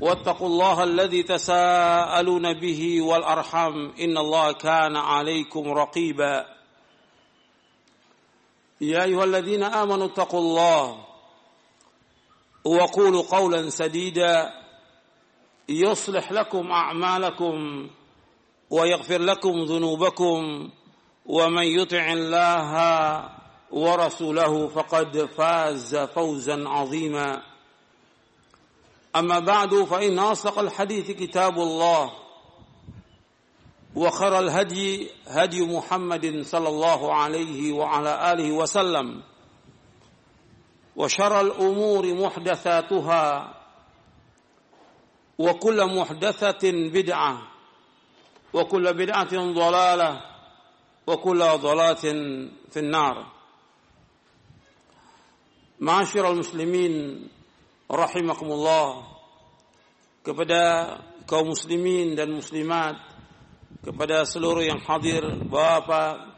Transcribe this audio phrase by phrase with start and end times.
[0.00, 6.46] واتقوا الله الذي تساءلون به والارحم إن الله كان عليكم رقيبا.
[8.80, 11.04] يا أيها الذين آمنوا اتقوا الله
[12.64, 14.50] وقولوا قولا سديدا.
[15.68, 17.88] يصلح لكم أعمالكم
[18.70, 20.70] ويغفر لكم ذنوبكم
[21.26, 22.72] ومن يطع الله
[23.70, 27.53] ورسوله فقد فاز فوزا عظيما.
[29.16, 32.12] أما بعد فإن أصدق الحديث كتاب الله
[33.96, 39.22] وخر الهدي هدي محمد صلى الله عليه وعلى آله وسلم
[40.96, 43.54] وشر الأمور محدثاتها
[45.38, 47.42] وكل محدثة بدعة
[48.52, 50.20] وكل بدعة ضلالة
[51.06, 51.94] وكل ضلالة
[52.70, 53.26] في النار.
[55.80, 57.28] معاشر المسلمين
[57.94, 59.06] rahimakumullah
[60.26, 60.62] kepada
[61.24, 62.98] kaum muslimin dan muslimat
[63.84, 66.34] kepada seluruh yang hadir bapak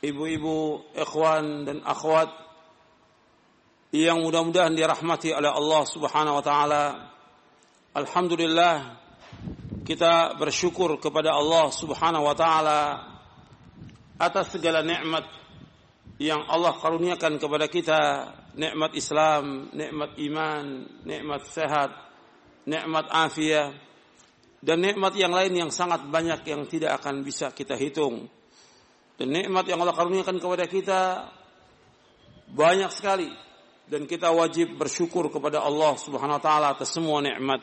[0.00, 2.32] ibu-ibu ikhwan dan akhwat
[3.90, 6.84] yang mudah-mudahan dirahmati oleh Allah Subhanahu wa taala.
[7.90, 8.96] Alhamdulillah
[9.82, 12.80] kita bersyukur kepada Allah Subhanahu wa taala
[14.20, 15.26] atas segala nikmat
[16.20, 18.00] yang Allah karuniakan kepada kita
[18.54, 20.64] nikmat Islam, nikmat iman,
[21.06, 21.90] nikmat sehat,
[22.66, 23.74] nikmat afiat
[24.60, 28.28] dan nikmat yang lain yang sangat banyak yang tidak akan bisa kita hitung.
[29.16, 31.00] Dan nikmat yang Allah karuniakan kepada kita
[32.50, 33.28] banyak sekali
[33.88, 37.60] dan kita wajib bersyukur kepada Allah Subhanahu wa taala atas semua nikmat.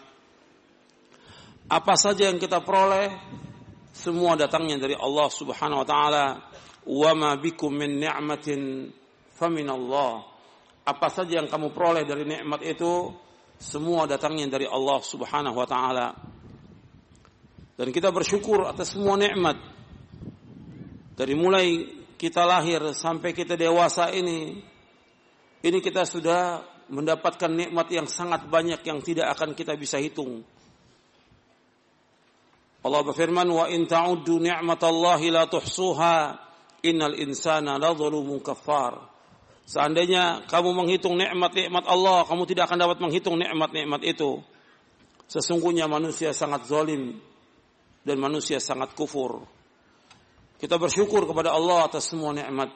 [1.68, 3.14] Apa saja yang kita peroleh
[3.94, 6.26] semua datangnya dari Allah Subhanahu wa taala.
[6.88, 8.88] Wa ma bikum min ni'matin
[9.36, 10.37] famin Allah
[10.88, 13.12] apa saja yang kamu peroleh dari nikmat itu
[13.60, 16.16] semua datangnya dari Allah Subhanahu wa taala.
[17.76, 19.60] Dan kita bersyukur atas semua nikmat.
[21.18, 21.84] Dari mulai
[22.16, 24.64] kita lahir sampai kita dewasa ini
[25.62, 30.46] ini kita sudah mendapatkan nikmat yang sangat banyak yang tidak akan kita bisa hitung.
[32.88, 36.40] Allah berfirman wa in ta'uddu ni'matallahi la tuhsuha
[36.88, 39.17] innal insana ladzalumun kafar.
[39.68, 44.40] Seandainya kamu menghitung nikmat-nikmat Allah, kamu tidak akan dapat menghitung nikmat-nikmat itu.
[45.28, 47.20] Sesungguhnya manusia sangat zalim
[48.08, 49.44] dan manusia sangat kufur.
[50.56, 52.72] Kita bersyukur kepada Allah atas semua nikmat.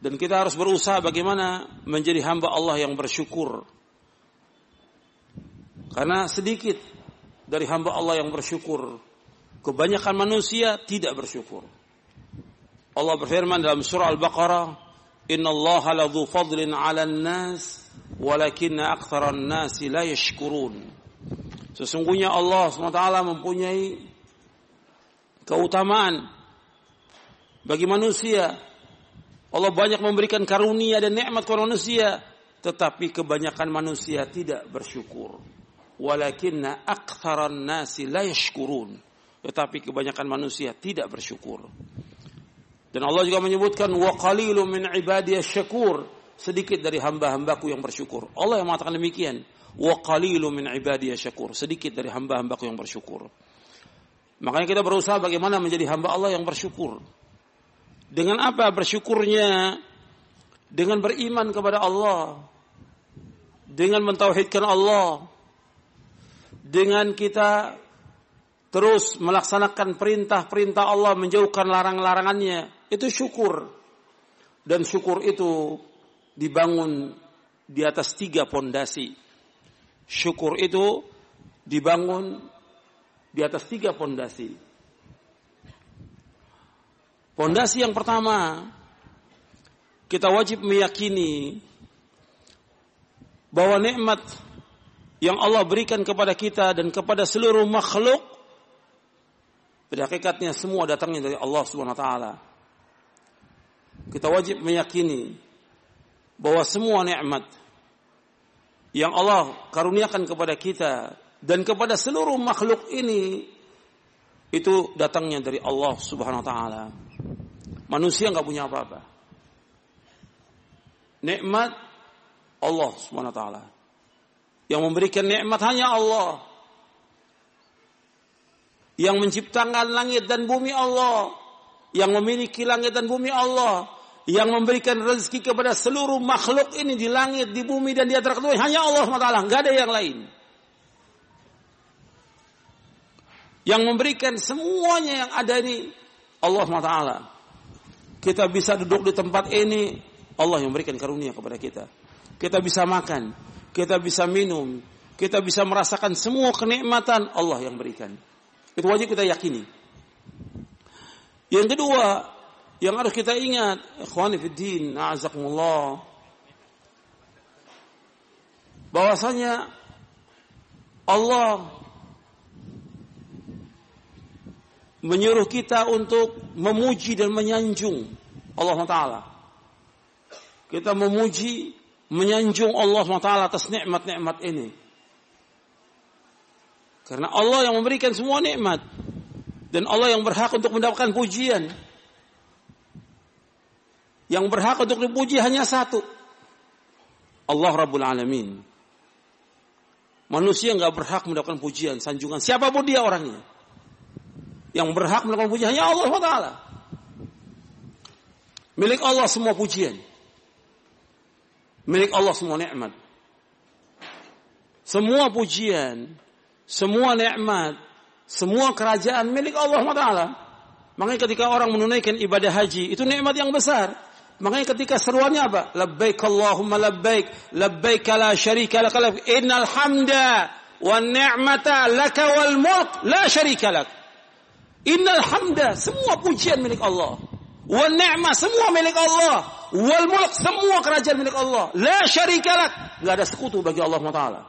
[0.00, 3.68] Dan kita harus berusaha bagaimana menjadi hamba Allah yang bersyukur.
[5.92, 6.80] Karena sedikit
[7.44, 8.96] dari hamba Allah yang bersyukur.
[9.60, 11.68] Kebanyakan manusia tidak bersyukur.
[12.90, 14.66] Allah berfirman dalam surah Al-Baqarah,
[15.30, 17.86] "Inna Allah ladzu fadlin 'alan nas,
[18.18, 20.90] walakinna aktsaran nasi la yashkurun."
[21.70, 24.02] Sesungguhnya Allah SWT mempunyai
[25.46, 26.28] keutamaan
[27.62, 28.58] bagi manusia.
[29.50, 32.22] Allah banyak memberikan karunia dan nikmat kepada manusia,
[32.62, 35.42] tetapi kebanyakan manusia tidak bersyukur.
[36.00, 38.98] Walakinna aktsaran nasi la yashkurun.
[39.40, 41.64] Tetapi kebanyakan manusia tidak bersyukur.
[42.90, 44.82] Dan Allah juga menyebutkan wa qalilun min
[45.42, 48.34] syakur, sedikit dari hamba-hambaku yang bersyukur.
[48.34, 49.46] Allah yang mengatakan demikian.
[49.78, 50.66] Wa qalilun min
[51.14, 53.30] syakur, sedikit dari hamba-hambaku yang bersyukur.
[54.40, 56.98] Makanya kita berusaha bagaimana menjadi hamba Allah yang bersyukur.
[58.10, 59.78] Dengan apa bersyukurnya?
[60.66, 62.42] Dengan beriman kepada Allah.
[63.70, 65.30] Dengan mentauhidkan Allah.
[66.66, 67.78] Dengan kita
[68.70, 72.70] terus melaksanakan perintah-perintah Allah, menjauhkan larang-larangannya.
[72.90, 73.66] Itu syukur.
[74.62, 75.78] Dan syukur itu
[76.38, 77.14] dibangun
[77.66, 79.14] di atas tiga pondasi.
[80.06, 81.02] Syukur itu
[81.66, 82.38] dibangun
[83.30, 84.54] di atas tiga pondasi.
[87.34, 88.68] Pondasi yang pertama,
[90.10, 91.62] kita wajib meyakini
[93.54, 94.20] bahwa nikmat
[95.22, 98.39] yang Allah berikan kepada kita dan kepada seluruh makhluk
[99.90, 102.32] pada hakikatnya semua datangnya dari Allah Subhanahu wa taala.
[104.14, 105.34] Kita wajib meyakini
[106.38, 107.44] bahwa semua nikmat
[108.94, 110.92] yang Allah karuniakan kepada kita
[111.42, 113.50] dan kepada seluruh makhluk ini
[114.50, 116.82] itu datangnya dari Allah Subhanahu wa taala.
[117.90, 119.00] Manusia nggak punya apa-apa.
[121.26, 121.70] Nikmat
[122.62, 123.62] Allah Subhanahu wa taala.
[124.70, 126.49] Yang memberikan nikmat hanya Allah.
[129.00, 131.32] Yang menciptakan langit dan bumi Allah.
[131.96, 133.88] Yang memiliki langit dan bumi Allah.
[134.28, 138.52] Yang memberikan rezeki kepada seluruh makhluk ini di langit, di bumi dan di antara kedua
[138.60, 139.48] hanya Allah SWT.
[139.48, 140.16] Nggak ada yang lain.
[143.64, 145.88] Yang memberikan semuanya yang ada ini
[146.44, 146.92] Allah SWT.
[148.20, 149.96] Kita bisa duduk di tempat ini,
[150.36, 151.84] Allah yang memberikan karunia kepada kita.
[152.36, 153.32] Kita bisa makan,
[153.72, 154.80] kita bisa minum,
[155.16, 158.12] kita bisa merasakan semua kenikmatan Allah yang berikan.
[158.80, 159.68] Itu wajib kita yakini.
[161.52, 162.32] Yang kedua,
[162.80, 166.00] yang harus kita ingat, ikhwani fiddin, a'azakumullah.
[168.88, 169.68] Bahwasanya
[171.04, 171.68] Allah
[175.04, 178.08] menyuruh kita untuk memuji dan menyanjung
[178.56, 179.20] Allah Taala.
[180.72, 181.76] Kita memuji
[182.10, 184.79] menyanjung Allah SWT atas nikmat-nikmat ini.
[187.10, 188.78] Karena Allah yang memberikan semua nikmat.
[189.74, 191.66] Dan Allah yang berhak untuk mendapatkan pujian.
[194.30, 195.98] Yang berhak untuk dipuji hanya satu.
[197.50, 198.62] Allah Rabbul Alamin.
[200.30, 202.38] Manusia nggak berhak mendapatkan pujian, sanjungan.
[202.38, 203.42] Siapa pun dia orangnya.
[204.70, 206.30] Yang berhak mendapatkan pujian hanya Allah SWT.
[208.78, 209.98] Milik Allah semua pujian.
[211.90, 212.94] Milik Allah semua nikmat.
[214.86, 216.14] Semua pujian,
[216.70, 217.74] semua nikmat,
[218.30, 220.26] semua kerajaan milik Allah Taala.
[220.94, 223.98] Makanya ketika orang menunaikan ibadah haji, itu nikmat yang besar.
[224.38, 225.62] Makanya ketika seruannya apa?
[225.74, 233.26] Labbaik Allahumma labbaik, labbaik la syarika lak, innal hamda wan ni'mata laka wal mulk la
[233.26, 233.88] syarika lak.
[234.86, 237.18] Innal hamda, semua pujian milik Allah.
[237.66, 239.44] Wan ni'mah semua milik Allah.
[239.74, 241.74] Wal mulk semua kerajaan milik Allah.
[241.74, 243.02] La syarikalat.
[243.02, 244.40] Enggak ada sekutu bagi Allah Taala.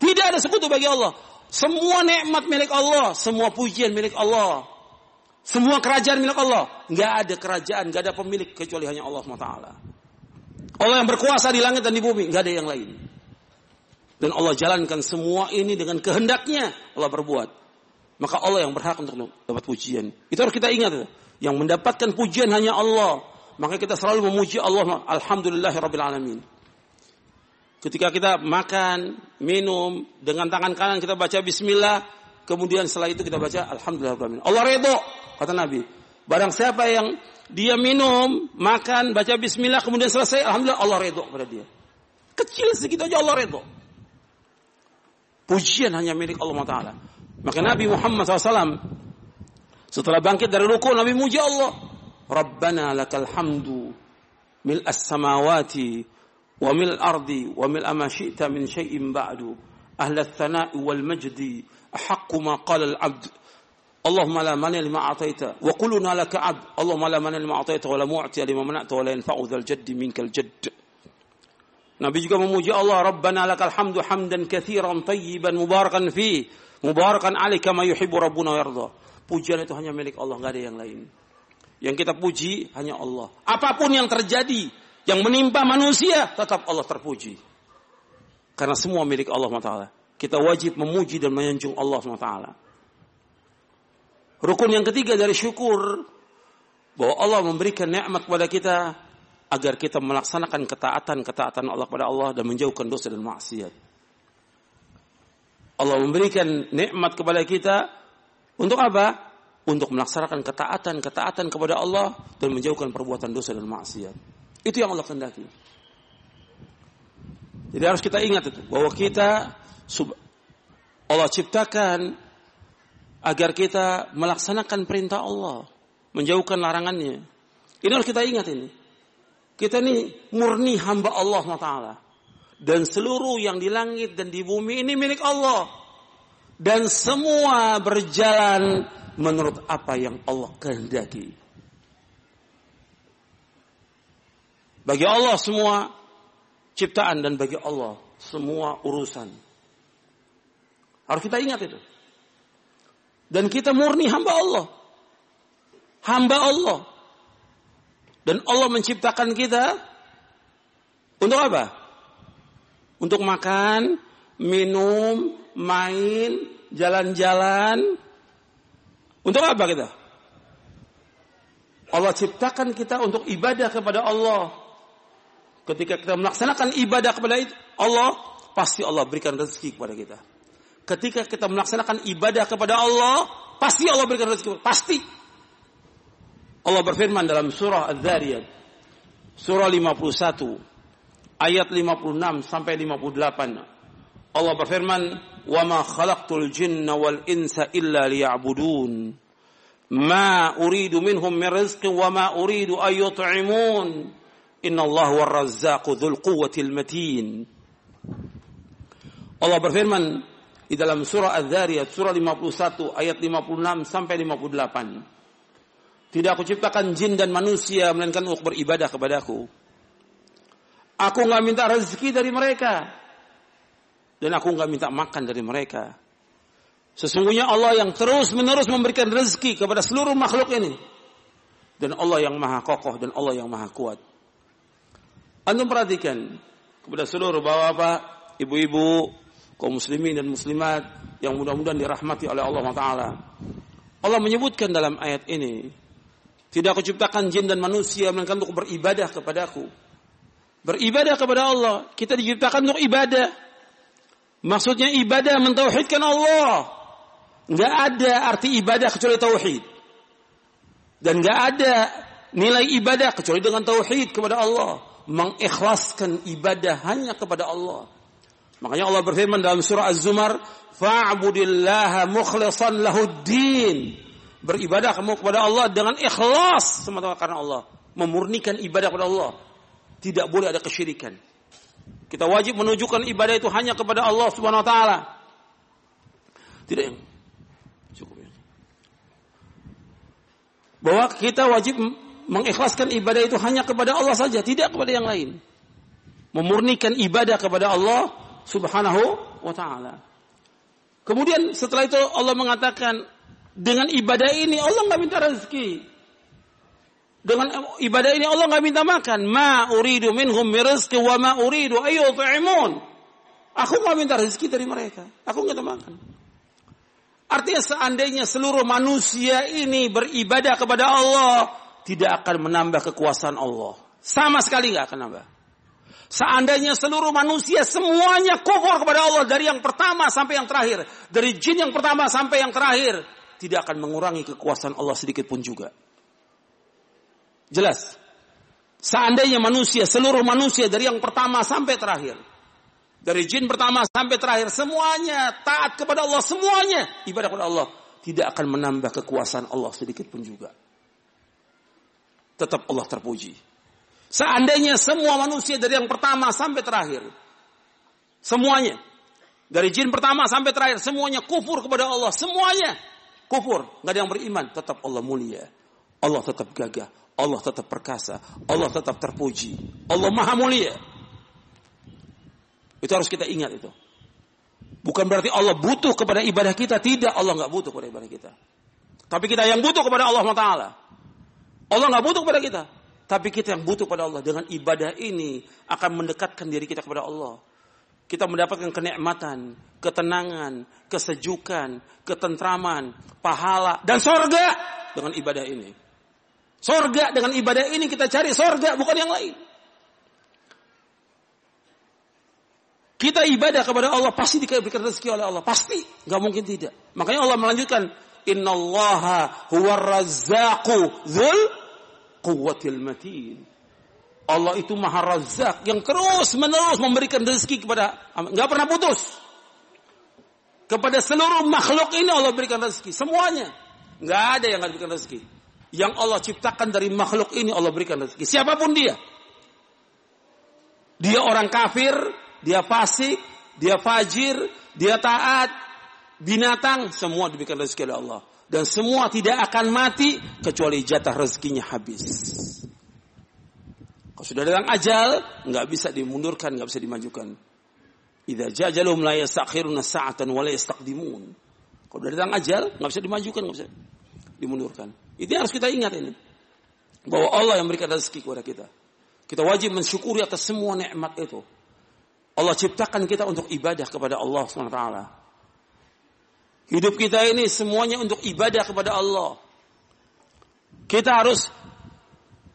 [0.00, 1.12] Tidak ada sekutu bagi Allah.
[1.50, 4.70] Semua nikmat milik Allah, semua pujian milik Allah.
[5.42, 6.86] Semua kerajaan milik Allah.
[6.86, 9.72] Enggak ada kerajaan, enggak ada pemilik kecuali hanya Allah Taala.
[10.80, 12.88] Allah yang berkuasa di langit dan di bumi, enggak ada yang lain.
[14.20, 17.48] Dan Allah jalankan semua ini dengan kehendaknya Allah berbuat.
[18.20, 20.12] Maka Allah yang berhak untuk dapat pujian.
[20.28, 21.08] Itu harus kita ingat.
[21.40, 23.24] Yang mendapatkan pujian hanya Allah.
[23.56, 25.08] Maka kita selalu memuji Allah.
[25.08, 26.38] Alhamdulillahirabbil alamin.
[27.80, 32.04] Ketika kita makan, minum, dengan tangan kanan kita baca bismillah,
[32.44, 34.96] kemudian setelah itu kita baca alhamdulillah Allah redho,
[35.40, 35.80] kata Nabi.
[36.28, 37.16] Barang siapa yang
[37.48, 41.64] dia minum, makan, baca bismillah, kemudian selesai, alhamdulillah Allah redho kepada dia.
[42.36, 43.60] Kecil sedikit aja Allah redho.
[45.48, 46.92] Pujian hanya milik Allah Taala.
[47.40, 48.76] Maka Nabi Muhammad SAW
[49.90, 51.74] setelah bangkit dari ruku Nabi muji Allah.
[52.30, 53.90] Rabbana lakal hamdu
[54.62, 56.19] mil as-samawati wa
[56.61, 59.55] mil ardi wa mil ma syi'ta min syai'in ba'du.
[59.97, 63.31] Ahla thana'i wal majdi ahaqqu ma qala al-'abd.
[64.05, 68.45] اللهم لا مانع لما أعطيت وقلنا لك عبد اللهم لا مانع لما أعطيت ولا معطي
[68.45, 70.61] لما منعت ولا ينفع ذا الجد منك الجد
[72.05, 76.45] Nabi juga memuji Allah Rabbana lakal hamdu hamdan kathiran tayyiban mubarakan fi
[76.85, 78.93] mubarakan alaih kama yuhibbu rabbuna yarda
[79.25, 80.99] Pujian itu hanya milik Allah, nggak ada yang lain.
[81.81, 83.33] Yang kita puji hanya Allah.
[83.41, 84.69] Apapun yang terjadi,
[85.10, 87.34] yang menimpa manusia, tetap Allah terpuji.
[88.54, 89.86] Karena semua milik Allah Taala.
[90.14, 92.50] Kita wajib memuji dan menyanjung Allah Taala.
[94.40, 96.06] Rukun yang ketiga dari syukur
[96.94, 98.76] bahwa Allah memberikan nikmat kepada kita
[99.50, 103.72] agar kita melaksanakan ketaatan-ketaatan Allah kepada Allah dan menjauhkan dosa dan maksiat.
[105.80, 107.76] Allah memberikan nikmat kepada kita
[108.60, 109.32] untuk apa?
[109.64, 114.39] Untuk melaksanakan ketaatan-ketaatan kepada Allah dan menjauhkan perbuatan dosa dan maksiat.
[114.60, 115.44] Itu yang Allah kehendaki.
[117.70, 119.54] Jadi harus kita ingat itu bahwa kita
[121.10, 122.18] Allah ciptakan
[123.22, 125.70] agar kita melaksanakan perintah Allah,
[126.12, 127.22] menjauhkan larangannya.
[127.80, 128.68] Ini harus kita ingat ini.
[129.54, 131.94] Kita ini murni hamba Allah Taala
[132.60, 135.80] dan seluruh yang di langit dan di bumi ini milik Allah.
[136.60, 138.84] dan semua berjalan
[139.16, 141.39] menurut apa yang Allah kehendaki.
[144.90, 145.86] Bagi Allah semua
[146.74, 149.30] ciptaan dan bagi Allah semua urusan.
[151.06, 151.78] Harus kita ingat itu.
[153.30, 154.66] Dan kita murni hamba Allah.
[156.02, 156.78] Hamba Allah.
[158.26, 159.78] Dan Allah menciptakan kita
[161.22, 161.70] untuk apa?
[162.98, 163.94] Untuk makan,
[164.42, 167.94] minum, main, jalan-jalan.
[169.22, 169.88] Untuk apa kita?
[171.94, 174.59] Allah ciptakan kita untuk ibadah kepada Allah.
[175.64, 177.34] Ketika kita melaksanakan ibadah kepada
[177.78, 178.08] Allah,
[178.56, 180.18] pasti Allah berikan rezeki kepada kita.
[180.88, 183.28] Ketika kita melaksanakan ibadah kepada Allah,
[183.62, 184.58] pasti Allah berikan rezeki.
[184.58, 184.98] Pasti.
[186.66, 188.44] Allah berfirman dalam surah Al-Dhariyat.
[189.38, 191.40] Surah 51.
[191.40, 193.64] Ayat 56 sampai 58.
[194.36, 195.02] Allah berfirman,
[195.48, 199.16] "Wa ma khalaqtul jinna wal insa illa liya'budun."
[199.90, 202.78] Ma uridu minhum min rizqin wa ma uridu.
[204.60, 205.30] Inna Allah war
[206.20, 207.48] quwwatil matin.
[209.40, 210.04] Allah berfirman
[210.68, 216.12] di dalam surah Az-Zariyat surah 51 ayat 56 sampai 58.
[216.12, 219.48] Tidak aku ciptakan jin dan manusia melainkan untuk beribadah kepadaku.
[221.00, 222.92] Aku nggak minta rezeki dari mereka
[224.20, 225.96] dan aku nggak minta makan dari mereka.
[226.92, 230.76] Sesungguhnya Allah yang terus menerus memberikan rezeki kepada seluruh makhluk ini.
[231.80, 234.09] Dan Allah yang maha kokoh dan Allah yang maha kuat.
[235.50, 236.38] Antum perhatikan
[236.86, 237.98] kepada seluruh bapak-bapak,
[238.38, 239.10] ibu-ibu,
[239.58, 240.86] kaum muslimin dan muslimat
[241.18, 243.08] yang mudah-mudahan dirahmati oleh Allah Taala.
[243.98, 245.66] Allah menyebutkan dalam ayat ini,
[246.54, 249.66] tidak aku ciptakan jin dan manusia melainkan untuk beribadah kepadaku.
[250.66, 251.76] Beribadah kepada Allah.
[251.94, 253.30] Kita diciptakan untuk ibadah.
[254.46, 256.68] Maksudnya ibadah mentauhidkan Allah.
[257.50, 259.62] Nggak ada arti ibadah kecuali tauhid.
[261.00, 261.74] Dan nggak ada
[262.34, 264.89] nilai ibadah kecuali dengan tauhid kepada Allah.
[265.10, 267.90] Mengikhlaskan ibadah hanya kepada Allah.
[268.62, 270.38] Makanya Allah berfirman dalam surah Az-Zumar,
[270.78, 273.98] "Fa'budillaha mukhlishan lahuddin."
[274.40, 277.62] Beribadah kamu kepada Allah dengan ikhlas semata karena Allah,
[277.98, 279.30] memurnikan ibadah kepada Allah.
[280.00, 281.12] Tidak boleh ada kesyirikan.
[282.08, 284.98] Kita wajib menunjukkan ibadah itu hanya kepada Allah Subhanahu wa taala.
[286.64, 286.98] Tidak yang
[287.92, 288.30] cukup ya.
[290.80, 291.76] Bahwa kita wajib
[292.30, 295.42] mengikhlaskan ibadah itu hanya kepada Allah saja, tidak kepada yang lain.
[296.30, 298.14] Memurnikan ibadah kepada Allah
[298.46, 299.02] Subhanahu
[299.42, 299.98] wa taala.
[301.02, 303.02] Kemudian setelah itu Allah mengatakan
[303.50, 305.90] dengan ibadah ini Allah nggak minta rezeki.
[307.20, 309.26] Dengan ibadah ini Allah nggak minta makan.
[309.26, 312.78] Ma uridu minhum mirizki wa ma uridu ayyut'imun.
[313.58, 315.02] Aku nggak minta rezeki dari mereka.
[315.26, 315.92] Aku nggak minta makan.
[317.30, 321.54] Artinya seandainya seluruh manusia ini beribadah kepada Allah,
[321.90, 323.74] tidak akan menambah kekuasaan Allah.
[323.98, 325.24] Sama sekali nggak akan nambah.
[326.06, 331.66] Seandainya seluruh manusia semuanya kufur kepada Allah dari yang pertama sampai yang terakhir, dari jin
[331.66, 333.02] yang pertama sampai yang terakhir,
[333.42, 335.74] tidak akan mengurangi kekuasaan Allah sedikit pun juga.
[337.50, 337.98] Jelas.
[338.78, 342.16] Seandainya manusia, seluruh manusia dari yang pertama sampai terakhir,
[343.02, 347.66] dari jin pertama sampai terakhir, semuanya taat kepada Allah, semuanya ibadah kepada Allah,
[348.00, 350.54] tidak akan menambah kekuasaan Allah sedikit pun juga.
[352.40, 353.36] Tetap Allah terpuji.
[354.08, 357.04] Seandainya semua manusia dari yang pertama sampai terakhir.
[358.24, 358.80] Semuanya.
[359.46, 360.80] Dari jin pertama sampai terakhir.
[360.80, 362.08] Semuanya kufur kepada Allah.
[362.10, 362.80] Semuanya
[363.28, 363.68] kufur.
[363.84, 364.44] Nggak ada yang beriman.
[364.56, 365.44] Tetap Allah mulia.
[366.00, 366.88] Allah tetap gagah.
[367.20, 368.16] Allah tetap perkasa.
[368.48, 369.54] Allah tetap terpuji.
[369.92, 370.72] Allah maha mulia.
[372.80, 373.68] Itu harus kita ingat itu.
[374.80, 376.80] Bukan berarti Allah butuh kepada ibadah kita.
[376.80, 377.12] Tidak.
[377.12, 378.32] Allah nggak butuh kepada ibadah kita.
[379.12, 380.79] Tapi kita yang butuh kepada Allah Taala.
[381.70, 382.62] Allah nggak butuh kepada kita.
[383.10, 387.42] Tapi kita yang butuh pada Allah dengan ibadah ini akan mendekatkan diri kita kepada Allah.
[388.06, 394.54] Kita mendapatkan kenikmatan, ketenangan, kesejukan, ketentraman, pahala dan sorga
[394.94, 395.70] dengan ibadah ini.
[396.58, 399.34] Sorga dengan ibadah ini kita cari sorga bukan yang lain.
[403.00, 406.92] Kita ibadah kepada Allah pasti diberikan rezeki oleh Allah pasti, nggak mungkin tidak.
[406.92, 407.88] Makanya Allah melanjutkan,
[408.28, 411.59] Innallaha huwa razzaqu dzul
[412.20, 413.42] quwwatil matin.
[414.30, 419.18] Allah itu maha razak yang terus menerus memberikan rezeki kepada nggak pernah putus.
[420.70, 423.50] Kepada seluruh makhluk ini Allah berikan rezeki semuanya.
[424.00, 425.20] nggak ada yang nggak berikan rezeki.
[425.74, 428.22] Yang Allah ciptakan dari makhluk ini Allah berikan rezeki.
[428.22, 428.94] Siapa pun dia.
[431.00, 431.94] Dia orang kafir,
[432.44, 433.18] dia fasik,
[433.58, 434.46] dia fajir,
[434.78, 435.50] dia taat,
[436.22, 442.02] binatang semua diberikan rezeki oleh Allah dan semua tidak akan mati kecuali jatah rezekinya habis.
[444.18, 445.08] Kalau sudah datang ajal,
[445.46, 447.30] nggak bisa dimundurkan, nggak bisa dimajukan.
[448.26, 451.22] Idza jajalum la yastakhiruna sa'atan wa la yastaqdimun.
[451.86, 453.66] Kalau sudah datang ajal, nggak bisa dimajukan, nggak bisa
[454.42, 454.88] dimundurkan.
[455.14, 456.12] Itu harus kita ingat ini.
[457.06, 458.66] Bahwa Allah yang memberikan rezeki kepada kita.
[459.30, 461.38] Kita wajib mensyukuri atas semua nikmat itu.
[462.34, 465.19] Allah ciptakan kita untuk ibadah kepada Allah SWT.
[466.70, 469.34] Hidup kita ini semuanya untuk ibadah kepada Allah.
[470.86, 471.50] Kita harus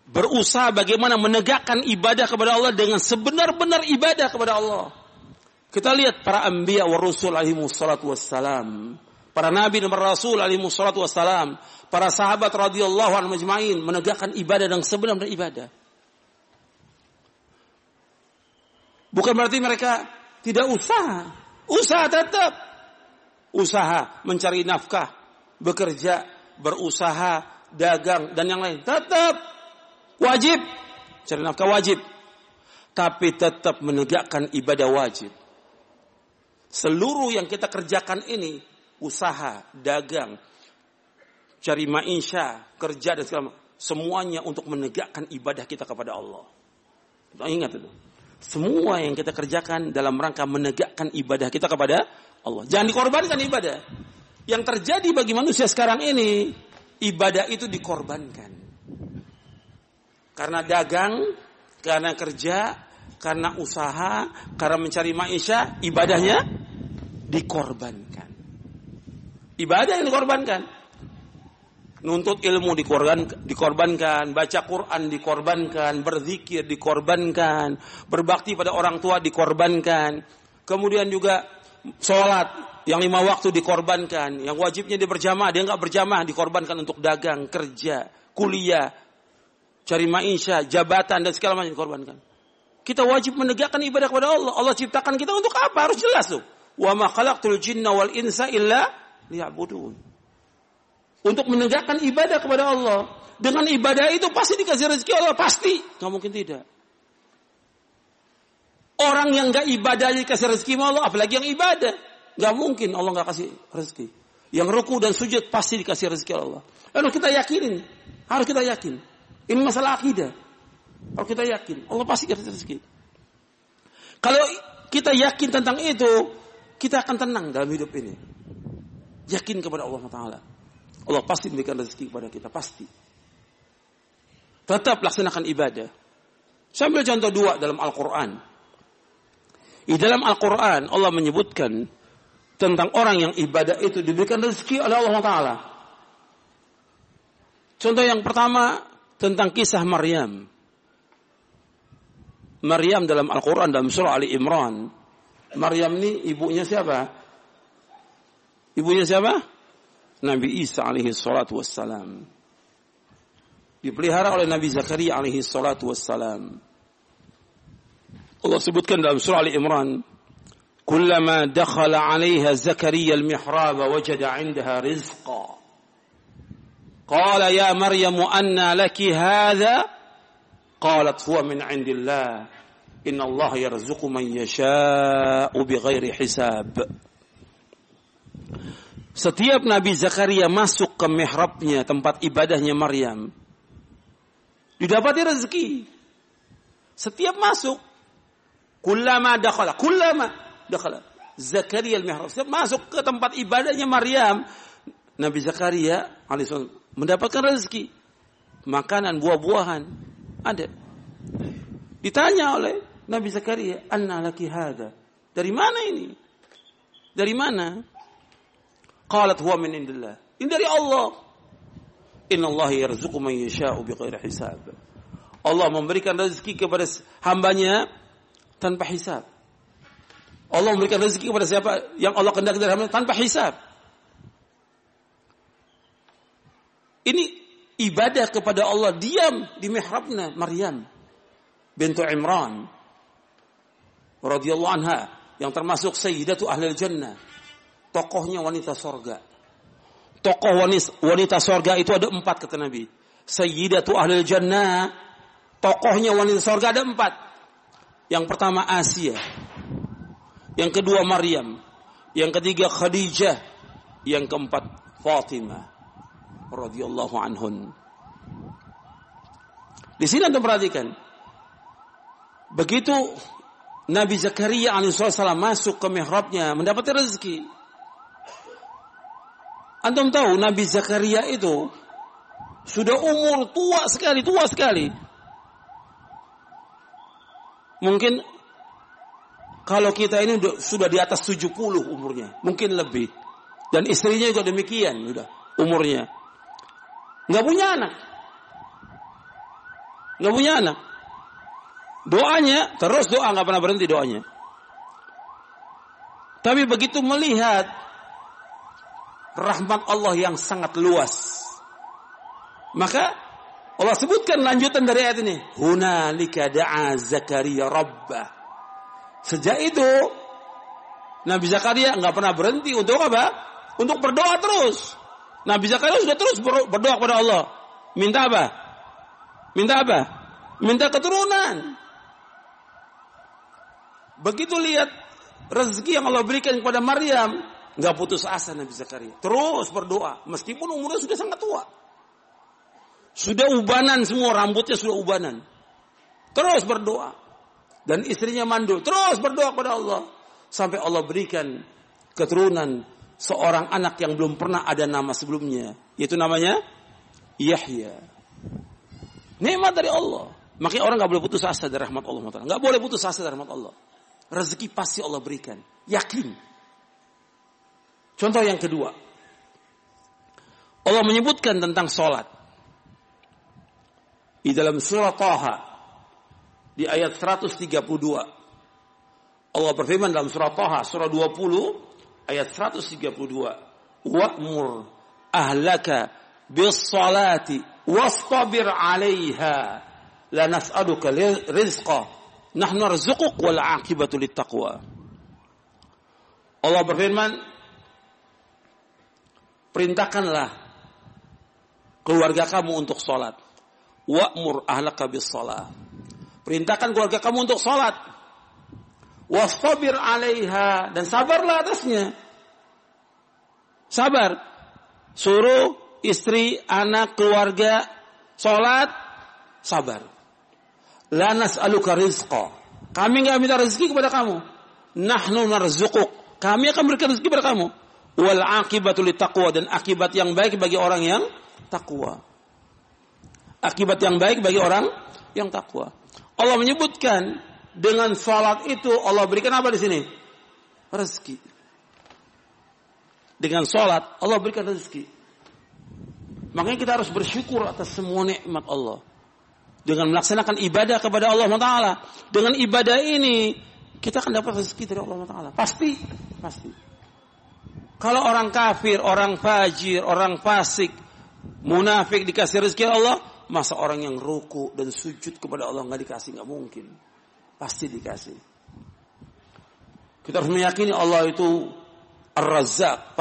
[0.08, 4.96] berusaha bagaimana menegakkan ibadah kepada Allah dengan sebenar-benar ibadah kepada Allah.
[5.68, 8.96] Kita lihat para anbiya wa rasul alaihi wassalatu wassalam.
[9.36, 11.60] Para nabi dan para rasul alaihi wassalatu wassalam.
[11.92, 15.68] Para sahabat radhiyallahu anhu majma'in menegakkan ibadah dengan sebenar-benar ibadah.
[19.12, 20.08] Bukan berarti mereka
[20.40, 21.28] tidak usaha.
[21.68, 22.75] Usaha tetap
[23.56, 25.16] usaha, mencari nafkah,
[25.64, 26.28] bekerja,
[26.60, 28.84] berusaha, dagang, dan yang lain.
[28.84, 29.36] Tetap
[30.20, 30.60] wajib.
[31.26, 31.98] Cari nafkah wajib.
[32.96, 35.32] Tapi tetap menegakkan ibadah wajib.
[36.68, 38.60] Seluruh yang kita kerjakan ini,
[39.00, 40.36] usaha, dagang,
[41.64, 46.44] cari maisha, kerja dan segala semuanya untuk menegakkan ibadah kita kepada Allah.
[47.36, 47.90] Ingat itu.
[48.40, 52.08] Semua yang kita kerjakan dalam rangka menegakkan ibadah kita kepada
[52.46, 52.64] Allah.
[52.70, 53.78] Jangan dikorbankan ibadah.
[54.46, 56.54] Yang terjadi bagi manusia sekarang ini,
[57.02, 58.54] ibadah itu dikorbankan.
[60.38, 61.34] Karena dagang,
[61.82, 62.86] karena kerja,
[63.18, 66.46] karena usaha, karena mencari maisha, ibadahnya
[67.26, 68.30] dikorbankan.
[69.58, 70.62] Ibadah yang dikorbankan.
[72.06, 80.22] Nuntut ilmu dikorbankan, dikorbankan, baca Quran dikorbankan, berzikir dikorbankan, berbakti pada orang tua dikorbankan.
[80.70, 81.55] Kemudian juga
[82.00, 82.48] sholat
[82.86, 88.10] yang lima waktu dikorbankan, yang wajibnya dia berjamaah, dia nggak berjamaah dikorbankan untuk dagang, kerja,
[88.38, 88.94] kuliah,
[89.86, 92.18] cari maisha, jabatan dan segala macam dikorbankan.
[92.86, 94.54] Kita wajib menegakkan ibadah kepada Allah.
[94.54, 95.90] Allah ciptakan kita untuk apa?
[95.90, 96.46] Harus jelas tuh.
[96.78, 98.86] Wa ma khalaqtul jinna wal insa illa
[99.34, 99.94] liya'budun.
[101.26, 103.10] Untuk menegakkan ibadah kepada Allah.
[103.42, 105.34] Dengan ibadah itu pasti dikasih rezeki Allah.
[105.34, 105.82] Pasti.
[105.98, 106.75] Nggak mungkin tidak.
[108.96, 111.94] Orang yang gak ibadah dikasih rezeki sama Allah, apalagi yang ibadah.
[112.36, 114.08] Gak mungkin Allah gak kasih rezeki.
[114.56, 116.64] Yang ruku dan sujud pasti dikasih rezeki Allah.
[116.96, 117.84] Lalu kita yakinin.
[118.32, 118.96] Harus kita yakin.
[119.52, 120.32] Ini masalah akidah.
[121.14, 122.78] Kalau kita yakin, Allah pasti kasih rezeki.
[124.24, 124.42] Kalau
[124.90, 126.34] kita yakin tentang itu,
[126.80, 128.16] kita akan tenang dalam hidup ini.
[129.30, 130.40] Yakin kepada Allah Taala.
[131.06, 132.88] Allah pasti memberikan rezeki kepada kita, pasti.
[134.66, 135.90] Tetap laksanakan ibadah.
[136.74, 138.55] Sambil contoh dua dalam Al-Quran.
[139.86, 141.86] Di dalam Al-Quran Allah menyebutkan
[142.58, 145.56] tentang orang yang ibadah itu diberikan rezeki oleh Allah Taala.
[147.78, 148.82] Contoh yang pertama
[149.22, 150.50] tentang kisah Maryam.
[152.66, 154.90] Maryam dalam Al-Quran dalam surah Ali Imran.
[155.54, 157.06] Maryam ini ibunya siapa?
[158.74, 159.38] Ibunya siapa?
[160.26, 162.26] Nabi Isa alaihi salatu wassalam.
[163.86, 166.58] Dipelihara oleh Nabi Zakaria alaihi salatu wassalam.
[168.46, 170.06] Allah sebutkan dalam surah Ali Imran,
[170.86, 175.58] "Kullama dakhala 'alaiha Zakaria al-mihrab wajada 'indaha rizqa."
[177.06, 179.86] Qala ya Maryam anna laki hadha?
[180.82, 182.50] Qalat huwa min 'indillah.
[183.06, 186.82] Inna Allah yarzuqu man yasha'u bighairi hisab.
[189.16, 193.32] Setiap Nabi Zakaria masuk ke mihrabnya, tempat ibadahnya Maryam,
[194.76, 195.68] didapati rezeki.
[197.00, 197.80] Setiap masuk,
[198.86, 200.30] Kullama dakhala, kullama
[200.70, 201.02] dakhala.
[201.42, 202.30] Zakaria al-mihrab.
[202.46, 204.46] Masuk ke tempat ibadahnya Maryam.
[205.18, 207.90] Nabi Zakaria alaihissalam mendapatkan rezeki.
[208.70, 209.82] Makanan, buah-buahan.
[210.46, 210.70] Ada.
[212.06, 214.94] Ditanya oleh Nabi Zakaria, "Anna laki hada?"
[215.34, 216.14] Dari mana ini?
[217.12, 217.82] Dari mana?
[219.10, 220.16] Qalat huwa min indillah.
[220.38, 221.26] Ini dari Allah.
[222.32, 224.62] Inna Allah yarzuqu man yasha'u bighairi hisab.
[225.46, 226.88] Allah memberikan rezeki kepada
[227.22, 227.86] hambanya
[228.66, 229.22] tanpa hisab.
[230.50, 233.54] Allah memberikan rezeki kepada siapa yang Allah kehendaki dari hamba tanpa hisab.
[237.06, 237.24] Ini
[237.78, 240.88] ibadah kepada Allah diam di mihrabnya Maryam
[241.76, 242.66] bintu Imran
[244.24, 247.20] radhiyallahu anha yang termasuk sayyidatu ahli jannah
[247.92, 249.20] tokohnya wanita sorga
[250.24, 252.88] tokoh wanita, wanita sorga itu ada empat kata Nabi
[253.28, 254.90] sayyidatu ahli jannah
[255.60, 257.14] tokohnya wanita sorga ada empat
[258.12, 259.18] yang pertama Asia.
[260.56, 261.60] Yang kedua Maryam.
[262.16, 263.38] Yang ketiga Khadijah
[264.08, 264.64] yang keempat
[265.04, 265.68] Fatimah
[266.54, 267.76] radhiyallahu anhun.
[270.00, 270.96] Di sini Anda perhatikan.
[272.56, 272.96] Begitu
[273.92, 277.44] Nabi Zakaria alaihissalam masuk ke mihrabnya mendapat rezeki.
[279.86, 281.70] Antum tahu Nabi Zakaria itu
[282.66, 284.90] sudah umur tua sekali, tua sekali.
[287.86, 288.26] Mungkin
[289.66, 291.54] kalau kita ini sudah di atas 70
[291.86, 293.10] umurnya, mungkin lebih.
[293.70, 295.26] Dan istrinya juga demikian, sudah
[295.62, 296.10] umurnya.
[297.30, 297.94] Nggak punya anak.
[300.22, 300.78] Nggak punya anak.
[302.06, 304.22] Doanya, terus doa nggak pernah berhenti doanya.
[306.46, 307.66] Tapi begitu melihat
[309.34, 311.42] rahmat Allah yang sangat luas.
[312.78, 313.18] Maka
[313.76, 315.36] Allah sebutkan lanjutan dari ayat ini.
[315.60, 318.28] Hunalika da'a Zakaria rabbah.
[319.26, 319.90] Sejak itu
[321.28, 323.34] Nabi Zakaria nggak pernah berhenti untuk apa?
[323.76, 324.96] Untuk berdoa terus.
[325.44, 327.44] Nabi Zakaria sudah terus berdoa kepada Allah.
[328.00, 328.44] Minta apa?
[329.58, 330.00] Minta apa?
[330.64, 331.76] Minta keturunan.
[334.24, 334.88] Begitu lihat
[335.52, 337.44] rezeki yang Allah berikan kepada Maryam,
[337.76, 339.20] nggak putus asa Nabi Zakaria.
[339.20, 341.85] Terus berdoa, meskipun umurnya sudah sangat tua.
[343.16, 345.40] Sudah ubanan semua, rambutnya sudah ubanan.
[346.36, 347.16] Terus berdoa.
[347.88, 348.84] Dan istrinya mandul.
[348.84, 350.04] Terus berdoa kepada Allah.
[350.52, 351.64] Sampai Allah berikan
[352.12, 352.84] keturunan
[353.16, 355.72] seorang anak yang belum pernah ada nama sebelumnya.
[355.96, 356.60] Yaitu namanya
[357.40, 357.96] Yahya.
[359.40, 360.36] Nikmat dari Allah.
[360.60, 362.22] Makanya orang nggak boleh putus asa dari rahmat Allah.
[362.44, 363.74] Nggak boleh putus asa dari rahmat Allah.
[364.28, 365.56] Rezeki pasti Allah berikan.
[365.88, 366.28] Yakin.
[368.20, 368.92] Contoh yang kedua.
[370.84, 372.35] Allah menyebutkan tentang sholat.
[374.46, 375.56] Di dalam surah Taha.
[376.78, 377.66] Di ayat 132.
[379.58, 380.86] Allah berfirman dalam surah Taha.
[380.86, 384.86] Surah 20 ayat 132 wa'mur
[385.34, 386.14] ahlaka
[386.50, 389.56] bis salati wastabir 'alaiha
[390.34, 391.14] la nas'aluka
[391.50, 392.10] rizqa
[392.54, 394.82] nahnu narzuquk wal 'aqibatu littaqwa
[396.66, 397.32] Allah berfirman
[399.70, 400.50] perintahkanlah
[402.02, 403.38] keluarga kamu untuk salat
[404.06, 405.70] wa'mur ahlaka bis salat
[406.46, 408.16] perintahkan keluarga kamu untuk salat
[409.30, 412.14] wastabir alaiha dan sabarlah atasnya.
[413.90, 414.38] Sabar.
[415.16, 417.88] Suruh istri, anak, keluarga
[418.36, 418.92] salat,
[419.64, 420.04] sabar.
[421.14, 422.52] Lanas aluka rizqa.
[422.92, 424.36] Kami nggak minta rezeki kepada kamu.
[425.00, 426.40] Nahnu narzuquk.
[426.40, 427.66] Kami akan berikan rezeki kepada kamu.
[428.16, 429.04] Wal akibatu
[429.52, 431.24] dan akibat yang baik bagi orang yang
[431.68, 432.24] takwa.
[433.66, 434.86] Akibat yang baik bagi orang
[435.34, 435.90] yang takwa.
[436.38, 437.42] Allah menyebutkan
[437.74, 440.00] dengan salat itu Allah berikan apa di sini?
[440.94, 441.36] Rezeki.
[443.36, 445.04] Dengan salat Allah berikan rezeki.
[446.56, 449.04] Makanya kita harus bersyukur atas semua nikmat Allah.
[449.84, 451.94] Dengan melaksanakan ibadah kepada Allah Taala.
[452.32, 453.60] Dengan ibadah ini
[454.00, 455.50] kita akan dapat rezeki dari Allah Taala.
[455.52, 456.00] Pasti,
[456.40, 456.72] pasti.
[458.00, 460.92] Kalau orang kafir, orang fajir, orang fasik,
[461.64, 463.20] munafik dikasih rezeki Allah,
[463.52, 466.86] masa orang yang ruku dan sujud kepada Allah nggak dikasih nggak mungkin.
[467.56, 468.38] Pasti dikasih.
[470.26, 471.70] Kita harus meyakini Allah itu
[472.36, 473.16] Ar-Razzaq,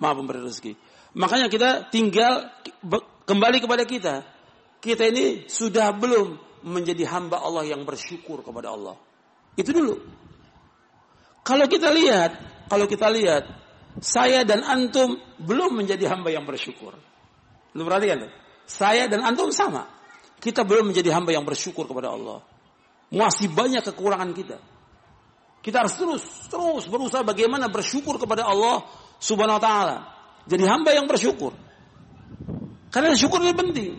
[0.00, 0.72] Maha pemberi rezeki.
[1.16, 2.50] Makanya kita tinggal
[3.28, 4.24] kembali kepada kita.
[4.80, 6.36] Kita ini sudah belum
[6.66, 8.96] menjadi hamba Allah yang bersyukur kepada Allah.
[9.54, 9.94] Itu dulu.
[11.46, 12.32] Kalau kita lihat,
[12.66, 13.44] kalau kita lihat,
[14.02, 16.98] saya dan antum belum menjadi hamba yang bersyukur.
[17.76, 18.26] Lu perhatikan?
[18.66, 19.86] Saya dan antum sama.
[20.42, 22.42] Kita belum menjadi hamba yang bersyukur kepada Allah.
[23.14, 24.58] Masih banyak kekurangan kita.
[25.62, 28.86] Kita harus terus, terus berusaha bagaimana bersyukur kepada Allah
[29.18, 29.96] subhanahu wa ta'ala.
[30.46, 31.54] Jadi hamba yang bersyukur.
[32.90, 33.92] Karena syukur ini penting.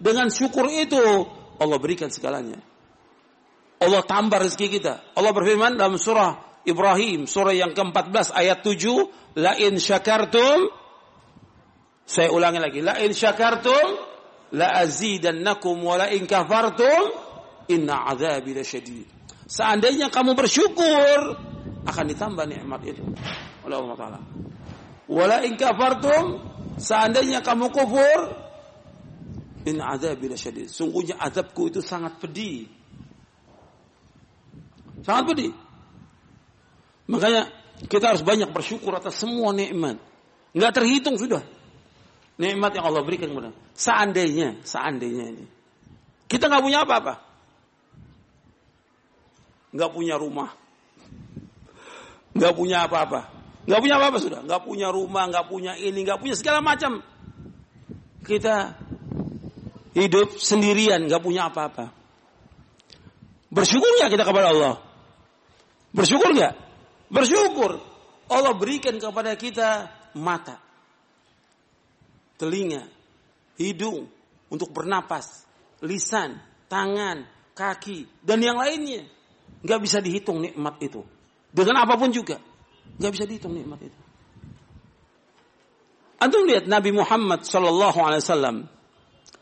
[0.00, 1.00] Dengan syukur itu
[1.56, 2.60] Allah berikan segalanya.
[3.78, 5.14] Allah tambah rezeki kita.
[5.14, 10.68] Allah berfirman dalam surah Ibrahim, surah yang ke-14 ayat 7, La in syakartum
[12.08, 14.00] saya ulangi lagi, la in syakartum
[14.56, 17.28] la azidannakum wa la in kafartum
[17.68, 19.04] Inna azabi lasyadid.
[19.44, 21.36] Seandainya kamu bersyukur,
[21.84, 23.04] akan ditambah nikmat itu
[23.64, 24.20] oleh Allah Taala.
[25.08, 26.40] Wala in kafartum,
[26.80, 28.20] seandainya kamu kufur,
[29.68, 30.72] inna azabi lasyadid.
[30.72, 32.68] Sungguhnya azabku itu sangat pedih.
[35.04, 35.52] Sangat pedih.
[37.08, 37.52] Makanya
[37.88, 40.00] kita harus banyak bersyukur atas semua nikmat.
[40.56, 41.44] Enggak terhitung sudah.
[42.38, 45.46] Nikmat yang Allah berikan kepada Seandainya, seandainya ini.
[46.30, 47.28] Kita nggak punya apa-apa
[49.68, 50.48] nggak punya rumah,
[52.32, 53.20] nggak punya apa-apa,
[53.68, 54.40] Nggak punya apa-apa sudah.
[54.48, 57.04] Nggak punya rumah, nggak punya ini, nggak punya segala macam.
[58.24, 58.80] Kita
[59.92, 61.92] hidup sendirian, nggak punya apa-apa.
[63.52, 64.74] Bersyukur nggak kita kepada Allah?
[65.92, 66.54] Bersyukur nggak?
[67.12, 67.76] Bersyukur.
[68.32, 70.64] Allah berikan kepada kita mata,
[72.38, 72.86] telinga,
[73.58, 74.06] hidung
[74.48, 75.44] untuk bernapas,
[75.82, 76.38] lisan,
[76.70, 79.04] tangan, kaki, dan yang lainnya.
[79.60, 81.02] Nggak bisa dihitung nikmat itu.
[81.50, 82.38] Dengan apa pun juga.
[82.96, 84.00] Nggak bisa dihitung nikmat itu.
[86.18, 88.56] Antum lihat Nabi Muhammad Sallallahu Alaihi Wasallam,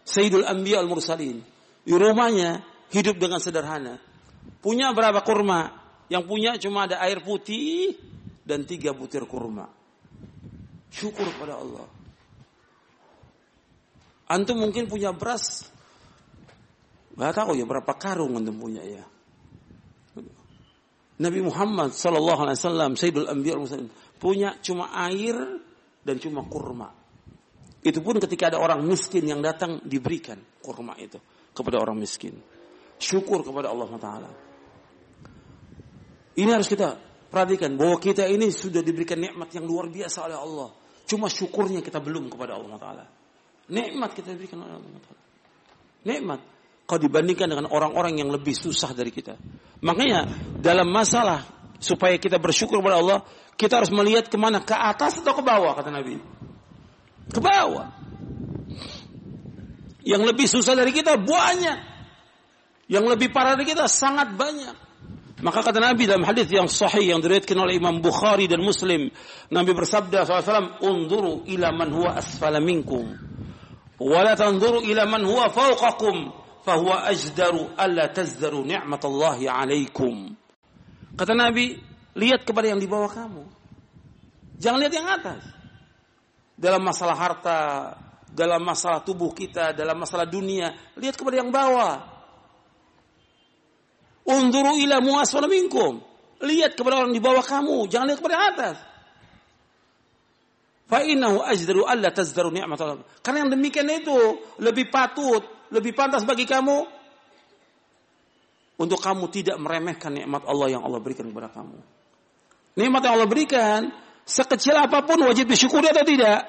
[0.05, 1.41] Sayyidul Anbiya al Mursalin,
[1.85, 2.61] di rumahnya
[2.93, 3.97] hidup dengan sederhana.
[4.61, 5.73] Punya berapa kurma?
[6.07, 7.97] Yang punya cuma ada air putih
[8.47, 9.67] dan tiga butir kurma.
[10.93, 11.96] Syukur pada Allah.
[14.27, 15.71] Antum mungkin punya beras.
[17.17, 19.05] Gak tahu ya berapa karung antum punya ya.
[21.17, 23.57] Nabi Muhammad Sallallahu Alaihi Wasallam Sayyidul Anbiya
[24.21, 25.37] punya cuma air
[26.05, 26.93] dan cuma kurma.
[27.81, 31.17] Itu pun ketika ada orang miskin yang datang diberikan kurma itu
[31.57, 32.37] kepada orang miskin.
[33.01, 34.31] Syukur kepada Allah Taala.
[36.37, 37.01] Ini harus kita
[37.33, 40.69] perhatikan bahwa kita ini sudah diberikan nikmat yang luar biasa oleh Allah.
[41.09, 43.05] Cuma syukurnya kita belum kepada Allah Taala.
[43.67, 45.23] Nikmat kita diberikan oleh Allah Taala.
[46.07, 46.41] Nikmat.
[46.87, 49.35] Kalau dibandingkan dengan orang-orang yang lebih susah dari kita.
[49.83, 50.31] Makanya
[50.63, 51.43] dalam masalah
[51.83, 53.19] supaya kita bersyukur kepada Allah,
[53.59, 56.15] kita harus melihat ke mana ke atas atau ke bawah kata Nabi.
[57.27, 57.91] Ke bawah.
[60.07, 61.79] Yang lebih susah dari kita banyak.
[62.87, 64.87] Yang lebih parah dari kita sangat banyak.
[65.43, 69.13] Maka kata Nabi dalam hadis yang sahih yang diriwayatkan oleh Imam Bukhari dan Muslim,
[69.53, 73.05] Nabi bersabda SAW, "Unduru ila man huwa asfala minkum,
[74.01, 76.33] wa la tanzuru ila man huwa fawqakum,
[76.65, 80.37] fahuwa ajdaru alla tazdaru ni'matallahi 'alaikum."
[81.17, 81.81] Kata Nabi,
[82.17, 83.45] lihat kepada yang di bawah kamu.
[84.61, 85.43] Jangan lihat yang atas.
[86.57, 87.61] Dalam masalah harta,
[88.33, 92.17] dalam masalah tubuh kita, dalam masalah dunia, lihat kepada yang bawah.
[94.27, 96.03] Unduru ila muaswala minkum.
[96.37, 98.77] Lihat kepada orang di bawah kamu, jangan lihat kepada atas.
[100.87, 103.03] Fa innahu ajdaru alla tazdaru ni'mat Allah.
[103.19, 104.15] Karena yang demikian itu
[104.63, 105.43] lebih patut,
[105.75, 106.87] lebih pantas bagi kamu
[108.79, 111.75] untuk kamu tidak meremehkan nikmat Allah yang Allah berikan kepada kamu.
[112.79, 113.81] Nikmat yang Allah berikan
[114.23, 116.45] sekecil apa pun wajib disyukuri atau tidak?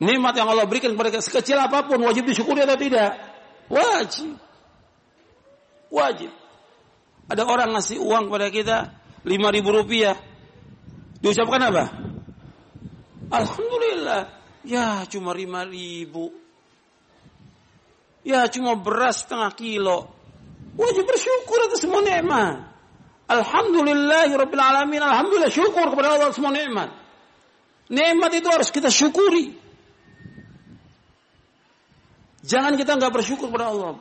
[0.00, 3.20] Nikmat yang Allah berikan kepada kita sekecil apa pun wajib disyukuri atau tidak?
[3.68, 4.32] Wajib.
[5.92, 6.32] Wajib.
[7.28, 8.76] Ada orang ngasih uang kepada kita
[9.28, 10.16] lima ribu rupiah.
[11.20, 12.09] Diucapkan apa?
[13.30, 14.22] Alhamdulillah.
[14.66, 16.34] Ya cuma lima ribu.
[18.26, 20.12] Ya cuma beras setengah kilo.
[20.76, 22.68] Wajib bersyukur atas semua nikmat.
[23.30, 25.00] Alhamdulillahirabbil alamin.
[25.00, 26.92] Alhamdulillah syukur kepada Allah semua nikmat.
[27.90, 29.56] Nikmat itu harus kita syukuri.
[32.40, 34.00] Jangan kita nggak bersyukur kepada Allah.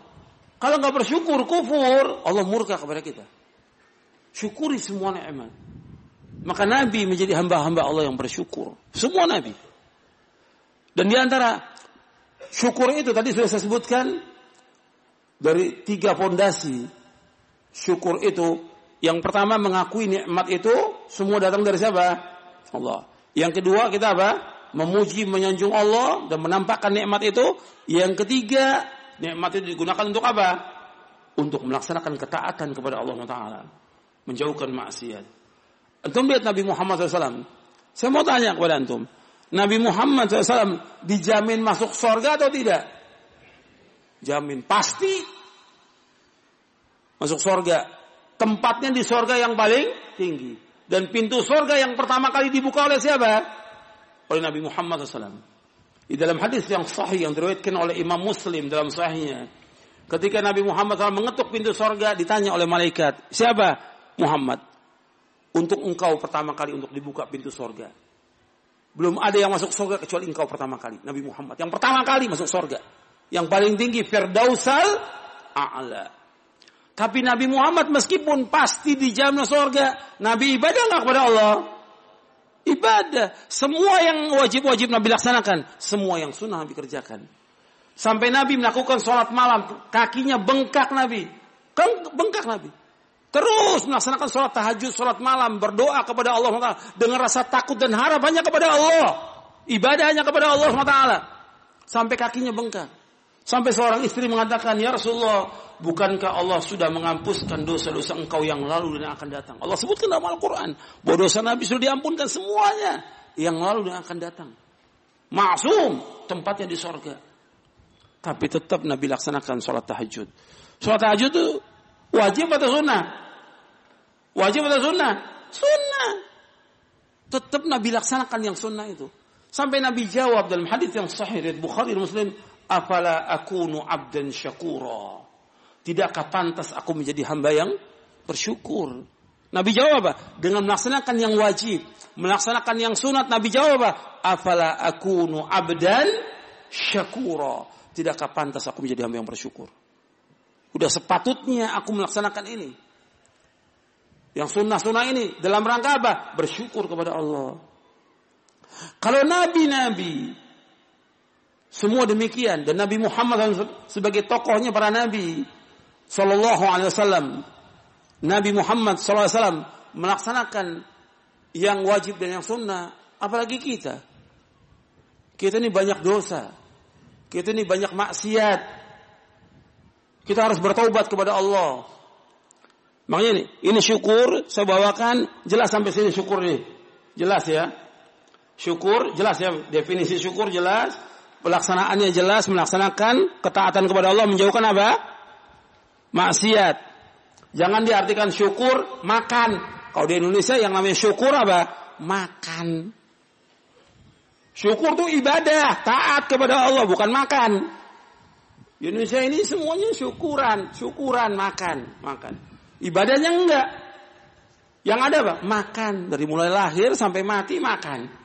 [0.59, 3.23] Kalau nggak bersyukur, kufur, Allah murka kepada kita.
[4.35, 5.51] Syukuri semua nikmat.
[6.39, 8.79] Maka Nabi menjadi hamba-hamba Allah yang bersyukur.
[8.95, 9.51] Semua Nabi.
[10.95, 11.59] Dan di antara
[12.49, 14.05] syukur itu tadi sudah saya sebutkan
[15.39, 16.87] dari tiga fondasi
[17.75, 18.67] syukur itu.
[18.99, 20.71] Yang pertama mengakui nikmat itu
[21.07, 22.19] semua datang dari siapa?
[22.75, 23.07] Allah.
[23.35, 24.29] Yang kedua kita apa?
[24.75, 27.55] Memuji, menyanjung Allah dan menampakkan nikmat itu.
[27.87, 28.85] Yang ketiga
[29.19, 30.49] Nikmat itu digunakan untuk apa?
[31.35, 33.61] Untuk melaksanakan ketaatan kepada Allah Taala,
[34.27, 35.38] menjauhkan maksiat.
[35.99, 37.43] Antum lihat Nabi Muhammad SAW.
[37.91, 39.03] Saya mau tanya kepada antum,
[39.49, 42.85] Nabi Muhammad SAW dijamin masuk surga atau tidak?
[44.21, 45.25] Jamin pasti
[47.17, 47.99] masuk surga.
[48.39, 50.55] Tempatnya di surga yang paling tinggi.
[50.89, 53.45] Dan pintu surga yang pertama kali dibuka oleh siapa?
[54.31, 55.37] Oleh Nabi Muhammad SAW.
[56.09, 59.45] Di dalam hadis yang sahih yang diriwayatkan oleh Imam Muslim dalam sahihnya.
[60.09, 63.77] Ketika Nabi Muhammad SAW mengetuk pintu sorga, ditanya oleh malaikat, siapa?
[64.17, 64.57] Muhammad.
[65.49, 67.89] Untuk engkau pertama kali untuk dibuka pintu sorga.
[68.93, 71.01] Belum ada yang masuk sorga kecuali engkau pertama kali.
[71.01, 71.57] Nabi Muhammad.
[71.57, 72.77] Yang pertama kali masuk sorga.
[73.29, 74.87] Yang paling tinggi Firdausal
[75.53, 76.05] A'la.
[76.93, 80.17] Tapi Nabi Muhammad meskipun pasti dijamin sorga.
[80.19, 81.53] Nabi ibadah nggak kepada Allah?
[82.67, 83.27] Ibadah.
[83.47, 85.79] Semua yang wajib-wajib Nabi laksanakan.
[85.79, 87.23] Semua yang sunnah Nabi kerjakan.
[87.95, 89.87] Sampai Nabi melakukan sholat malam.
[89.89, 91.23] Kakinya bengkak Nabi.
[92.13, 92.69] Bengkak Nabi.
[93.29, 95.61] Terus melaksanakan sholat tahajud, sholat malam.
[95.61, 96.97] Berdoa kepada Allah SWT.
[96.97, 99.09] Dengan rasa takut dan harapannya kepada Allah.
[99.69, 100.95] Ibadahnya kepada Allah SWT.
[101.85, 102.89] Sampai kakinya bengkak.
[103.45, 105.49] Sampai seorang istri mengatakan, Ya Rasulullah,
[105.81, 109.55] bukankah Allah sudah mengampuskan dosa-dosa engkau yang lalu dan akan datang?
[109.57, 113.01] Allah sebutkan dalam Al-Quran, bahwa dosa Nabi sudah diampunkan semuanya
[113.41, 114.49] yang lalu dan akan datang.
[115.33, 115.97] Maksum,
[116.29, 117.17] tempatnya di sorga.
[118.21, 120.27] Tapi tetap Nabi laksanakan sholat tahajud.
[120.77, 121.45] Sholat tahajud itu
[122.13, 123.01] wajib atau sunnah?
[124.37, 125.13] Wajib atau sunnah?
[125.49, 126.09] Sunnah.
[127.29, 129.05] Tetap Nabi laksanakan yang sunnah itu.
[129.49, 132.33] Sampai Nabi jawab dalam hadis yang sahih dari Bukhari Muslim,
[132.69, 135.25] afala akunu abdan syakura.
[135.81, 137.73] Tidakkah pantas aku menjadi hamba yang
[138.29, 139.01] bersyukur?
[139.49, 140.13] Nabi jawab apa?
[140.37, 141.81] Dengan melaksanakan yang wajib,
[142.13, 143.25] melaksanakan yang sunat.
[143.25, 143.91] Nabi jawab apa?
[144.21, 146.05] Afala akunu abdan
[146.69, 147.65] syakura.
[147.89, 149.65] Tidakkah pantas aku menjadi hamba yang bersyukur?
[150.73, 152.69] Udah sepatutnya aku melaksanakan ini.
[154.37, 156.13] Yang sunnah-sunnah ini dalam rangka apa?
[156.37, 157.57] Bersyukur kepada Allah.
[159.01, 160.31] Kalau nabi-nabi
[161.69, 163.53] semua demikian dan Nabi Muhammad
[163.85, 165.45] sebagai tokohnya para nabi
[166.09, 167.25] sallallahu alaihi wasallam
[168.25, 169.59] Nabi Muhammad sallallahu alaihi wasallam
[169.93, 170.67] melaksanakan
[171.53, 172.89] yang wajib dan yang sunnah
[173.21, 174.01] apalagi kita
[175.37, 176.49] kita ini banyak dosa
[177.29, 178.78] kita ini banyak maksiat
[180.25, 181.85] kita harus bertobat kepada Allah
[183.05, 186.63] makanya ini ini syukur saya bawakan jelas sampai sini syukur nih
[187.15, 187.71] jelas ya
[188.59, 194.99] syukur jelas ya definisi syukur jelas Pelaksanaannya jelas melaksanakan ketaatan kepada Allah menjauhkan apa?
[196.11, 196.75] Maksiat.
[197.55, 199.55] Jangan diartikan syukur makan.
[199.95, 201.59] Kalau di Indonesia yang namanya syukur apa?
[202.03, 202.91] Makan.
[204.51, 207.51] Syukur itu ibadah, taat kepada Allah bukan makan.
[208.79, 212.33] Indonesia ini semuanya syukuran, syukuran makan, makan.
[212.79, 213.67] Ibadahnya enggak.
[214.87, 215.35] Yang ada apa?
[215.43, 218.19] Makan dari mulai lahir sampai mati makan.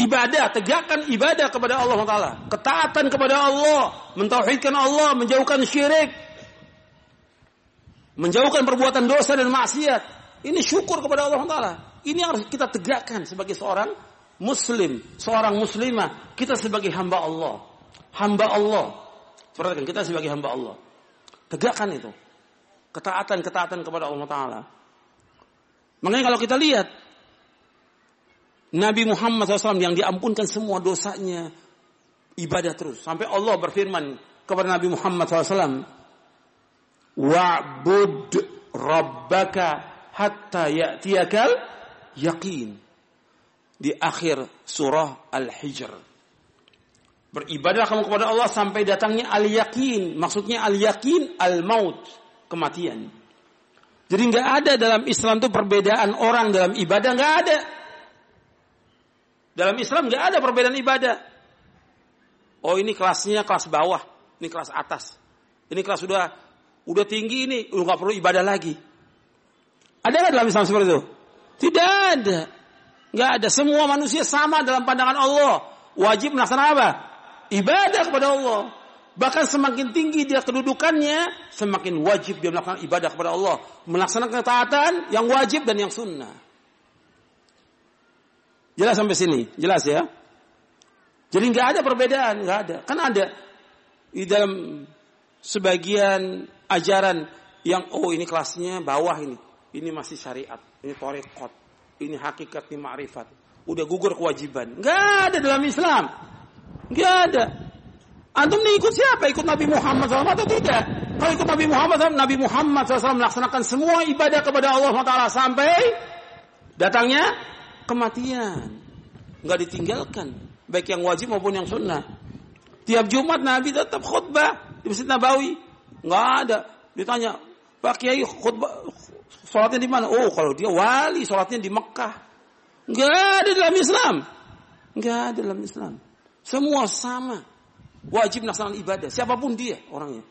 [0.00, 6.10] ibadah, tegakkan ibadah kepada Allah Taala, ketaatan kepada Allah, mentauhidkan Allah, menjauhkan syirik,
[8.16, 10.02] menjauhkan perbuatan dosa dan maksiat.
[10.46, 11.72] Ini syukur kepada Allah Taala.
[12.00, 13.92] Ini harus kita tegakkan sebagai seorang
[14.40, 16.34] Muslim, seorang Muslimah.
[16.34, 17.60] Kita sebagai hamba Allah,
[18.16, 18.86] hamba Allah.
[19.52, 20.74] Perhatikan kita sebagai hamba Allah.
[21.52, 22.10] Tegakkan itu,
[22.96, 24.60] ketaatan ketaatan kepada Allah Taala.
[26.00, 26.88] Makanya kalau kita lihat
[28.72, 31.50] Nabi Muhammad SAW yang diampunkan semua dosanya
[32.38, 35.84] ibadah terus sampai Allah berfirman kepada Nabi Muhammad SAW
[37.18, 38.32] wa'bud
[38.72, 39.68] rabbaka
[40.14, 41.50] hatta ya'tiyakal
[42.14, 42.78] yakin
[43.80, 45.92] di akhir surah Al-Hijr
[47.30, 52.04] beribadah kamu kepada Allah sampai datangnya al-yakin maksudnya al-yakin al-maut
[52.52, 53.08] kematian
[54.10, 57.58] jadi nggak ada dalam Islam itu perbedaan orang dalam ibadah nggak ada
[59.60, 61.16] dalam Islam nggak ada perbedaan ibadah.
[62.64, 64.00] Oh ini kelasnya kelas bawah,
[64.40, 65.16] ini kelas atas.
[65.68, 66.32] Ini kelas sudah
[66.88, 68.72] udah tinggi ini, lu nggak perlu ibadah lagi.
[70.00, 71.00] Ada nggak dalam Islam seperti itu?
[71.60, 72.40] Tidak ada.
[73.10, 73.48] Nggak ada.
[73.50, 75.54] Semua manusia sama dalam pandangan Allah.
[75.98, 76.88] Wajib melaksanakan apa?
[77.50, 78.60] Ibadah kepada Allah.
[79.18, 83.58] Bahkan semakin tinggi dia kedudukannya, semakin wajib dia melakukan ibadah kepada Allah.
[83.84, 86.30] Melaksanakan ketaatan yang wajib dan yang sunnah.
[88.78, 90.06] Jelas sampai sini, jelas ya.
[91.30, 92.76] Jadi nggak ada perbedaan, nggak ada.
[92.86, 93.34] Kan ada
[94.10, 94.82] di dalam
[95.42, 97.28] sebagian ajaran
[97.66, 99.36] yang oh ini kelasnya bawah ini,
[99.76, 101.52] ini masih syariat, ini torekot,
[102.00, 103.28] ini hakikat, ini ma'rifat.
[103.68, 104.80] Udah gugur kewajiban.
[104.80, 106.04] Nggak ada dalam Islam.
[106.88, 107.44] Nggak ada.
[108.32, 109.28] Antum nih ikut siapa?
[109.28, 110.82] Ikut Nabi Muhammad SAW atau tidak?
[111.20, 115.76] Kalau ikut Nabi Muhammad SAW, Nabi Muhammad SAW melaksanakan semua ibadah kepada Allah SWT sampai
[116.80, 117.36] datangnya
[117.84, 118.80] kematian.
[119.44, 120.32] Nggak ditinggalkan.
[120.70, 122.06] Baik yang wajib maupun yang sunnah.
[122.88, 125.58] Tiap Jumat Nabi tetap khutbah di Masjid Nabawi.
[126.00, 126.58] Nggak ada.
[126.96, 127.36] Ditanya,
[127.84, 128.88] Pak Kiai khutbah
[129.50, 130.06] sholatnya di mana?
[130.06, 132.14] Oh, kalau dia wali sholatnya di Mekah.
[132.86, 134.14] Nggak ada dalam Islam.
[134.94, 135.92] Nggak ada dalam Islam.
[136.46, 137.42] Semua sama.
[138.08, 139.08] Wajib melaksanakan ibadah.
[139.12, 140.24] Siapa pun dia orangnya.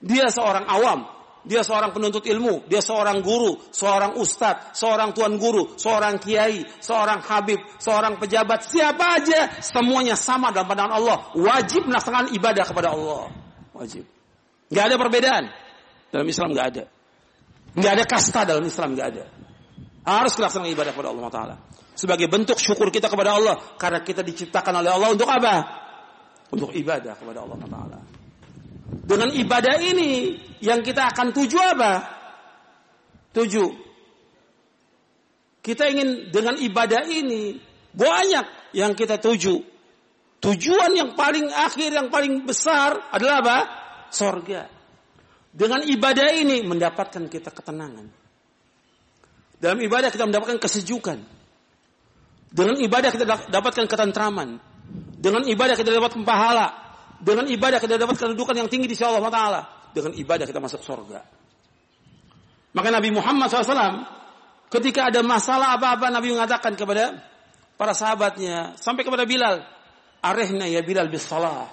[0.00, 1.16] Dia seorang awam.
[1.46, 7.22] Dia seorang penuntut ilmu, dia seorang guru, seorang ustadz, seorang tuan guru, seorang kiai, seorang
[7.22, 11.30] habib, seorang pejabat, siapa aja, semuanya sama dalam pandangan Allah.
[11.38, 13.30] Wajib melaksanakan ibadah kepada Allah.
[13.78, 14.02] Wajib.
[14.74, 15.44] Gak ada perbedaan.
[16.10, 16.84] Dalam Islam gak ada.
[17.76, 19.24] Gak ada kasta dalam Islam gak ada.
[20.06, 21.56] Harus melaksanakan ibadah kepada Allah Taala.
[21.96, 25.54] Sebagai bentuk syukur kita kepada Allah karena kita diciptakan oleh Allah untuk apa?
[26.52, 27.98] Untuk ibadah kepada Allah Taala.
[28.86, 31.92] Dengan ibadah ini yang kita akan tuju apa?
[33.34, 33.64] Tuju.
[35.60, 37.58] Kita ingin dengan ibadah ini
[37.90, 39.58] banyak yang kita tuju.
[40.38, 43.58] Tujuan yang paling akhir, yang paling besar adalah apa?
[44.14, 44.75] Sorga.
[45.56, 48.04] Dengan ibadah ini mendapatkan kita ketenangan.
[49.56, 51.18] Dalam ibadah kita mendapatkan kesejukan.
[52.52, 54.60] Dengan ibadah kita dapatkan ketentraman.
[55.16, 56.68] Dengan ibadah kita dapatkan pahala.
[57.24, 59.60] Dengan ibadah kita dapatkan kedudukan yang tinggi di sisi Allah Taala.
[59.96, 61.24] Dengan ibadah kita masuk sorga.
[62.76, 64.04] Maka Nabi Muhammad SAW
[64.68, 67.16] ketika ada masalah apa-apa Nabi mengatakan kepada
[67.80, 69.64] para sahabatnya sampai kepada Bilal,
[70.20, 71.72] arehna ya Bilal bis salah.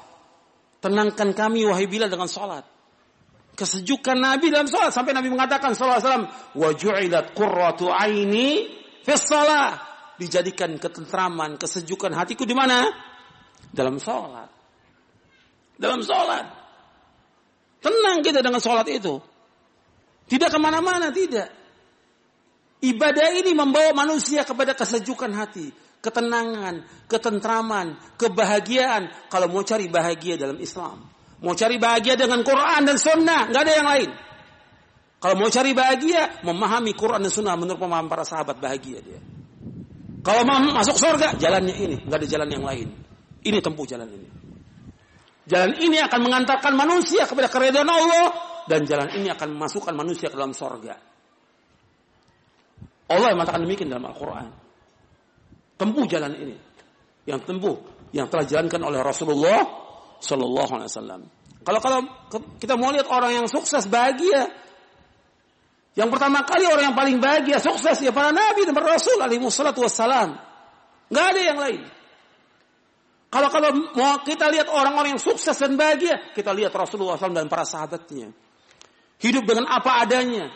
[0.79, 2.72] Tenangkan kami wahai Bilal dengan salat.
[3.53, 6.27] Kesejukan Nabi dalam salat sampai Nabi mengatakan sallallahu alaihi wasallam
[6.57, 8.49] wa aini
[9.05, 9.13] fi.
[10.13, 12.85] Dijadikan ketentraman, kesejukan hatiku di mana?
[13.73, 14.45] Dalam salat.
[15.73, 16.45] Dalam salat.
[17.81, 19.17] Tenang kita dengan salat itu.
[20.29, 21.49] Tidak ke mana-mana, tidak.
[22.83, 29.09] Ibadah ini membawa manusia kepada kesejukan hati, ketenangan, ketentraman, kebahagiaan.
[29.27, 31.03] Kalau mau cari bahagia dalam Islam.
[31.43, 34.09] Mau cari bahagia dengan Quran dan Sunnah, nggak ada yang lain.
[35.19, 39.19] Kalau mau cari bahagia, memahami Quran dan Sunnah menurut pemahaman para sahabat bahagia dia.
[40.23, 42.87] Kalau mau masuk surga, jalannya ini, nggak ada jalan yang lain.
[43.43, 44.29] Ini tempuh jalan ini.
[45.43, 48.31] Jalan ini akan mengantarkan manusia kepada keredaan Allah
[48.71, 50.95] dan jalan ini akan memasukkan manusia ke dalam sorga.
[53.11, 54.47] Allah yang mengatakan demikian dalam Al-Quran.
[55.75, 56.55] Tempuh jalan ini.
[57.27, 57.75] Yang tempuh.
[58.15, 59.82] Yang telah dijalankan oleh Rasulullah
[60.23, 61.21] Sallallahu Alaihi Wasallam.
[61.63, 61.99] Kalau kalau
[62.59, 64.51] kita mau lihat orang yang sukses bahagia,
[65.93, 69.43] yang pertama kali orang yang paling bahagia sukses ya para nabi dan para rasul alaihi
[69.43, 70.35] wassalam.
[71.13, 71.81] Nggak ada yang lain.
[73.29, 77.49] Kalau kalau mau kita lihat orang-orang yang sukses dan bahagia, kita lihat Rasulullah SAW dan
[77.49, 78.29] para sahabatnya.
[79.17, 80.53] Hidup dengan apa adanya.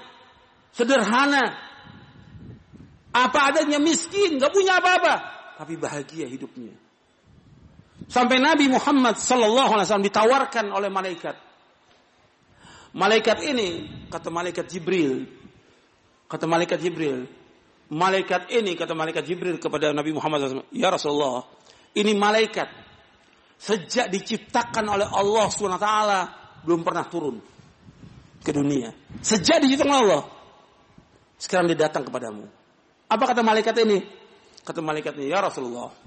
[0.78, 1.57] Sederhana.
[3.18, 4.38] Apa adanya miskin.
[4.38, 5.13] Gak punya apa-apa.
[5.57, 6.78] Tapi bahagia hidupnya.
[8.08, 11.36] Sampai Nabi Muhammad Sallallahu Alaihi Wasallam ditawarkan oleh malaikat.
[12.95, 13.70] Malaikat ini,
[14.08, 15.28] kata malaikat Jibril.
[16.32, 17.28] Kata malaikat Jibril.
[17.91, 20.72] Malaikat ini, kata malaikat Jibril kepada Nabi Muhammad SAW.
[20.72, 21.43] Ya Rasulullah,
[21.95, 22.72] ini malaikat.
[23.60, 25.89] Sejak diciptakan oleh Allah SWT
[26.64, 27.41] belum pernah turun
[28.39, 28.95] ke dunia.
[29.20, 30.24] Sejak diciptakan Allah.
[31.36, 32.47] Sekarang dia datang kepadamu.
[33.08, 33.99] Apa kata malaikat ini?
[34.64, 36.07] Kata malaikat ini, ya Rasulullah.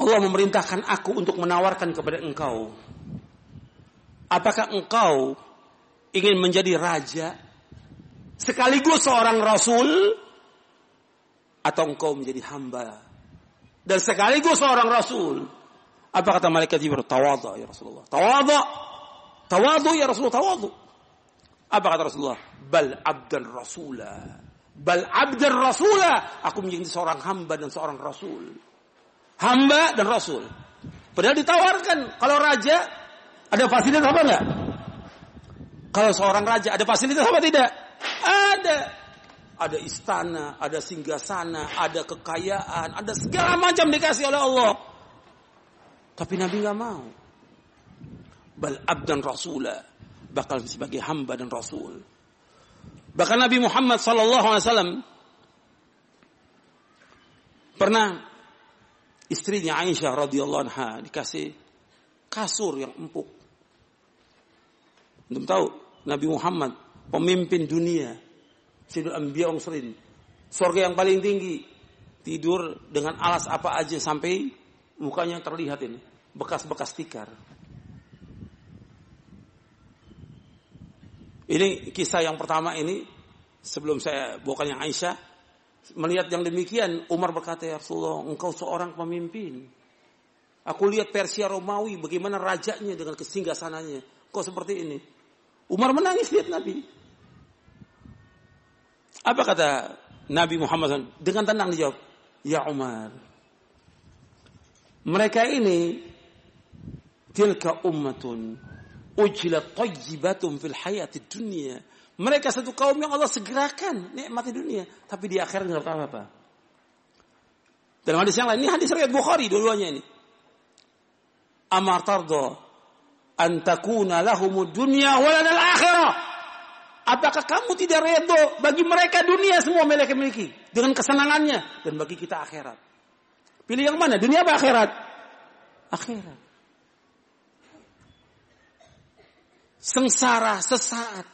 [0.00, 2.72] Allah memerintahkan aku untuk menawarkan kepada engkau.
[4.32, 5.36] Apakah engkau
[6.16, 7.36] ingin menjadi raja
[8.40, 10.16] sekaligus seorang rasul
[11.62, 13.04] atau engkau menjadi hamba
[13.84, 15.44] dan sekaligus seorang rasul?
[16.12, 17.08] Apa kata malaikat Jibril?
[17.08, 18.04] Tawadha ya Rasulullah.
[18.04, 18.60] Tawadha
[19.52, 20.68] Tawadu ya Rasulullah, tawadu.
[21.68, 22.40] Apa kata Rasulullah?
[22.72, 24.40] Bal abdan rasula.
[24.72, 26.40] Bal abdan rasula.
[26.40, 28.56] Aku menjadi seorang hamba dan seorang rasul.
[29.42, 30.46] Hamba dan rasul.
[31.12, 31.98] Padahal ditawarkan.
[32.16, 32.76] Kalau raja,
[33.50, 34.42] ada fasilitas apa enggak?
[35.92, 37.68] Kalau seorang raja, ada fasilitas apa tidak?
[38.22, 38.78] Ada.
[39.58, 44.72] Ada istana, ada singgasana, ada kekayaan, ada segala macam dikasih oleh Allah.
[46.14, 47.02] Tapi Nabi nggak mau
[48.62, 49.74] bal abdan rasula
[50.30, 51.98] bakal sebagai hamba dan rasul
[53.12, 54.90] bahkan Nabi Muhammad sallallahu alaihi wasallam
[57.74, 58.22] pernah
[59.32, 61.56] istrinya Aisyah radhiyallahu anha dikasih
[62.28, 63.24] kasur yang empuk.
[65.32, 65.64] Belum tahu
[66.04, 66.72] Nabi Muhammad
[67.08, 68.12] pemimpin dunia
[68.84, 69.96] Sayyidul Anbiya Umsrin
[70.52, 71.64] surga yang paling tinggi
[72.20, 74.52] tidur dengan alas apa aja sampai
[75.00, 75.96] mukanya terlihat ini
[76.36, 77.32] bekas-bekas tikar.
[81.48, 83.04] Ini kisah yang pertama ini
[83.60, 85.31] sebelum saya bawakan yang Aisyah
[85.98, 89.66] melihat yang demikian Umar berkata ya Rasulullah engkau seorang pemimpin.
[90.62, 93.98] Aku lihat Persia Romawi bagaimana rajanya dengan kesinggasananya.
[94.30, 94.98] Kok seperti ini?
[95.74, 96.78] Umar menangis lihat Nabi.
[99.26, 99.68] Apa kata
[100.30, 101.18] Nabi Muhammad?
[101.18, 101.96] Dengan tenang dijawab,
[102.46, 103.10] Ya Umar.
[105.02, 105.98] Mereka ini
[107.34, 108.54] tilka ummatun
[109.12, 111.76] Ujilat tayyibatum fil hayati dunia.
[112.20, 114.84] Mereka satu kaum yang Allah segerakan nikmati dunia.
[114.84, 116.22] Tapi di akhirat nggak tahu apa.
[118.02, 120.02] Dalam hadis yang lain, ini hadis riwayat Bukhari dua-duanya ini.
[121.72, 122.58] Amar tardo
[123.40, 126.14] antakuna lahumud dunya walanal akhirah.
[127.02, 132.44] Apakah kamu tidak redo bagi mereka dunia semua mereka miliki dengan kesenangannya dan bagi kita
[132.44, 132.78] akhirat?
[133.66, 134.20] Pilih yang mana?
[134.20, 134.90] Dunia apa akhirat?
[135.90, 136.42] Akhirat.
[139.82, 141.26] sengsara sesaat.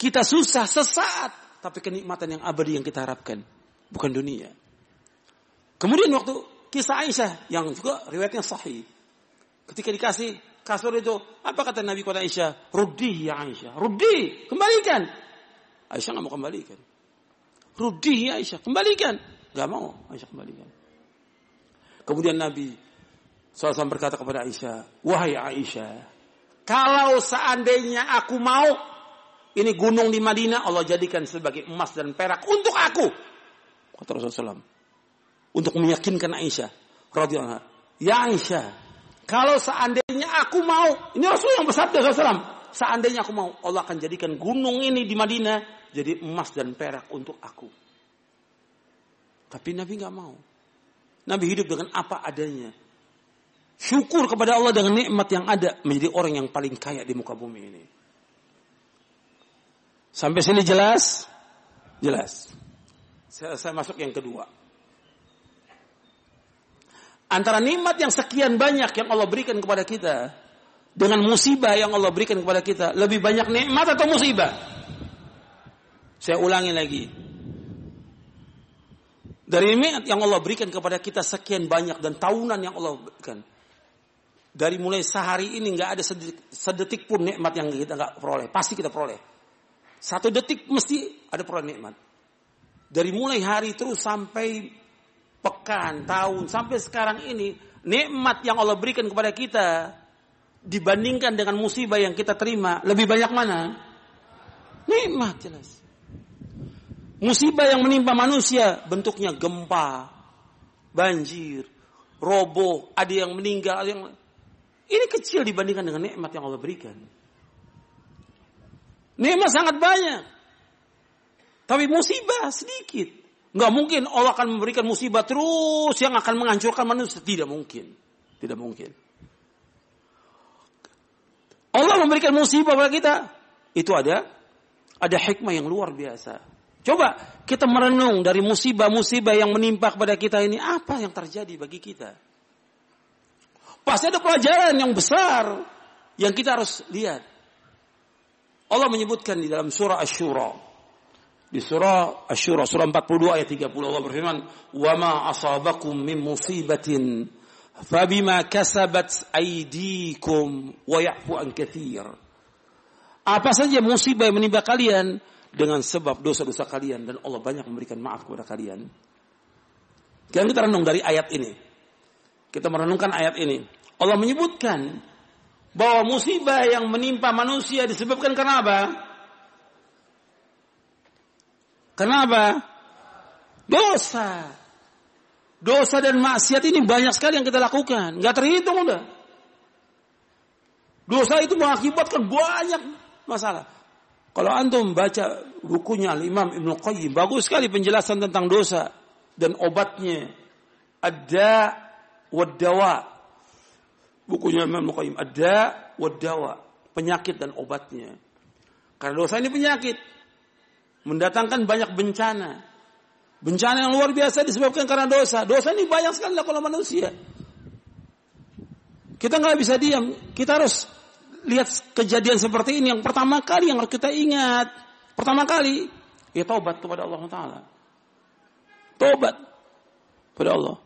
[0.00, 1.60] Kita susah sesaat.
[1.60, 3.44] Tapi kenikmatan yang abadi yang kita harapkan.
[3.92, 4.48] Bukan dunia.
[5.76, 6.40] Kemudian waktu
[6.72, 8.80] kisah Aisyah yang juga riwayatnya sahih.
[9.68, 11.12] Ketika dikasih kasur itu,
[11.44, 12.72] apa kata Nabi kepada Aisyah?
[12.72, 15.04] Rudi ya Aisyah, rudi, kembalikan.
[15.92, 16.78] Aisyah nggak mau kembalikan.
[17.76, 19.14] Rudi ya Aisyah, kembalikan.
[19.50, 20.68] Gak mau Aisyah kembalikan.
[22.06, 22.70] Kemudian Nabi
[23.50, 26.06] SAW berkata kepada Aisyah, Wahai Aisyah,
[26.62, 28.68] kalau seandainya aku mau,
[29.58, 33.06] ini gunung di Madinah Allah jadikan sebagai emas dan perak untuk aku.
[33.98, 34.58] Kata Rasulullah.
[35.50, 36.70] Untuk meyakinkan Aisyah.
[37.10, 37.66] Radiyallahu
[38.00, 38.66] Ya Aisyah,
[39.26, 40.88] kalau seandainya aku mau,
[41.18, 45.90] ini Rasul yang bersabda Rasulullah Seandainya aku mau, Allah akan jadikan gunung ini di Madinah
[45.90, 47.66] jadi emas dan perak untuk aku.
[49.50, 50.34] Tapi Nabi nggak mau.
[51.26, 52.70] Nabi hidup dengan apa adanya.
[53.74, 57.60] Syukur kepada Allah dengan nikmat yang ada menjadi orang yang paling kaya di muka bumi
[57.60, 57.84] ini.
[60.10, 61.26] Sampai sini jelas?
[62.02, 62.50] Jelas.
[63.30, 64.46] Saya, saya masuk yang kedua.
[67.30, 70.34] Antara nikmat yang sekian banyak yang Allah berikan kepada kita
[70.90, 74.50] dengan musibah yang Allah berikan kepada kita, lebih banyak nikmat atau musibah?
[76.18, 77.06] Saya ulangi lagi.
[79.50, 83.38] Dari nikmat yang Allah berikan kepada kita sekian banyak dan tahunan yang Allah berikan.
[84.50, 86.02] Dari mulai sehari ini nggak ada
[86.50, 88.50] sedetik, pun nikmat yang kita nggak peroleh.
[88.50, 89.18] Pasti kita peroleh.
[90.00, 91.94] Satu detik mesti ada peroleh nikmat.
[92.90, 94.72] Dari mulai hari terus sampai
[95.44, 99.68] pekan, tahun, sampai sekarang ini, nikmat yang Allah berikan kepada kita
[100.64, 103.76] dibandingkan dengan musibah yang kita terima, lebih banyak mana?
[104.88, 105.68] Nikmat jelas.
[107.20, 110.08] Musibah yang menimpa manusia bentuknya gempa,
[110.96, 111.68] banjir,
[112.16, 114.02] roboh, ada yang meninggal, ada yang
[114.90, 116.96] ini kecil dibandingkan dengan nikmat yang Allah berikan.
[119.20, 120.22] Nikmat sangat banyak.
[121.68, 123.12] Tapi musibah sedikit.
[123.52, 127.20] Nggak mungkin Allah akan memberikan musibah terus yang akan menghancurkan manusia.
[127.20, 127.92] Tidak mungkin.
[128.40, 128.90] Tidak mungkin.
[131.70, 133.14] Allah memberikan musibah kepada kita.
[133.76, 134.26] Itu ada
[135.00, 136.40] ada hikmah yang luar biasa.
[136.80, 142.16] Coba kita merenung dari musibah-musibah yang menimpa kepada kita ini apa yang terjadi bagi kita.
[143.84, 145.60] Pasti ada pelajaran yang besar
[146.20, 147.20] yang kita harus lihat.
[148.70, 150.50] Allah menyebutkan di dalam surah Asy-Syura.
[151.50, 154.36] Di surah Asy-Syura surah 42 ayat 30 Allah berfirman,
[154.78, 157.26] "Wa ma asabakum min musibatin
[157.90, 162.06] fabima kasabat aydikum wa ya'fu an katsir."
[163.26, 165.18] Apa saja musibah yang menimpa kalian
[165.50, 168.86] dengan sebab dosa-dosa kalian dan Allah banyak memberikan maaf kepada kalian.
[170.30, 171.50] Kita kita renung dari ayat ini.
[172.54, 173.66] Kita merenungkan ayat ini.
[173.98, 175.02] Allah menyebutkan
[175.70, 178.78] bahwa musibah yang menimpa manusia disebabkan karena apa?
[181.94, 182.64] Kenapa?
[183.68, 184.48] Dosa.
[185.60, 188.18] Dosa dan maksiat ini banyak sekali yang kita lakukan.
[188.18, 189.02] Nggak terhitung udah.
[191.04, 192.82] Dosa itu mengakibatkan banyak
[193.28, 193.68] masalah.
[194.30, 198.94] Kalau antum baca bukunya Imam Ibn Qayyim, bagus sekali penjelasan tentang dosa
[199.34, 200.30] dan obatnya.
[201.02, 201.76] Ada
[202.32, 203.19] wadawa.
[204.30, 205.16] Bukunya Imam Ibn Qayyim.
[205.18, 205.54] Ada
[205.98, 206.62] wadawa.
[206.94, 208.14] Penyakit dan obatnya.
[209.02, 209.98] Karena dosa ini penyakit.
[211.02, 212.62] Mendatangkan banyak bencana.
[213.42, 215.42] Bencana yang luar biasa disebabkan karena dosa.
[215.42, 217.10] Dosa ini banyak sekali kalau manusia.
[219.18, 220.14] Kita nggak bisa diam.
[220.30, 220.86] Kita harus
[221.48, 221.66] lihat
[221.98, 222.94] kejadian seperti ini.
[222.94, 224.70] Yang pertama kali yang harus kita ingat.
[225.18, 225.90] Pertama kali.
[226.30, 227.58] Ya taubat kepada Allah Ta'ala.
[228.94, 229.34] Taubat
[230.36, 230.76] kepada Allah.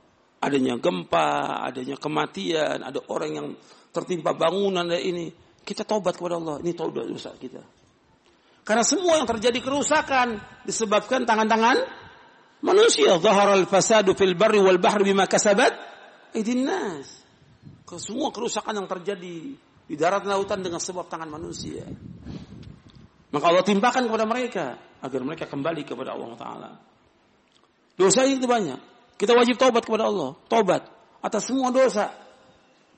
[0.45, 3.49] Adanya gempa, adanya kematian, ada orang yang
[3.89, 5.33] tertimpa bangunan dan ini.
[5.65, 6.61] Kita taubat kepada Allah.
[6.61, 7.65] Ini taubat dosa kita.
[8.65, 11.81] Karena semua yang terjadi kerusakan disebabkan tangan-tangan
[12.61, 13.17] manusia.
[13.21, 15.73] Zahar al-fasadu fil barri wal bahri bima kasabat
[16.37, 17.25] idin nas.
[17.95, 19.37] Semua kerusakan yang terjadi
[19.85, 21.85] di darat lautan dengan sebab tangan manusia.
[23.31, 24.67] Maka Allah timpakan kepada mereka
[25.05, 26.71] agar mereka kembali kepada Allah Taala.
[27.95, 28.94] Dosa itu banyak.
[29.15, 30.35] Kita wajib taubat kepada Allah.
[30.51, 30.83] Taubat
[31.23, 32.11] atas semua dosa.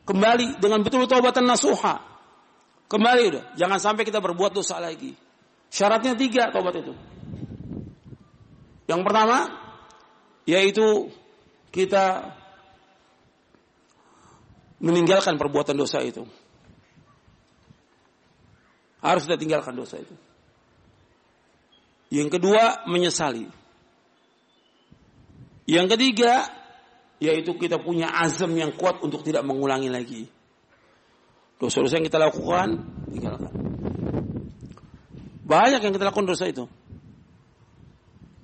[0.07, 2.03] Kembali dengan betul taubatan nasuha.
[2.87, 3.45] Kembali udah.
[3.59, 5.13] Jangan sampai kita berbuat dosa lagi.
[5.71, 6.95] Syaratnya tiga tobat itu.
[8.87, 9.39] Yang pertama,
[10.47, 11.11] yaitu
[11.75, 12.33] kita
[14.79, 16.23] meninggalkan perbuatan dosa itu.
[19.03, 20.15] Harus kita tinggalkan dosa itu.
[22.15, 23.51] Yang kedua, menyesali.
[25.67, 26.47] Yang ketiga,
[27.19, 30.23] yaitu kita punya azam yang kuat untuk tidak mengulangi lagi.
[31.59, 32.69] Dosa-dosa yang kita lakukan,
[33.11, 33.53] tinggalkan.
[35.47, 36.67] Banyak yang kita lakukan dosa itu.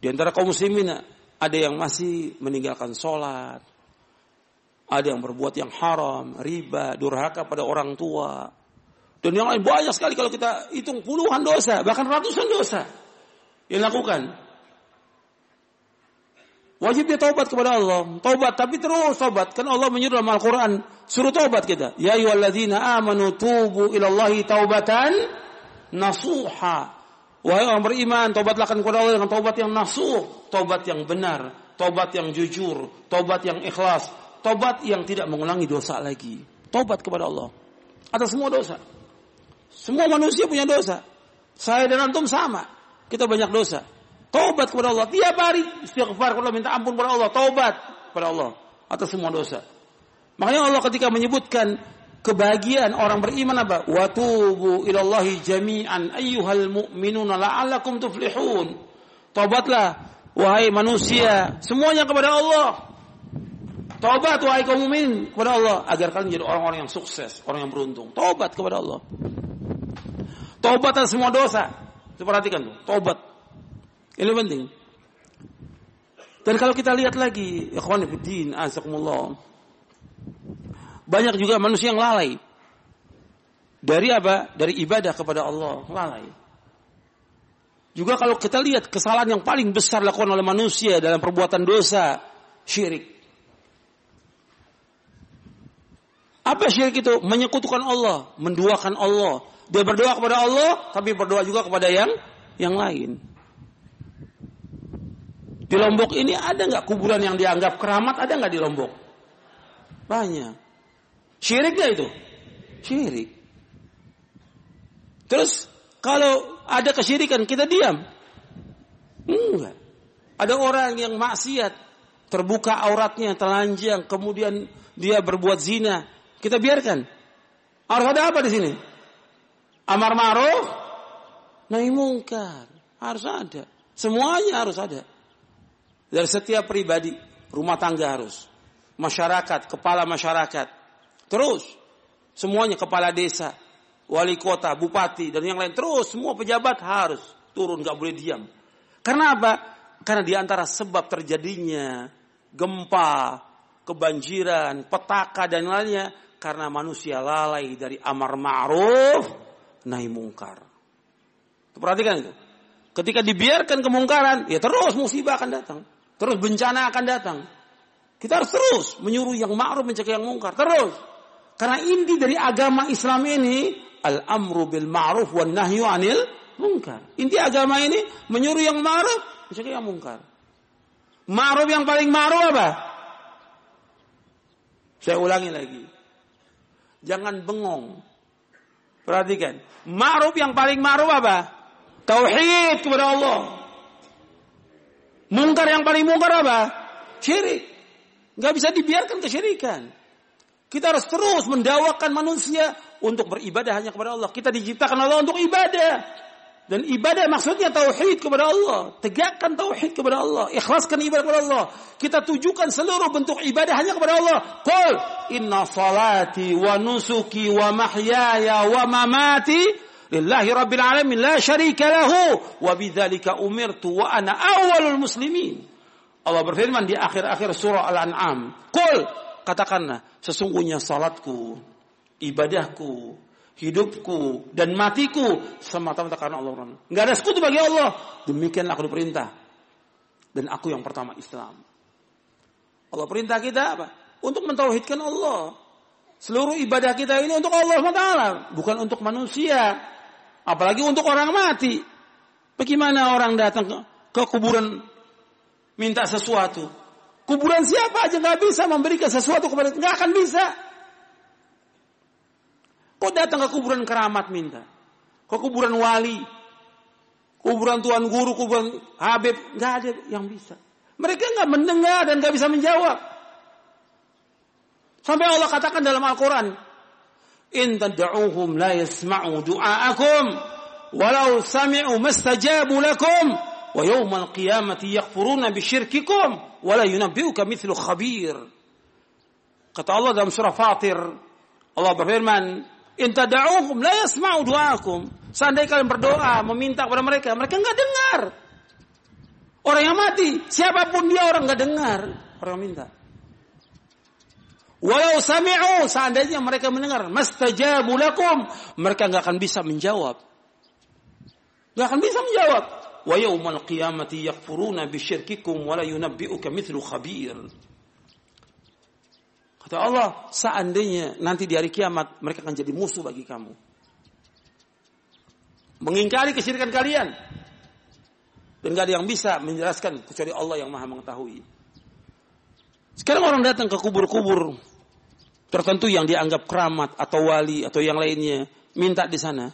[0.02, 0.90] Di antara kaum muslimin
[1.38, 3.62] ada yang masih meninggalkan sholat,
[4.92, 8.52] Ada yang berbuat yang haram, riba, durhaka pada orang tua.
[9.24, 12.84] Dan yang lain banyak sekali kalau kita hitung puluhan dosa, bahkan ratusan dosa
[13.72, 14.36] yang lakukan.
[16.83, 18.18] Wajib dia taubat kepada Allah.
[18.18, 19.55] Taubat, tapi terus taubat.
[19.55, 20.83] Kan Allah menyuruh dalam Al-Quran.
[21.07, 21.95] Suruh taubat kita.
[21.95, 25.14] Ya ayyuhalladzina amanu tubu ilallahi taubatan
[25.95, 26.99] nasuha.
[27.47, 30.51] Wahai orang beriman, taubatlah kepada Allah dengan taubat yang nasuh.
[30.51, 31.55] Taubat yang benar.
[31.78, 32.91] Taubat yang jujur.
[33.07, 34.11] Taubat yang ikhlas.
[34.43, 36.43] Taubat yang tidak mengulangi dosa lagi.
[36.66, 37.55] Taubat kepada Allah.
[38.11, 38.74] Atas semua dosa.
[39.70, 41.07] Semua manusia punya dosa.
[41.55, 42.66] Saya dan antum sama.
[43.07, 43.87] Kita banyak dosa.
[44.33, 45.07] Taubat kepada Allah.
[45.12, 47.28] Tiap hari istighfar kepada Allah, minta ampun kepada Allah.
[47.28, 47.74] Taubat
[48.11, 48.51] kepada Allah
[48.89, 49.61] atas semua dosa.
[50.41, 51.76] Makanya Allah ketika menyebutkan
[52.24, 53.85] kebahagiaan orang beriman apa?
[53.85, 58.80] Watubu ilallahi jami'an ayyuhal mu'minuna la'allakum tuflihun.
[59.37, 60.01] Taubatlah
[60.33, 62.68] wahai manusia, semuanya kepada Allah.
[64.01, 68.11] Taubat wahai kaum mukmin kepada Allah agar kalian menjadi orang-orang yang sukses, orang yang beruntung.
[68.16, 68.99] Taubat kepada Allah.
[70.59, 71.68] Taubat atas semua dosa.
[72.22, 73.32] Perhatikan tuh, taubat
[74.20, 74.62] ini penting.
[76.42, 79.38] Dan kalau kita lihat lagi, ikhwan fillah, azakumullah.
[81.06, 82.34] Banyak juga manusia yang lalai.
[83.82, 84.50] Dari apa?
[84.54, 86.26] Dari ibadah kepada Allah, lalai.
[87.92, 92.24] Juga kalau kita lihat kesalahan yang paling besar dilakukan oleh manusia dalam perbuatan dosa,
[92.64, 93.04] syirik.
[96.42, 97.22] Apa syirik itu?
[97.22, 99.46] Menyekutukan Allah, menduakan Allah.
[99.70, 102.10] Dia berdoa kepada Allah, tapi berdoa juga kepada yang
[102.58, 103.32] yang lain.
[105.72, 108.20] Di Lombok ini ada nggak kuburan yang dianggap keramat?
[108.20, 108.92] Ada nggak di Lombok?
[110.04, 110.52] Banyak.
[111.40, 112.08] Syirik nggak itu?
[112.84, 113.28] Syirik.
[115.32, 115.64] Terus
[116.04, 118.04] kalau ada kesyirikan kita diam?
[119.24, 119.72] Enggak.
[120.36, 121.72] Ada orang yang maksiat,
[122.28, 126.04] terbuka auratnya, telanjang, kemudian dia berbuat zina.
[126.36, 127.08] Kita biarkan.
[127.88, 128.72] Harus ada apa di sini?
[129.88, 130.66] Amar ma'ruf,
[131.72, 132.68] nahi mungkar.
[133.00, 133.64] Harus ada.
[133.96, 135.08] Semuanya harus ada.
[136.12, 137.16] Dari setiap pribadi,
[137.48, 138.44] rumah tangga harus.
[139.00, 140.68] Masyarakat, kepala masyarakat.
[141.32, 141.64] Terus.
[142.32, 143.52] Semuanya kepala desa,
[144.08, 145.76] wali kota, bupati, dan yang lain.
[145.76, 147.20] Terus semua pejabat harus
[147.52, 148.48] turun, gak boleh diam.
[149.04, 149.52] Karena apa?
[150.00, 152.08] Karena di antara sebab terjadinya
[152.48, 153.40] gempa,
[153.84, 156.08] kebanjiran, petaka dan lainnya
[156.40, 159.24] karena manusia lalai dari amar ma'ruf
[159.86, 160.58] nahi mungkar.
[161.76, 162.32] Perhatikan itu.
[162.92, 165.80] Ketika dibiarkan kemungkaran, ya terus musibah akan datang.
[166.16, 167.38] Terus bencana akan datang.
[168.22, 170.54] Kita harus terus menyuruh yang ma'ruf mencegah yang mungkar.
[170.54, 170.94] Terus.
[171.58, 176.22] Karena inti dari agama Islam ini al-amru bil ma'ruf wan nahyu anil
[176.58, 177.02] mungkar.
[177.18, 177.98] Inti agama ini
[178.30, 180.22] menyuruh yang ma'ruf mencegah yang mungkar.
[181.26, 182.68] Ma'ruf yang paling ma'ruf apa?
[185.02, 185.82] Saya ulangi lagi.
[187.02, 187.98] Jangan bengong.
[189.02, 189.58] Perhatikan.
[189.90, 191.50] Ma'ruf yang paling ma'ruf apa?
[192.06, 193.61] Tauhid kepada Allah.
[195.33, 196.68] Mungkar yang paling mungkar apa?
[197.24, 197.64] Syirik.
[198.37, 199.89] Gak bisa dibiarkan kesyirikan.
[200.68, 204.28] Kita harus terus mendawakan manusia untuk beribadah hanya kepada Allah.
[204.28, 206.01] Kita diciptakan Allah untuk ibadah.
[206.68, 208.97] Dan ibadah maksudnya tauhid kepada Allah.
[209.01, 210.49] Tegakkan tauhid kepada Allah.
[210.53, 211.64] Ikhlaskan ibadah kepada Allah.
[212.01, 214.39] Kita tujukan seluruh bentuk ibadah hanya kepada Allah.
[214.64, 214.93] Qul
[215.37, 222.72] inna salati wa nusuki wa mahyaya wa mamati lillahi rabbil alamin la syarika lahu wa
[222.76, 225.64] bidzalika umirtu wa ana awwalul muslimin.
[226.22, 229.02] Allah berfirman di akhir-akhir surah Al-An'am, "Qul
[229.42, 231.58] katakanlah sesungguhnya salatku,
[232.22, 233.18] ibadahku,
[233.58, 236.78] hidupku dan matiku semata-mata karena Allah.
[236.88, 237.94] Enggak ada sekutu bagi Allah.
[238.26, 239.28] Demikianlah aku diperintah.
[240.32, 241.52] Dan aku yang pertama Islam.
[242.92, 243.86] Allah perintah kita apa?
[244.24, 245.54] Untuk mentauhidkan Allah.
[246.22, 248.02] Seluruh ibadah kita ini untuk Allah SWT.
[248.54, 249.76] Bukan untuk manusia.
[250.43, 251.78] Apalagi untuk orang mati.
[252.59, 253.78] Bagaimana orang datang ke,
[254.14, 254.82] ke kuburan
[255.78, 256.68] minta sesuatu?
[257.22, 260.45] Kuburan siapa aja nggak bisa memberikan sesuatu kepada nggak akan bisa.
[262.99, 264.62] Kok datang ke kuburan keramat minta?
[265.26, 266.22] Ke kuburan wali,
[267.43, 270.55] kuburan tuan guru, kuburan habib, nggak ada yang bisa.
[270.99, 272.99] Mereka nggak mendengar dan nggak bisa menjawab.
[275.03, 276.55] Sampai Allah katakan dalam Al-Quran,
[277.53, 280.24] in tad'uuhum la yasma'u du'aakum
[280.96, 283.36] walau sami'u mastajabu lakum
[283.72, 286.30] wa yawmal qiyamati yakfuruna bisyirkikum
[286.64, 288.36] wa la yunabbi'uka mithlu khabir.
[289.72, 290.96] Kata Allah dalam surah Fatir
[291.72, 292.44] Allah berfirman
[293.00, 295.00] in tad'uuhum la yasma'u du'aakum.
[295.32, 298.20] Seandainya kalian berdoa meminta kepada mereka mereka enggak dengar.
[299.62, 302.00] Orang yang mati siapa pun dia orang enggak dengar.
[302.40, 303.01] Orang yang minta
[304.83, 308.51] Walau sami'u seandainya mereka mendengar, mastajabu lakum,
[308.83, 310.18] mereka nggak akan bisa menjawab.
[311.78, 312.64] Nggak akan bisa menjawab.
[313.07, 317.39] Wa yaumal qiyamati yakfuruna bisyirkikum wa la yunabbi'uka mithlu khabir.
[319.62, 323.55] Kata Allah, seandainya nanti di hari kiamat mereka akan jadi musuh bagi kamu.
[325.78, 327.14] Mengingkari kesyirikan kalian.
[328.62, 331.43] Dan gak ada yang bisa menjelaskan kecuali Allah yang maha mengetahui.
[332.95, 334.71] Sekarang orang datang ke kubur-kubur
[335.53, 338.48] tertentu yang dianggap keramat atau wali atau yang lainnya.
[338.72, 339.53] Minta di sana.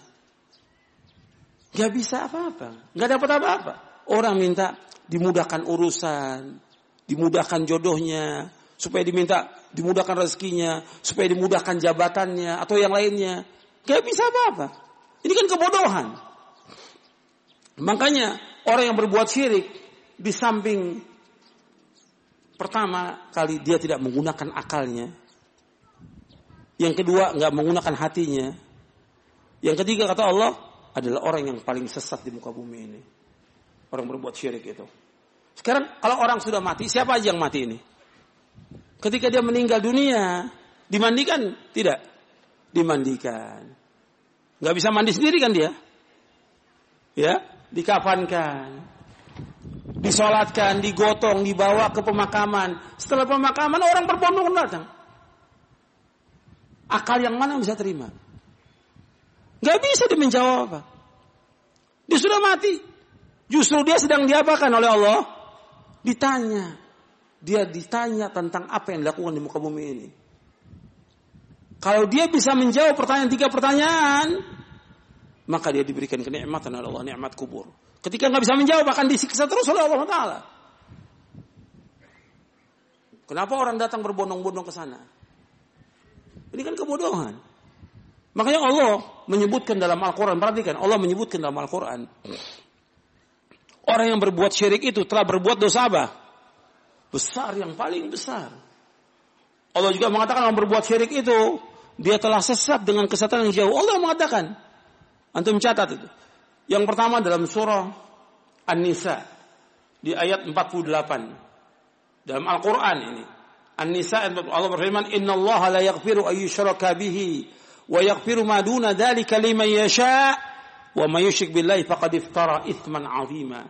[1.75, 2.95] Gak bisa apa-apa.
[2.95, 3.75] Gak dapat apa-apa.
[4.07, 4.79] Orang minta
[5.11, 6.63] dimudahkan urusan.
[7.03, 8.47] Dimudahkan jodohnya.
[8.79, 10.87] Supaya diminta dimudahkan rezekinya.
[11.03, 12.63] Supaya dimudahkan jabatannya.
[12.63, 13.43] Atau yang lainnya.
[13.83, 14.71] Gak bisa apa-apa.
[15.27, 16.07] Ini kan kebodohan.
[17.83, 18.39] Makanya
[18.71, 19.67] orang yang berbuat syirik
[20.15, 21.03] di samping
[22.59, 25.28] pertama kali dia tidak menggunakan akalnya.
[26.79, 28.55] Yang kedua nggak menggunakan hatinya.
[29.59, 30.55] Yang ketiga kata Allah
[30.95, 33.01] adalah orang yang paling sesat di muka bumi ini.
[33.91, 34.87] Orang berbuat syirik itu.
[35.59, 37.79] Sekarang kalau orang sudah mati, siapa aja yang mati ini?
[39.03, 40.47] Ketika dia meninggal dunia,
[40.87, 41.55] dimandikan?
[41.75, 41.99] Tidak.
[42.71, 43.75] Dimandikan.
[44.59, 45.71] Nggak bisa mandi sendiri kan dia?
[47.19, 47.43] Ya,
[47.75, 48.87] dikafankan,
[49.99, 52.79] disolatkan, digotong, dibawa ke pemakaman.
[52.99, 54.98] Setelah pemakaman orang berbondong datang.
[56.89, 58.09] Akal yang mana bisa terima?
[59.61, 60.81] Gak bisa dia menjawab apa.
[62.09, 62.81] Dia sudah mati.
[63.49, 65.21] Justru dia sedang diapakan oleh Allah?
[66.01, 66.77] Ditanya.
[67.39, 70.09] Dia ditanya tentang apa yang dilakukan di muka bumi ini.
[71.79, 74.43] Kalau dia bisa menjawab pertanyaan tiga pertanyaan,
[75.47, 77.71] maka dia diberikan kenikmatan oleh Allah, nikmat kubur.
[78.03, 80.39] Ketika nggak bisa menjawab akan disiksa terus oleh Allah Taala.
[83.29, 85.18] Kenapa orang datang berbondong-bondong ke sana?
[86.53, 87.35] Ini kan kebodohan.
[88.37, 88.91] Makanya Allah
[89.27, 92.07] menyebutkan dalam Al-Quran, perhatikan, Allah menyebutkan dalam Al-Quran.
[93.89, 96.05] Orang yang berbuat syirik itu telah berbuat dosa apa?
[97.09, 98.53] Besar, yang paling besar.
[99.73, 101.59] Allah juga mengatakan orang berbuat syirik itu,
[101.99, 103.75] dia telah sesat dengan kesatuan yang jauh.
[103.75, 104.45] Allah mengatakan,
[105.33, 106.09] Antum catat itu.
[106.69, 107.89] Yang pertama dalam surah
[108.69, 109.25] An-Nisa
[110.05, 112.27] di ayat 48.
[112.29, 113.25] Dalam Al-Qur'an ini.
[113.79, 117.47] An-Nisa Allah berfirman, "Inna Allah la yaghfiru ay yushraka bihi
[117.87, 120.35] wa yaghfiru ma duna dzalika liman yasha
[120.99, 123.63] wa may yusyrik billahi faqad iftara itsman 'azima."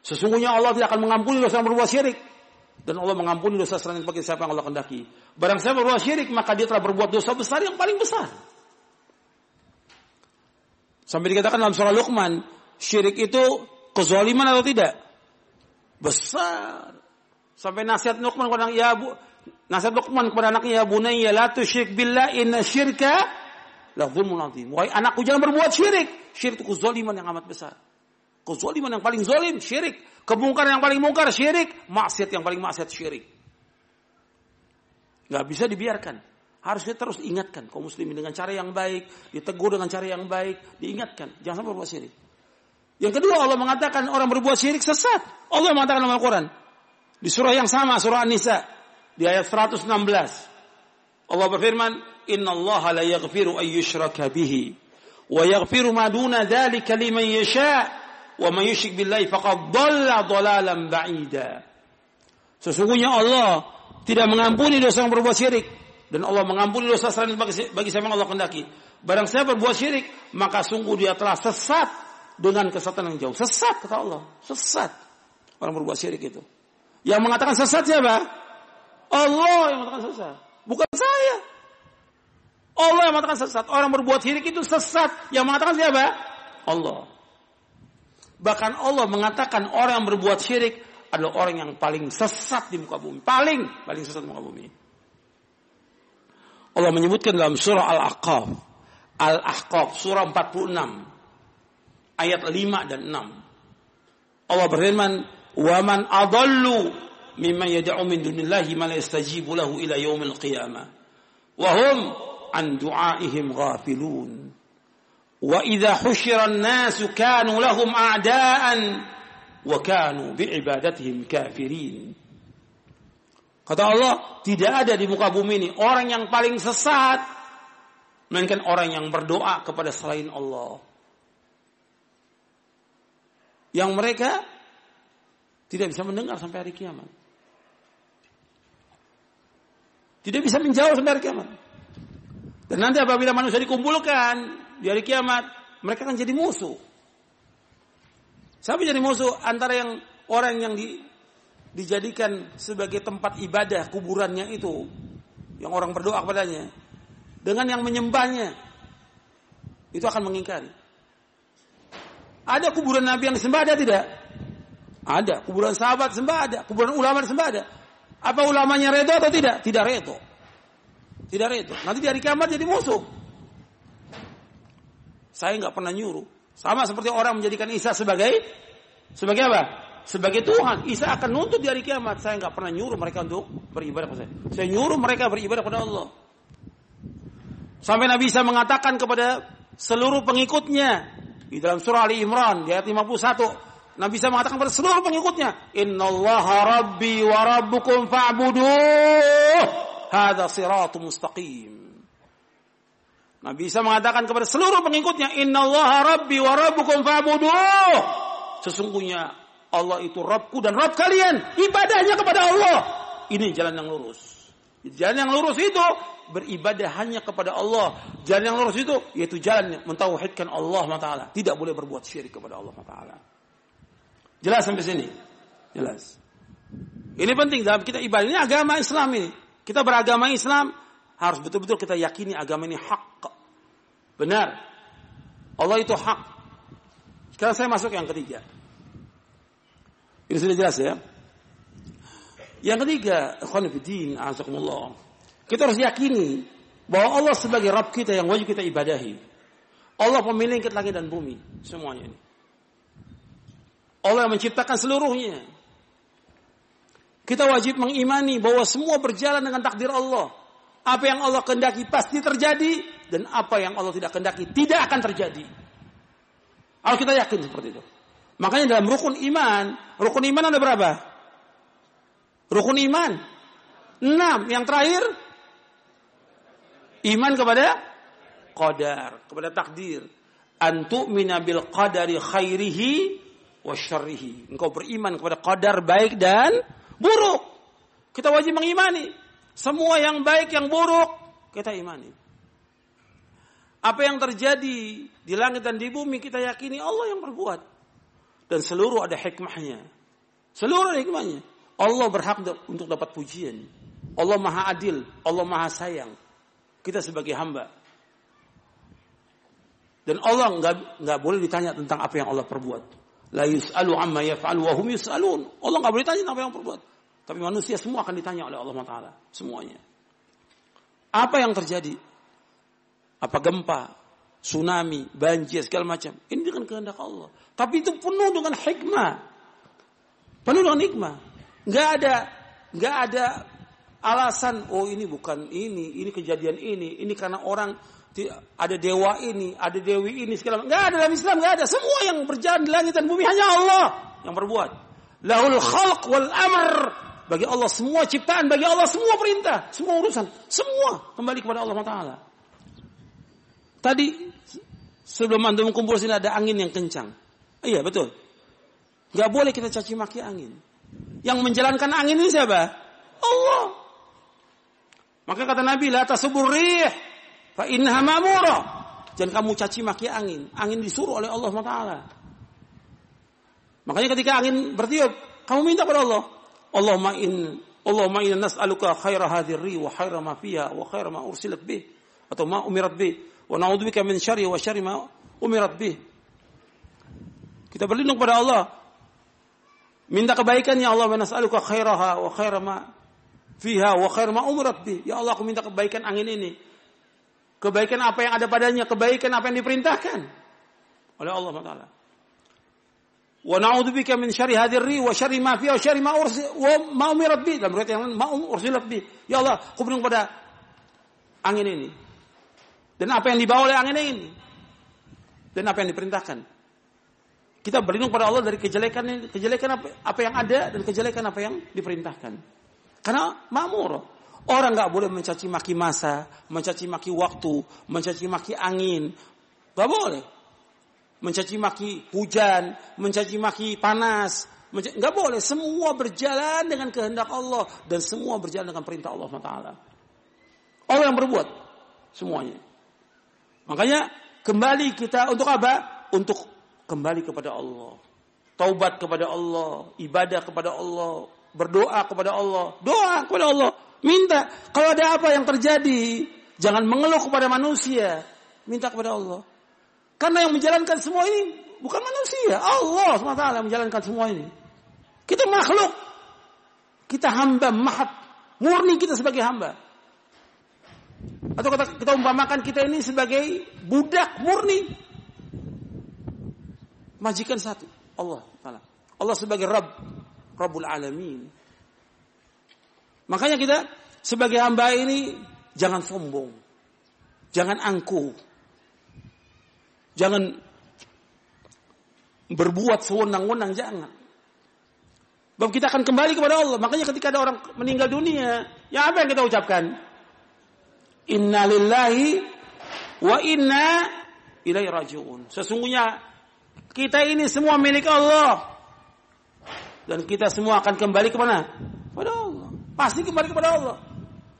[0.00, 2.16] Sesungguhnya Allah tidak akan mengampuni dosa yang berbuat syirik
[2.82, 5.06] dan Allah mengampuni dosa selain bagi siapa yang Allah kehendaki.
[5.38, 8.26] Barang siapa berbuat syirik maka dia telah berbuat dosa besar yang paling besar.
[11.06, 12.40] Sampai dikatakan dalam surah Luqman,
[12.80, 13.42] syirik itu
[13.92, 14.96] kezaliman atau tidak?
[16.00, 16.96] Besar.
[17.52, 19.12] Sampai nasihat Luqman kepada ya bu,
[19.72, 23.40] nasihat Luqman kepada anaknya ya bunayya la tusyrik billah inna syirka
[23.96, 24.68] la dzulmun azim.
[24.68, 26.36] Wahai anakku jangan berbuat syirik.
[26.36, 27.72] Syirik itu kezaliman yang amat besar.
[28.44, 29.96] Kezaliman yang paling zalim syirik.
[30.28, 31.72] Kemungkaran yang paling mungkar syirik.
[31.88, 33.24] Maksiat yang paling maksiat syirik.
[35.32, 36.20] Gak bisa dibiarkan.
[36.62, 41.42] Harusnya terus ingatkan kaum muslimin dengan cara yang baik, ditegur dengan cara yang baik, diingatkan.
[41.42, 42.12] Jangan sampai berbuat syirik.
[43.02, 45.50] Yang kedua Allah mengatakan orang berbuat syirik sesat.
[45.50, 46.46] Allah mengatakan dalam Al-Quran.
[47.18, 48.81] Di surah yang sama, surah An-Nisa.
[49.16, 49.88] Di ayat 116.
[51.32, 51.92] Allah berfirman,
[52.28, 54.76] Inna Allah la yaghfiru ayyushraka bihi.
[55.32, 57.88] Wa yaghfiru ma duna dhalika liman yasha.
[58.38, 61.62] Wa man yushrik billahi faqad dhalla dhalalan ba'ida.
[62.62, 63.66] Sesungguhnya Allah
[64.06, 65.66] tidak mengampuni dosa yang berbuat syirik
[66.12, 68.62] dan Allah mengampuni dosa selain bagi, bagi siapa yang Allah kendaki.
[69.00, 70.04] Barang siapa berbuat syirik,
[70.36, 71.88] maka sungguh dia telah sesat
[72.36, 73.34] dengan kesesatan yang jauh.
[73.34, 74.92] Sesat kata Allah, sesat.
[75.56, 76.44] Orang berbuat syirik itu.
[77.02, 78.28] Yang mengatakan sesat siapa?
[79.12, 80.34] Allah yang mengatakan sesat,
[80.64, 81.34] bukan saya.
[82.72, 83.68] Allah yang mengatakan sesat.
[83.68, 85.12] Orang berbuat syirik itu sesat.
[85.28, 86.16] Yang mengatakan siapa?
[86.64, 87.04] Allah.
[88.42, 90.80] Bahkan Allah mengatakan orang yang berbuat syirik
[91.12, 93.20] adalah orang yang paling sesat di muka bumi.
[93.20, 94.66] Paling, paling sesat di muka bumi.
[96.72, 98.48] Allah menyebutkan dalam surah Al-Ahqaf.
[99.20, 103.28] Al-Ahqaf surah 46 ayat 5 dan 6.
[104.48, 105.12] Allah berfirman,
[105.60, 110.86] "Wa man adallu mimman yad'u min dunillahi ma la yastajibu lahu ila yaumil qiyamah."
[111.56, 111.98] Wa hum
[112.52, 114.52] an du'aihim ghafilun.
[115.42, 118.80] Wa idza husyira an-nasu kanu lahum a'da'an
[119.64, 122.14] wa kanu bi'ibadatihim kafirin.
[123.62, 127.22] Kata Allah, tidak ada di muka bumi ini orang yang paling sesat
[128.32, 130.82] melainkan orang yang berdoa kepada selain Allah.
[133.72, 134.30] Yang mereka
[135.70, 137.08] tidak bisa mendengar sampai hari kiamat.
[140.22, 141.48] Tidak bisa menjauh sampai hari kiamat.
[142.70, 144.34] Dan nanti apabila manusia dikumpulkan
[144.78, 145.44] di hari kiamat,
[145.82, 146.78] mereka akan jadi musuh.
[148.62, 149.42] Siapa jadi musuh?
[149.42, 149.98] Antara yang
[150.30, 151.02] orang yang di,
[151.74, 154.86] dijadikan sebagai tempat ibadah kuburannya itu,
[155.58, 156.70] yang orang berdoa kepadanya,
[157.42, 158.54] dengan yang menyembahnya,
[159.90, 160.70] itu akan mengingkari.
[162.46, 164.04] Ada kuburan Nabi yang disembah ada tidak?
[165.02, 165.42] Ada.
[165.46, 166.58] Kuburan sahabat sembah ada.
[166.66, 167.62] Kuburan ulama disembah ada.
[168.22, 169.66] Apa ulamanya redo atau tidak?
[169.66, 170.14] Tidak redo.
[171.26, 171.74] Tidak redo.
[171.82, 173.02] Nanti di hari kiamat jadi musuh.
[175.34, 176.54] Saya nggak pernah nyuruh.
[176.54, 178.30] Sama seperti orang menjadikan Isa sebagai
[179.10, 179.62] sebagai apa?
[180.06, 180.86] Sebagai Tuhan.
[180.86, 182.22] Isa akan nuntut di hari kiamat.
[182.22, 184.30] Saya nggak pernah nyuruh mereka untuk beribadah kepada saya.
[184.54, 186.06] Saya nyuruh mereka beribadah kepada Allah.
[187.82, 189.42] Sampai Nabi Isa mengatakan kepada
[189.74, 191.18] seluruh pengikutnya
[191.50, 196.56] di dalam surah Ali Imran di ayat 51 Nabi Isa mengatakan kepada seluruh pengikutnya, "Innallaha
[196.80, 199.64] rabbi wa rabbukum fa'buduh."
[200.12, 201.82] Hada siratu mustaqim.
[203.42, 207.94] Nabi Isa mengatakan kepada seluruh pengikutnya, Inna Allah Rabbi wa Rabbukum fa'buduh.
[208.62, 209.34] Sesungguhnya
[209.74, 211.58] Allah itu Rabbku dan Rabb kalian.
[211.58, 212.78] Ibadahnya kepada Allah.
[213.34, 214.46] Ini jalan yang lurus.
[214.86, 215.82] Jalan yang lurus itu
[216.30, 217.98] beribadah hanya kepada Allah.
[218.22, 221.24] Jalan yang lurus itu yaitu jalan mentauhidkan Allah Taala.
[221.34, 223.16] Tidak boleh berbuat syirik kepada Allah Taala.
[224.42, 225.06] Jelas sampai sini?
[225.72, 226.18] Jelas.
[227.14, 229.30] Ini penting dalam kita ibadah ini agama Islam ini.
[229.62, 230.74] Kita beragama Islam
[231.22, 233.22] harus betul-betul kita yakini agama ini hak.
[234.18, 234.58] Benar.
[235.54, 236.20] Allah itu hak.
[237.38, 238.42] Sekarang saya masuk yang ketiga.
[240.26, 240.98] Ini sudah jelas ya.
[242.66, 243.38] Yang ketiga.
[245.46, 246.48] Kita harus yakini
[246.90, 249.14] bahwa Allah sebagai Rabb kita yang wajib kita ibadahi.
[250.02, 252.18] Allah pemilik langit dan bumi, semuanya ini.
[254.02, 255.46] Allah yang menciptakan seluruhnya.
[257.22, 260.34] Kita wajib mengimani bahwa semua berjalan dengan takdir Allah.
[260.82, 265.46] Apa yang Allah kendaki pasti terjadi dan apa yang Allah tidak kendaki tidak akan terjadi.
[266.82, 267.82] Kalau kita yakin seperti itu.
[268.42, 269.64] Makanya dalam rukun iman,
[270.02, 270.90] rukun iman ada berapa?
[272.50, 273.12] Rukun iman.
[274.02, 274.50] Enam.
[274.50, 275.02] Yang terakhir,
[277.06, 277.78] iman kepada
[278.58, 280.02] qadar, kepada takdir.
[280.58, 283.21] Antu minabil qadari khairihi
[283.62, 284.50] wa syarrihi.
[284.50, 286.62] Engkau beriman kepada qadar baik dan
[286.98, 287.42] buruk.
[288.12, 289.10] Kita wajib mengimani.
[289.56, 291.10] Semua yang baik, yang buruk,
[291.52, 292.10] kita imani.
[293.82, 294.78] Apa yang terjadi
[295.10, 297.60] di langit dan di bumi, kita yakini Allah yang berbuat.
[298.46, 299.80] Dan seluruh ada hikmahnya.
[300.54, 301.40] Seluruh ada hikmahnya.
[301.80, 303.66] Allah berhak untuk dapat pujian.
[304.14, 305.02] Allah maha adil.
[305.24, 306.14] Allah maha sayang.
[306.84, 307.72] Kita sebagai hamba.
[310.02, 313.01] Dan Allah nggak nggak boleh ditanya tentang apa yang Allah perbuat.
[313.32, 315.40] La yus'alu amma yaf'alu wa hum yus'alun.
[315.64, 316.80] Allah nggak boleh tanya apa yang perbuat.
[317.24, 319.78] Tapi manusia semua akan ditanya oleh Allah Taala, semuanya.
[321.12, 321.96] Apa yang terjadi?
[323.22, 323.94] Apa gempa,
[324.42, 326.12] tsunami, banjir segala macam?
[326.28, 327.30] Ini dengan kehendak Allah.
[327.54, 329.12] Tapi itu penuh dengan hikmah.
[330.42, 331.14] Penuh dengan hikmah.
[331.62, 332.14] Gak ada
[332.72, 333.26] nggak ada
[334.02, 337.76] alasan oh ini bukan ini, ini kejadian ini, ini karena orang
[338.60, 340.68] ada dewa ini, ada dewi ini segala macam.
[340.68, 341.64] Enggak ada dalam Islam, enggak ada.
[341.64, 343.86] Semua yang berjalan di langit dan bumi hanya Allah
[344.22, 344.70] yang berbuat.
[345.24, 346.72] Lahul khalq wal amr
[347.30, 352.16] bagi Allah semua ciptaan, bagi Allah semua perintah, semua urusan, semua kembali kepada Allah Taala.
[353.80, 354.06] Tadi
[355.02, 357.08] sebelum anda kumpul sini ada angin yang kencang.
[357.64, 358.12] Iya betul.
[359.12, 360.52] Gak boleh kita caci maki angin.
[361.24, 362.60] Yang menjalankan angin ini siapa?
[363.22, 363.64] Allah.
[365.22, 366.90] Maka kata Nabi, la tasubur rih,
[367.56, 368.56] fa innaha ma'mura.
[369.12, 370.48] Jangan kamu caci maki angin.
[370.56, 371.98] Angin disuruh oleh Allah Taala.
[373.84, 375.12] Makanya ketika angin bertiup,
[375.44, 376.22] kamu minta kepada Allah.
[376.72, 381.60] Allahumma in Allahumma inna nas'aluka khaira hadhihi wa khaira ma fiha wa khaira ma ursilat
[381.66, 381.82] bih
[382.30, 383.18] atau ma umirat bih
[383.50, 385.02] wa na'udzubika min syarri wa syarri ma
[385.42, 385.98] umirat bih.
[387.68, 388.62] Kita berlindung pada Allah.
[390.12, 392.86] Minta kebaikan ya Allah, nas'aluka khairaha wa khaira ma
[393.58, 395.02] fiha wa khaira ma umirat bih.
[395.04, 396.54] Ya Allah, aku minta kebaikan angin ini.
[397.62, 400.18] Kebaikan apa yang ada padanya, kebaikan apa yang diperintahkan
[401.22, 401.86] oleh Allah Taala.
[403.42, 407.06] Wa na'udzubika min syarri hadhihi wa syarri ma fiha wa syarri ma ursi wa ma
[407.14, 407.62] umirat bi.
[407.62, 408.98] Dalam riwayat yang lain ma ursilat bi.
[409.30, 410.26] Ya Allah, aku berlindung pada
[411.46, 411.88] angin ini.
[412.98, 414.26] Dan apa yang dibawa oleh angin ini.
[415.54, 416.38] Dan apa yang diperintahkan.
[417.62, 421.54] Kita berlindung pada Allah dari kejelekan kejelekan apa, apa yang ada dan kejelekan apa yang
[421.70, 422.32] diperintahkan.
[423.06, 424.21] Karena makmur.
[424.50, 429.14] Orang nggak boleh mencaci maki masa, mencaci maki waktu, mencaci maki angin.
[429.72, 430.22] Gak boleh
[431.22, 435.38] mencaci maki hujan, mencaci maki panas, nggak boleh.
[435.38, 439.72] Semua berjalan dengan kehendak Allah dan semua berjalan dengan perintah Allah Taala.
[440.90, 441.46] Allah yang berbuat
[442.12, 442.58] semuanya.
[443.70, 444.10] Makanya
[444.42, 446.04] kembali kita untuk apa?
[446.12, 446.36] Untuk
[446.90, 447.96] kembali kepada Allah.
[448.58, 453.70] Taubat kepada Allah, ibadah kepada Allah, berdoa kepada Allah, doa kepada Allah,
[454.02, 454.50] minta.
[454.74, 456.26] Kalau ada apa yang terjadi,
[456.58, 458.26] jangan mengeluh kepada manusia,
[458.68, 459.40] minta kepada Allah.
[460.20, 464.46] Karena yang menjalankan semua ini bukan manusia, Allah SWT yang menjalankan semua ini.
[465.26, 465.92] Kita makhluk,
[467.10, 468.10] kita hamba mahat,
[468.62, 469.74] murni kita sebagai hamba.
[471.54, 474.90] Atau kita, kita umpamakan kita ini sebagai budak murni.
[477.22, 477.86] Majikan satu,
[478.18, 478.42] Allah
[479.22, 480.02] Allah sebagai Rabb,
[480.58, 481.46] Rabbul Alamin.
[483.30, 483.86] Makanya kita
[484.22, 485.36] sebagai hamba ini
[485.74, 486.50] jangan sombong.
[487.52, 488.32] Jangan angkuh.
[490.16, 490.56] Jangan
[492.52, 494.10] berbuat sewenang-wenang, jangan.
[495.56, 496.78] Bahwa kita akan kembali kepada Allah.
[496.80, 499.94] Makanya ketika ada orang meninggal dunia, ya apa yang kita ucapkan?
[501.30, 502.42] Inna lillahi
[503.22, 503.86] wa inna
[504.66, 505.48] ilaihi rajiun.
[505.48, 506.18] Sesungguhnya
[506.92, 508.74] kita ini semua milik Allah.
[510.02, 511.62] Dan kita semua akan kembali ke mana?
[512.12, 512.51] Pada Allah.
[512.92, 513.96] Pasti kembali kepada Allah.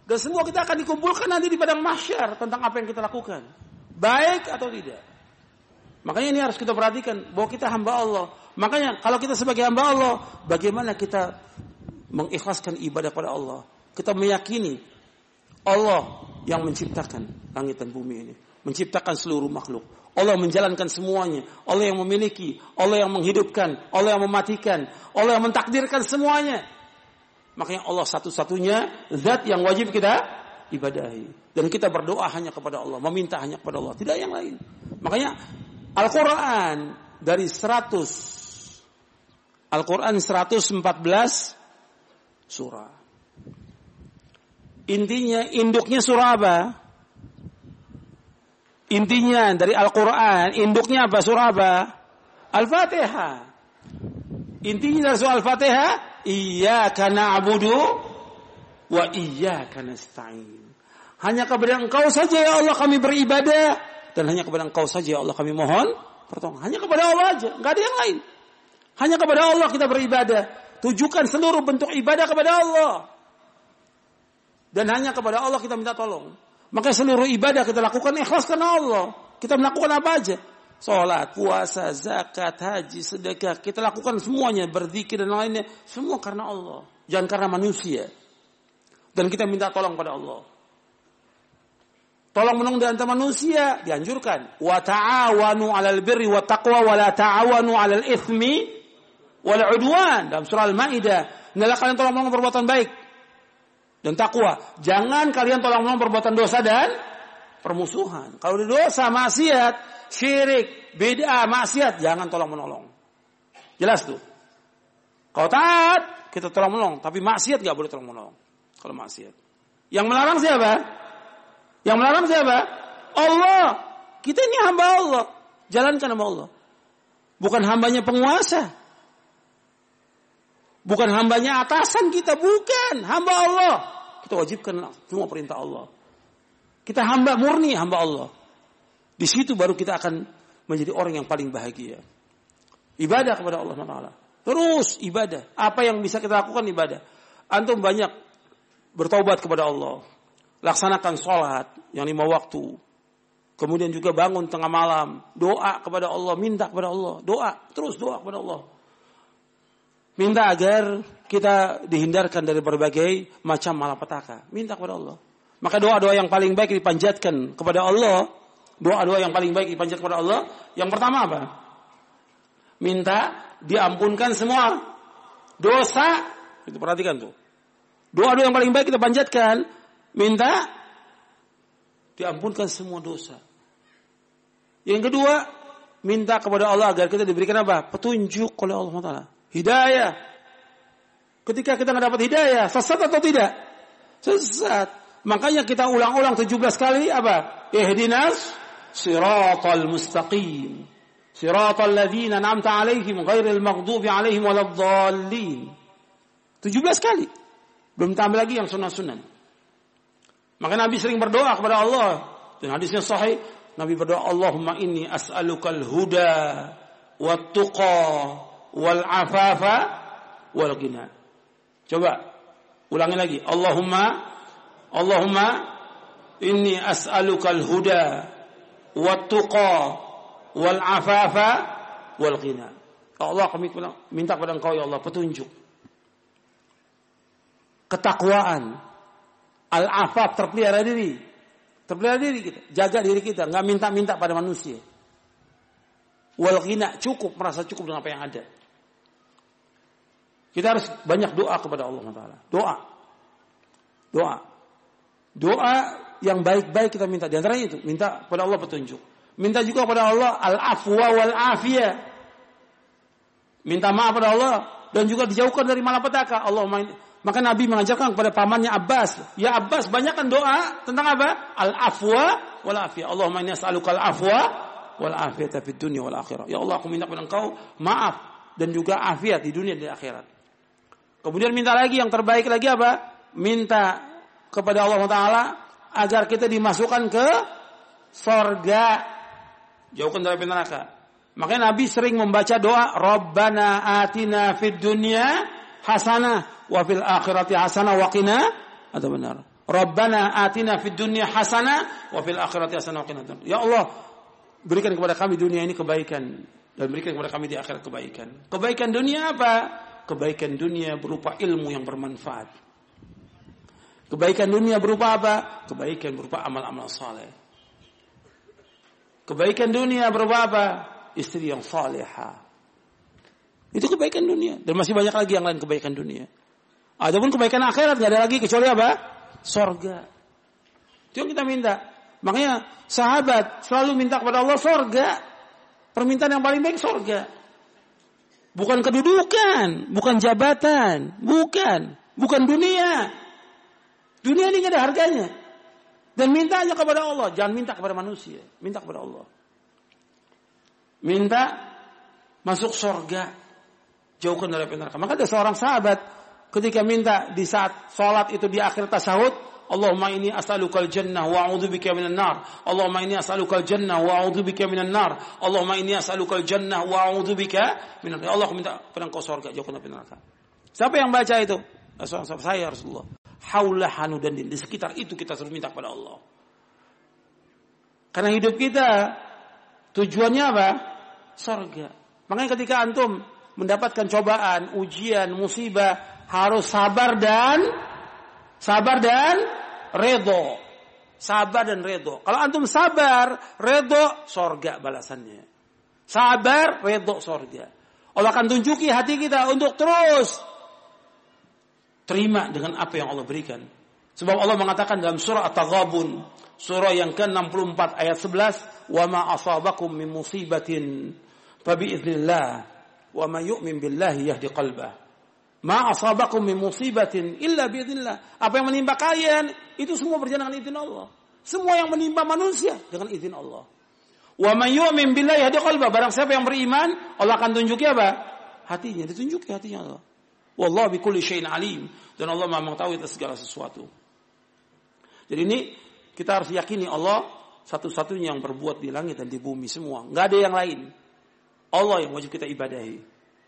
[0.02, 3.40] Dan semua kita akan dikumpulkan nanti di padang mahsyar tentang apa yang kita lakukan.
[3.96, 5.00] Baik atau tidak.
[6.02, 8.26] Makanya ini harus kita perhatikan bahwa kita hamba Allah.
[8.58, 10.12] Makanya kalau kita sebagai hamba Allah,
[10.50, 11.38] bagaimana kita
[12.10, 13.62] mengikhlaskan ibadah pada Allah?
[13.94, 14.82] Kita meyakini
[15.62, 18.34] Allah yang menciptakan langit dan bumi ini,
[18.66, 19.86] menciptakan seluruh makhluk.
[20.12, 21.46] Allah menjalankan semuanya.
[21.64, 26.66] Allah yang memiliki, Allah yang menghidupkan, Allah yang mematikan, Allah yang mentakdirkan semuanya.
[27.52, 28.76] Makanya Allah satu-satunya
[29.12, 30.24] zat yang wajib kita
[30.72, 31.52] ibadahi.
[31.52, 34.56] Dan kita berdoa hanya kepada Allah, meminta hanya kepada Allah, tidak yang lain.
[35.04, 35.36] Makanya
[35.92, 38.32] Al-Quran dari 100
[39.72, 41.56] Al-Quran 114
[42.48, 42.92] surah.
[44.88, 46.56] Intinya induknya surah apa?
[48.92, 51.24] Intinya dari Al-Quran, induknya apa?
[51.24, 51.72] Surah apa?
[52.52, 53.51] Al-Fatihah.
[54.62, 55.90] Intinya dari surah Al-Fatihah,
[56.22, 57.76] Iyaka na'budu
[58.92, 60.70] wa iyaka nasta'in.
[61.22, 63.78] Hanya kepada engkau saja ya Allah kami beribadah.
[64.12, 65.94] Dan hanya kepada engkau saja ya Allah kami mohon
[66.28, 66.68] pertolongan.
[66.68, 68.16] Hanya kepada Allah aja, nggak ada yang lain.
[69.00, 70.42] Hanya kepada Allah kita beribadah.
[70.82, 72.94] Tujukan seluruh bentuk ibadah kepada Allah.
[74.74, 76.34] Dan hanya kepada Allah kita minta tolong.
[76.72, 79.04] Maka seluruh ibadah kita lakukan ikhlas karena Allah.
[79.38, 80.36] Kita melakukan apa aja?
[80.82, 83.62] Sholat, puasa, zakat, haji, sedekah.
[83.62, 85.62] Kita lakukan semuanya, berzikir dan lainnya.
[85.86, 86.82] Semua karena Allah.
[87.06, 88.10] Jangan karena manusia.
[89.14, 90.42] Dan kita minta tolong pada Allah.
[92.32, 94.58] Tolong menolong di antara manusia dianjurkan.
[94.58, 98.54] Wa ta'awanu 'alal birri wa taqwa wa la ta'awanu 'alal itsmi
[99.44, 101.54] wal 'udwan dalam surah Al-Maidah.
[101.54, 102.88] Hendaklah kalian tolong menolong perbuatan baik
[104.02, 104.58] dan takwa.
[104.80, 107.11] Jangan kalian tolong menolong perbuatan dosa dan
[107.62, 108.36] permusuhan.
[108.42, 109.74] Kalau di dosa, maksiat,
[110.10, 112.84] syirik, beda maksiat, jangan tolong menolong.
[113.78, 114.18] Jelas tuh.
[115.32, 116.96] Kalau taat, kita tolong menolong.
[117.00, 118.36] Tapi maksiat nggak boleh tolong menolong.
[118.76, 119.34] Kalau maksiat.
[119.88, 120.72] Yang melarang siapa?
[121.86, 122.56] Yang melarang siapa?
[123.16, 123.66] Allah.
[124.20, 125.24] Kita ini hamba Allah.
[125.72, 126.48] Jalankan sama Allah.
[127.42, 128.70] Bukan hambanya penguasa.
[130.82, 133.06] Bukan hambanya atasan kita, bukan.
[133.06, 133.74] Hamba Allah.
[134.26, 135.86] Kita wajibkan semua perintah Allah.
[136.82, 138.28] Kita hamba murni, hamba Allah.
[139.14, 140.26] Di situ baru kita akan
[140.66, 142.02] menjadi orang yang paling bahagia.
[142.98, 144.10] Ibadah kepada Allah Taala.
[144.42, 145.46] Terus ibadah.
[145.54, 147.00] Apa yang bisa kita lakukan ibadah.
[147.46, 148.10] Antum banyak
[148.94, 150.02] bertobat kepada Allah.
[150.62, 152.74] Laksanakan sholat yang lima waktu.
[153.54, 155.22] Kemudian juga bangun tengah malam.
[155.38, 156.34] Doa kepada Allah.
[156.34, 157.22] Minta kepada Allah.
[157.22, 157.50] Doa.
[157.70, 158.60] Terus doa kepada Allah.
[160.18, 164.50] Minta agar kita dihindarkan dari berbagai macam malapetaka.
[164.50, 165.16] Minta kepada Allah.
[165.62, 168.26] Maka doa-doa yang paling baik dipanjatkan kepada Allah.
[168.82, 170.40] Doa-doa yang paling baik dipanjatkan kepada Allah.
[170.74, 171.40] Yang pertama apa?
[172.82, 174.82] Minta diampunkan semua
[175.62, 176.26] dosa.
[176.66, 177.30] Itu perhatikan tuh.
[178.10, 179.70] Doa-doa yang paling baik kita panjatkan.
[180.18, 180.66] Minta
[182.18, 183.38] diampunkan semua dosa.
[184.82, 185.46] Yang kedua,
[186.02, 187.86] minta kepada Allah agar kita diberikan apa?
[187.86, 189.24] Petunjuk oleh Allah Taala.
[189.54, 190.10] Hidayah.
[191.46, 193.50] Ketika kita nggak dapat hidayah, sesat atau tidak?
[194.22, 195.01] Sesat.
[195.22, 197.68] Makanya kita ulang-ulang 17 kali apa?
[197.70, 198.34] Ihdinas
[198.90, 200.82] siratal mustaqim.
[201.32, 205.70] Siratal ladzina namta alaihim ghairil maghdubi alaihim waladdallin.
[206.62, 207.26] 17 kali.
[207.94, 209.18] Belum tambah lagi yang sunnah-sunnah.
[210.62, 212.10] Maka Nabi sering berdoa kepada Allah.
[212.62, 213.38] Dan hadisnya sahih.
[213.74, 216.30] Nabi berdoa, Allahumma inni as'alukal huda
[217.18, 217.98] wa tuqa
[218.74, 219.76] wal afafa
[220.54, 221.08] wal ghina.
[221.88, 222.36] Coba
[222.92, 223.38] ulangi lagi.
[223.42, 224.31] Allahumma
[224.92, 225.46] Allahumma
[226.44, 228.28] inni as'alukal huda
[228.92, 229.72] wat tuqa
[230.52, 231.48] wal afafa
[232.20, 232.68] wal ghina.
[233.16, 233.72] Ya Allah kami
[234.12, 235.48] minta kepada Engkau ya Allah petunjuk.
[237.88, 238.92] Ketakwaan.
[239.72, 241.16] Al-afaf terpelihara diri.
[241.88, 244.76] Terpelihara diri kita, jaga diri kita, nggak minta-minta pada manusia.
[246.36, 248.42] Wal ghina cukup merasa cukup dengan apa yang ada.
[250.52, 252.36] Kita harus banyak doa kepada Allah Taala.
[252.52, 252.76] Doa.
[254.12, 254.51] Doa.
[255.32, 255.76] Doa
[256.20, 257.26] yang baik-baik kita minta.
[257.26, 259.00] Di antaranya itu, minta kepada Allah petunjuk.
[259.40, 261.92] Minta juga kepada Allah al-afwa wal afiyah.
[263.64, 264.54] Minta maaf kepada Allah
[264.92, 266.44] dan juga dijauhkan dari malapetaka.
[266.44, 266.68] Allah
[267.22, 271.54] maka Nabi mengajarkan kepada pamannya Abbas, "Ya Abbas, banyakkan doa tentang apa?
[271.54, 272.24] Al-afwa
[272.66, 273.08] wal afiyah.
[273.08, 274.38] Allahumma inni as'aluka al-afwa
[274.98, 276.50] wal afiyata fid dunya wal akhirah.
[276.50, 278.14] Ya Allah, aku minta kepada Engkau maaf
[278.58, 280.26] dan juga afiat di dunia dan di akhirat.
[281.22, 283.14] Kemudian minta lagi yang terbaik lagi apa?
[283.38, 284.11] Minta
[284.52, 285.44] kepada Allah Taala
[285.96, 287.26] agar kita dimasukkan ke
[288.12, 288.84] sorga,
[289.96, 290.92] jauhkan dari neraka.
[291.32, 295.48] Makanya Nabi sering membaca doa Rabbana atina fid dunya
[295.80, 298.36] hasanah wa fil akhirati hasanah wa qina
[298.92, 299.40] atau benar.
[299.64, 303.20] Rabbana atina fid dunya hasanah wa fil akhirati hasanah wa qina.
[303.48, 303.88] Ya Allah,
[304.60, 306.44] berikan kepada kami dunia ini kebaikan
[306.76, 308.28] dan berikan kepada kami di akhirat kebaikan.
[308.52, 309.52] Kebaikan dunia apa?
[310.02, 312.61] kebaikan dunia berupa ilmu yang bermanfaat.
[314.12, 315.64] Kebaikan dunia berupa apa?
[315.64, 317.32] Kebaikan berupa amal-amal saleh.
[319.24, 320.64] Kebaikan dunia berupa apa?
[321.16, 322.36] Istri yang saleha.
[323.72, 324.60] Itu kebaikan dunia.
[324.60, 326.28] Dan masih banyak lagi yang lain kebaikan dunia.
[327.00, 328.88] Adapun kebaikan akhirat nggak ada lagi kecuali apa?
[329.40, 330.04] Sorga.
[331.08, 331.74] Itu yang kita minta.
[332.20, 335.24] Makanya sahabat selalu minta kepada Allah sorga.
[335.96, 337.32] Permintaan yang paling baik sorga.
[338.52, 343.21] Bukan kedudukan, bukan jabatan, bukan, bukan dunia.
[344.22, 345.26] Dunia ini ada harganya.
[346.14, 349.24] Dan mintanya kepada Allah, jangan minta kepada manusia, minta kepada Allah.
[351.02, 351.42] Minta
[352.46, 353.32] masuk surga,
[354.22, 355.00] jauhkan dari neraka.
[355.00, 355.98] Maka ada seorang sahabat
[356.52, 361.96] ketika minta di saat sholat itu di akhir tasawuf, Allahumma ini as'alukal jannah wa a'udzubika
[361.96, 362.44] minan nar.
[362.68, 365.16] Allahumma ini as'alukal jannah wa a'udzubika minan nar.
[365.40, 368.28] Allahumma ini as'alukal jannah wa a'udzubika minan nar.
[368.28, 370.20] Ya Allah minta pada surga jauhkan dari neraka.
[370.76, 371.56] Siapa yang baca itu?
[372.04, 373.21] Saya Rasulullah.
[373.42, 376.22] Haulah hanu dan di sekitar itu kita terus minta kepada Allah.
[378.12, 378.88] Karena hidup kita
[379.96, 380.68] tujuannya apa?
[381.34, 381.88] Surga.
[382.28, 383.24] Makanya ketika antum
[383.56, 387.60] mendapatkan cobaan, ujian, musibah, harus sabar dan
[388.60, 389.36] sabar dan
[389.96, 390.60] redo.
[391.18, 392.20] Sabar dan redo.
[392.22, 395.44] Kalau antum sabar, redo, sorga balasannya.
[396.06, 397.70] Sabar, redo, sorga.
[398.12, 400.51] Allah akan tunjuki hati kita untuk terus
[402.06, 403.62] terima dengan apa yang Allah berikan.
[404.12, 406.20] Sebab Allah mengatakan dalam surah At-Taghabun,
[406.60, 408.60] surah yang ke-64 ayat 11,
[408.92, 411.16] "Wa ma asabakum min musibatin
[411.64, 412.46] fa bi idznillah
[413.16, 415.02] wa man yu'min billahi yahdi qalbah."
[415.62, 418.42] Ma asabakum min musibatin illa biidznillah.
[418.42, 419.46] Apa yang menimpa kalian
[419.78, 421.06] itu semua berjalan dengan izin Allah.
[421.46, 423.62] Semua yang menimpa manusia dengan izin Allah.
[424.34, 425.86] Wa man yu'min billahi yahdi qalba.
[425.94, 428.08] Barang siapa yang beriman, Allah akan tunjuki apa?
[428.66, 430.00] Hatinya, ditunjuki hatinya Allah.
[430.56, 431.88] Wallahu bikulli syai'in alim.
[432.16, 433.88] Dan Allah Maha mengetahui segala sesuatu.
[435.26, 435.58] Jadi ini
[436.12, 437.24] kita harus yakini Allah
[437.64, 440.04] satu-satunya yang berbuat di langit dan di bumi semua.
[440.04, 440.78] Nggak ada yang lain.
[441.72, 442.96] Allah yang wajib kita ibadahi.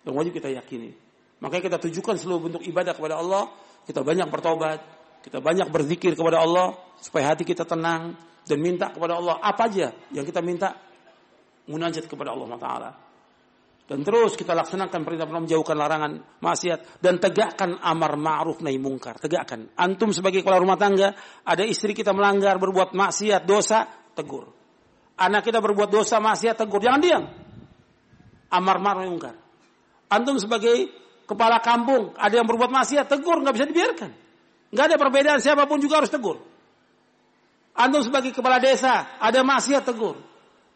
[0.08, 0.96] Yang wajib kita yakini.
[1.44, 3.52] Makanya kita tujukan seluruh bentuk ibadah kepada Allah.
[3.84, 4.80] Kita banyak bertobat.
[5.20, 6.72] Kita banyak berzikir kepada Allah.
[6.96, 8.16] Supaya hati kita tenang.
[8.48, 10.72] Dan minta kepada Allah apa aja yang kita minta.
[11.68, 12.90] Munajat kepada Allah Taala.
[13.84, 19.20] Dan terus kita laksanakan perintah Allah menjauhkan larangan maksiat dan tegakkan amar ma'ruf nahi mungkar.
[19.20, 19.76] Tegakkan.
[19.76, 21.12] Antum sebagai kepala rumah tangga,
[21.44, 23.84] ada istri kita melanggar, berbuat maksiat, dosa,
[24.16, 24.48] tegur.
[25.20, 26.80] Anak kita berbuat dosa, maksiat, tegur.
[26.80, 27.24] Jangan diam.
[28.56, 29.36] Amar ma'ruf nahi mungkar.
[30.08, 30.88] Antum sebagai
[31.28, 34.10] kepala kampung, ada yang berbuat maksiat, tegur, nggak bisa dibiarkan.
[34.72, 36.40] Nggak ada perbedaan, siapa pun juga harus tegur.
[37.76, 40.16] Antum sebagai kepala desa, ada maksiat, tegur.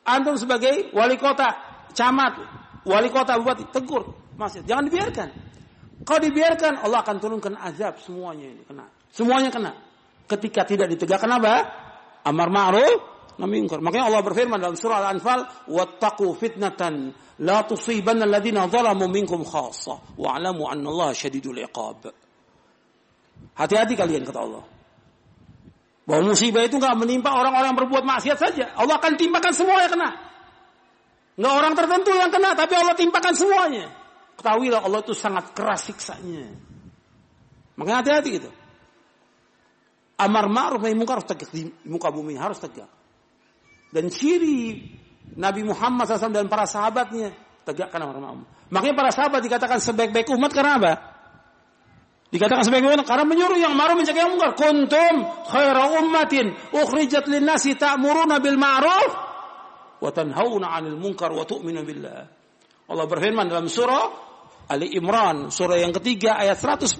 [0.04, 1.56] Antum sebagai wali kota,
[1.96, 4.14] camat, wali kota, bupati, tegur.
[4.38, 5.28] Maksiat, jangan dibiarkan.
[6.06, 8.86] Kalau dibiarkan, Allah akan turunkan azab semuanya ini kena.
[9.10, 9.72] Semuanya kena.
[10.30, 11.54] Ketika tidak ditegakkan apa?
[12.22, 13.82] Amar ma'ruf memingkar.
[13.82, 20.28] Makanya Allah berfirman dalam surah Al-Anfal, "Wattaqu fitnatan la tusibanna alladziina zalamu minkum khassa wa
[20.34, 22.10] 'alamu anna Allah syadidul iqab."
[23.54, 24.64] Hati-hati kalian kata Allah.
[26.06, 28.66] Bahwa musibah itu nggak menimpa orang-orang yang berbuat maksiat saja.
[28.74, 30.27] Allah akan timpakan semua yang kena.
[31.38, 33.86] Nggak orang tertentu yang kena, tapi Allah timpakan semuanya.
[34.34, 36.50] Ketahuilah Allah itu sangat keras siksanya.
[37.78, 38.50] Makanya hati-hati gitu.
[40.18, 42.90] Amar ma'ruf nahi harus tegak di muka bumi harus tegak.
[43.94, 44.82] Dan ciri
[45.38, 47.30] Nabi Muhammad SAW dan para sahabatnya
[47.62, 48.46] tegakkan amar ma'ruf.
[48.74, 50.92] Makanya para sahabat dikatakan sebaik-baik umat karena apa?
[52.34, 54.58] Dikatakan sebaik umat karena menyuruh yang ma'ruf mencegah yang munkar.
[54.58, 55.14] Kuntum
[55.54, 59.27] khaira ummatin ukhrijat lin-nasi ta'muruna bil ma'ruf
[59.98, 62.20] wa tanhauna 'anil munkar wa tu'minu billah.
[62.88, 64.26] Allah berfirman dalam surah
[64.68, 66.98] Ali Imran surah yang ketiga ayat 110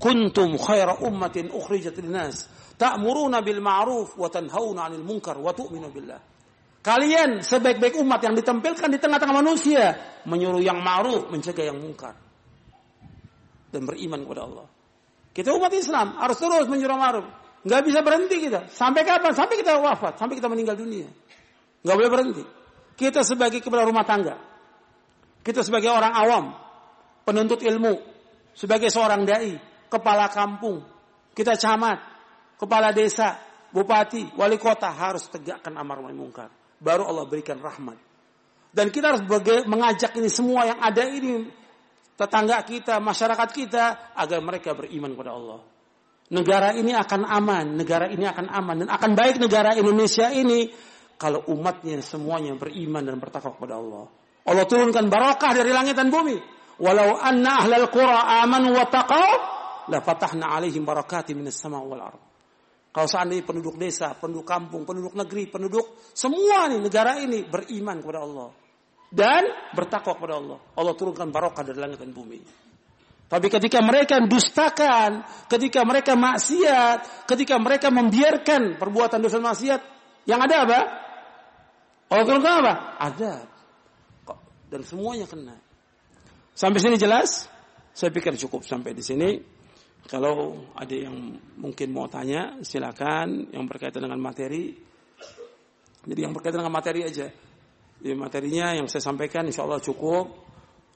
[0.00, 6.20] kuntum khaira ummatin ukhrijat linnas ta'muruna bil ma'ruf wa tanhauna 'anil munkar wa tu'minu billah.
[6.84, 9.96] Kalian sebaik-baik umat yang ditampilkan di tengah-tengah manusia
[10.28, 12.12] menyuruh yang ma'ruf, mencegah yang munkar
[13.72, 14.66] dan beriman kepada Allah.
[15.32, 17.26] Kita umat Islam harus terus menyuruh ma'ruf.
[17.64, 18.68] Nggak bisa berhenti kita.
[18.68, 19.32] Sampai kapan?
[19.32, 21.08] Sampai kita wafat, sampai kita meninggal dunia.
[21.84, 22.44] Nggak boleh berhenti.
[22.96, 24.40] Kita sebagai kepala rumah tangga.
[25.44, 26.44] Kita sebagai orang awam,
[27.28, 28.00] penuntut ilmu,
[28.56, 29.60] sebagai seorang dai,
[29.92, 30.80] kepala kampung,
[31.36, 32.00] kita camat,
[32.56, 33.36] kepala desa,
[33.68, 36.48] bupati, wali kota harus tegakkan amar ma'ruf munkar.
[36.80, 38.00] Baru Allah berikan rahmat.
[38.72, 39.22] Dan kita harus
[39.68, 41.46] mengajak ini semua yang ada ini
[42.16, 43.84] tetangga kita, masyarakat kita
[44.16, 45.60] agar mereka beriman kepada Allah.
[46.32, 50.72] Negara ini akan aman, negara ini akan aman dan akan baik negara Indonesia ini
[51.24, 54.12] kalau umatnya semuanya beriman dan bertakwa kepada Allah.
[54.44, 56.36] Allah turunkan barakah dari langit dan bumi.
[56.76, 59.32] Walau anna ahlal qura amanu wa taqaw
[59.88, 62.20] la fatahna alaihim barakati minas sama wal ard.
[62.92, 68.20] Kalau seandainya penduduk desa, penduduk kampung, penduduk negeri, penduduk semua nih negara ini beriman kepada
[68.20, 68.48] Allah
[69.08, 69.42] dan
[69.72, 72.44] bertakwa kepada Allah, Allah turunkan barokah dari langit dan bumi.
[73.32, 79.80] Tapi ketika mereka dustakan, ketika mereka maksiat, ketika mereka membiarkan perbuatan dosa maksiat,
[80.28, 80.80] yang ada apa?
[82.10, 82.74] Allah turunkan apa?
[83.00, 83.34] Ada.
[84.68, 85.56] Dan semuanya kena.
[86.54, 87.46] Sampai sini jelas?
[87.94, 89.38] Saya pikir cukup sampai di sini.
[90.04, 94.76] Kalau ada yang mungkin mau tanya, silakan yang berkaitan dengan materi.
[96.04, 97.30] Jadi yang berkaitan dengan materi aja.
[98.02, 100.44] Jadi materinya yang saya sampaikan insya Allah cukup.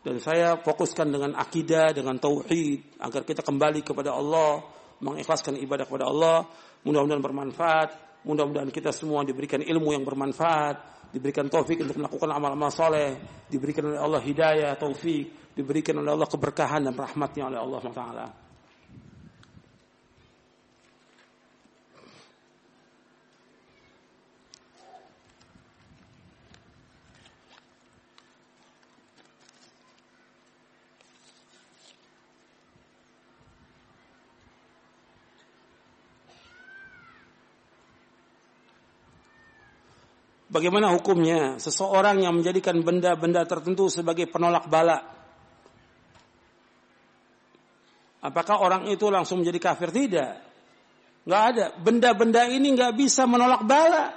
[0.05, 3.01] Dan saya fokuskan dengan akidah, dengan tauhid.
[3.01, 4.61] Agar kita kembali kepada Allah.
[5.01, 6.45] Mengikhlaskan ibadah kepada Allah.
[6.85, 7.89] Mudah-mudahan bermanfaat.
[8.29, 10.98] Mudah-mudahan kita semua diberikan ilmu yang bermanfaat.
[11.09, 13.17] Diberikan taufik untuk melakukan amal-amal soleh.
[13.49, 15.53] Diberikan oleh Allah hidayah, taufik.
[15.57, 18.48] Diberikan oleh Allah keberkahan dan rahmatnya oleh Allah SWT.
[40.49, 44.97] Bagaimana hukumnya seseorang yang menjadikan benda-benda tertentu sebagai penolak bala?
[48.25, 49.93] Apakah orang itu langsung menjadi kafir?
[49.93, 50.33] Tidak.
[51.29, 51.67] Nggak ada.
[51.77, 54.09] Benda-benda ini nggak bisa menolak bala.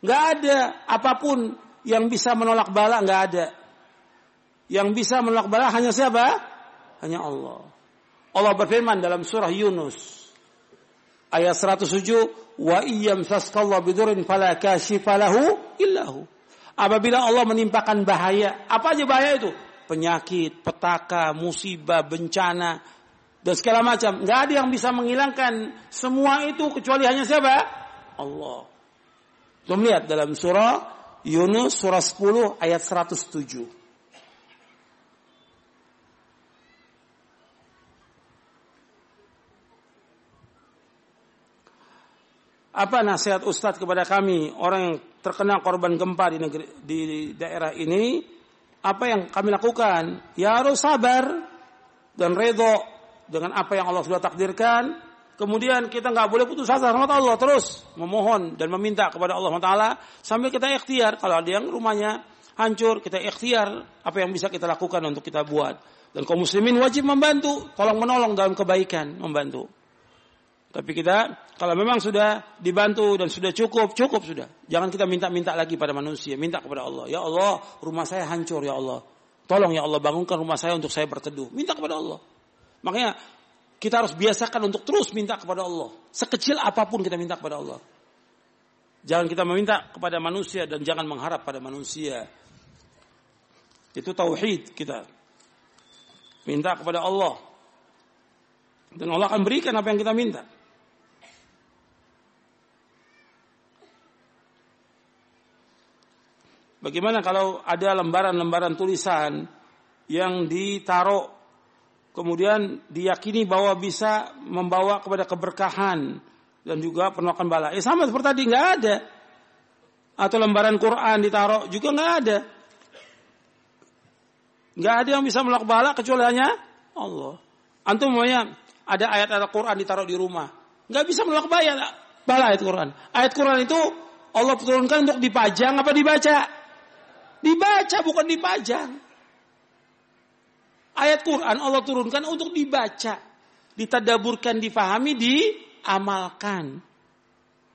[0.00, 1.52] Nggak ada apa pun
[1.84, 3.46] yang bisa menolak bala nggak ada.
[4.72, 6.40] Yang bisa menolak bala hanya siapa?
[7.04, 7.68] Hanya Allah.
[8.32, 10.17] Allah berfirman dalam surah Yunus
[11.32, 16.26] ayat 107 wa iyam saskallahu bidurin fala kashifalahu illahu.
[16.78, 19.50] Apabila Allah menimpakan bahaya, apa aja bahaya itu?
[19.90, 22.78] Penyakit, petaka, musibah, bencana,
[23.42, 24.22] dan segala macam.
[24.22, 27.66] Nggak ada yang bisa menghilangkan semua itu kecuali hanya siapa?
[28.14, 28.68] Allah.
[29.66, 33.77] Kita lihat dalam surah Yunus surah 10 ayat 107.
[42.78, 46.98] Apa nasihat Ustadz kepada kami orang yang terkena korban gempa di negeri di
[47.34, 48.22] daerah ini?
[48.86, 50.22] Apa yang kami lakukan?
[50.38, 51.26] Ya harus sabar
[52.14, 52.78] dan redho
[53.26, 54.94] dengan apa yang Allah sudah takdirkan.
[55.34, 59.88] Kemudian kita nggak boleh putus asa sama Allah terus memohon dan meminta kepada Allah Taala
[60.22, 61.18] sambil kita ikhtiar.
[61.18, 62.22] Kalau ada yang rumahnya
[62.58, 65.78] hancur, kita ikhtiar apa yang bisa kita lakukan untuk kita buat.
[66.14, 69.77] Dan kaum muslimin wajib membantu, tolong menolong dalam kebaikan, membantu.
[70.68, 74.46] Tapi kita kalau memang sudah dibantu dan sudah cukup, cukup sudah.
[74.68, 77.08] Jangan kita minta-minta lagi pada manusia, minta kepada Allah.
[77.08, 79.00] Ya Allah, rumah saya hancur ya Allah.
[79.48, 81.48] Tolong ya Allah bangunkan rumah saya untuk saya berteduh.
[81.56, 82.20] Minta kepada Allah.
[82.84, 83.16] Makanya
[83.80, 85.88] kita harus biasakan untuk terus minta kepada Allah.
[86.12, 87.80] Sekecil apa pun kita minta kepada Allah.
[89.08, 92.28] Jangan kita meminta kepada manusia dan jangan mengharap pada manusia.
[93.96, 95.08] Itu tauhid kita.
[96.44, 97.40] Minta kepada Allah.
[98.92, 100.42] Dan Allah akan berikan apa yang kita minta.
[106.78, 109.50] Bagaimana kalau ada lembaran-lembaran tulisan
[110.06, 111.26] yang ditaruh
[112.14, 116.18] kemudian diyakini bahwa bisa membawa kepada keberkahan
[116.62, 117.68] dan juga penolakan bala.
[117.74, 118.96] Ya sama seperti tadi nggak ada.
[120.18, 122.38] Atau lembaran Quran ditaruh juga nggak ada.
[124.78, 126.54] Nggak ada yang bisa menolak bala kecuali hanya
[126.94, 127.38] Allah.
[127.86, 128.54] Antum maunya
[128.86, 130.46] ada ayat ayat Quran ditaruh di rumah.
[130.86, 131.86] Nggak bisa menolak bala,
[132.22, 132.88] bala ayat Quran.
[133.14, 133.78] Ayat Quran itu
[134.34, 136.57] Allah turunkan untuk dipajang apa dibaca?
[137.38, 138.90] Dibaca bukan dipajang.
[140.98, 143.14] Ayat Quran Allah turunkan untuk dibaca,
[143.78, 146.82] ditadaburkan, difahami, diamalkan.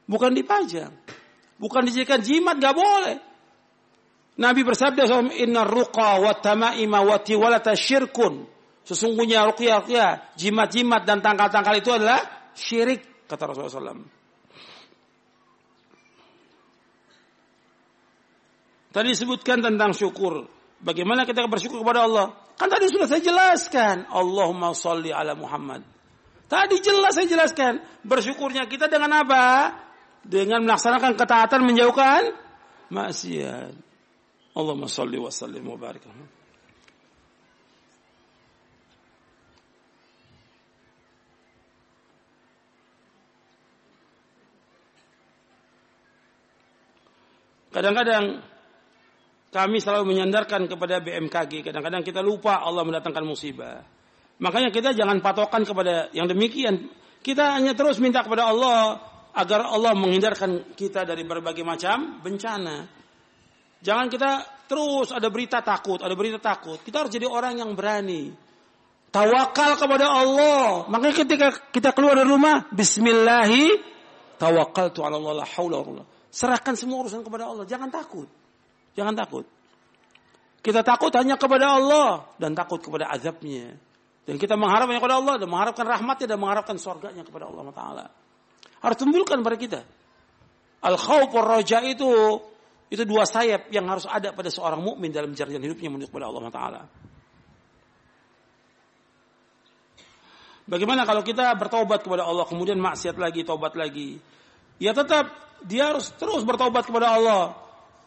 [0.04, 0.92] Bukan dipajang.
[1.56, 3.18] Bukan dijadikan jimat, gak boleh.
[4.34, 5.08] Nabi bersabda
[5.40, 8.44] Inna ruqa wa tamaima wa tiwalata syirkun.
[8.84, 14.23] Sesungguhnya ruqyah ruqyah, jimat-jimat dan tangkal-tangkal itu adalah syirik kata Rasulullah SAW.
[18.94, 20.46] Tadi disebutkan tentang syukur.
[20.78, 22.38] Bagaimana kita bersyukur kepada Allah?
[22.54, 24.06] Kan tadi sudah saya jelaskan.
[24.06, 25.82] Allahumma salli ala Muhammad.
[26.46, 27.82] Tadi jelas saya jelaskan.
[28.06, 29.74] Bersyukurnya kita dengan apa?
[30.22, 32.38] Dengan melaksanakan ketaatan menjauhkan
[32.94, 33.74] maksiat.
[34.54, 36.06] Allahumma salli wa sallim wa barik.
[47.74, 48.53] Kadang-kadang
[49.54, 51.70] kami selalu menyandarkan kepada BMKG.
[51.70, 53.86] Kadang-kadang kita lupa Allah mendatangkan musibah.
[54.42, 56.90] Makanya kita jangan patokan kepada yang demikian.
[57.22, 58.98] Kita hanya terus minta kepada Allah
[59.38, 62.90] agar Allah menghindarkan kita dari berbagai macam bencana.
[63.80, 64.32] Jangan kita
[64.66, 66.82] terus ada berita takut, ada berita takut.
[66.82, 68.34] Kita harus jadi orang yang berani.
[69.14, 70.90] Tawakal kepada Allah.
[70.90, 73.78] Makanya ketika kita keluar dari rumah, Bismillahi,
[74.42, 75.46] tawakal tu Allah,
[76.34, 78.26] Serahkan semua urusan kepada Allah, jangan takut.
[78.94, 79.46] Jangan takut.
[80.64, 83.76] Kita takut hanya kepada Allah dan takut kepada azabnya.
[84.24, 88.06] Dan kita mengharapnya kepada Allah dan mengharapkan rahmatnya dan mengharapkan surganya kepada Allah Taala.
[88.80, 89.82] Harus tumbuhkan pada kita.
[90.84, 92.08] Al khawf raja itu
[92.88, 96.44] itu dua sayap yang harus ada pada seorang mukmin dalam jalan hidupnya menuju kepada Allah
[96.48, 96.82] Taala.
[100.64, 104.16] Bagaimana kalau kita bertobat kepada Allah kemudian maksiat lagi, tobat lagi?
[104.80, 105.28] Ya tetap
[105.68, 107.63] dia harus terus bertobat kepada Allah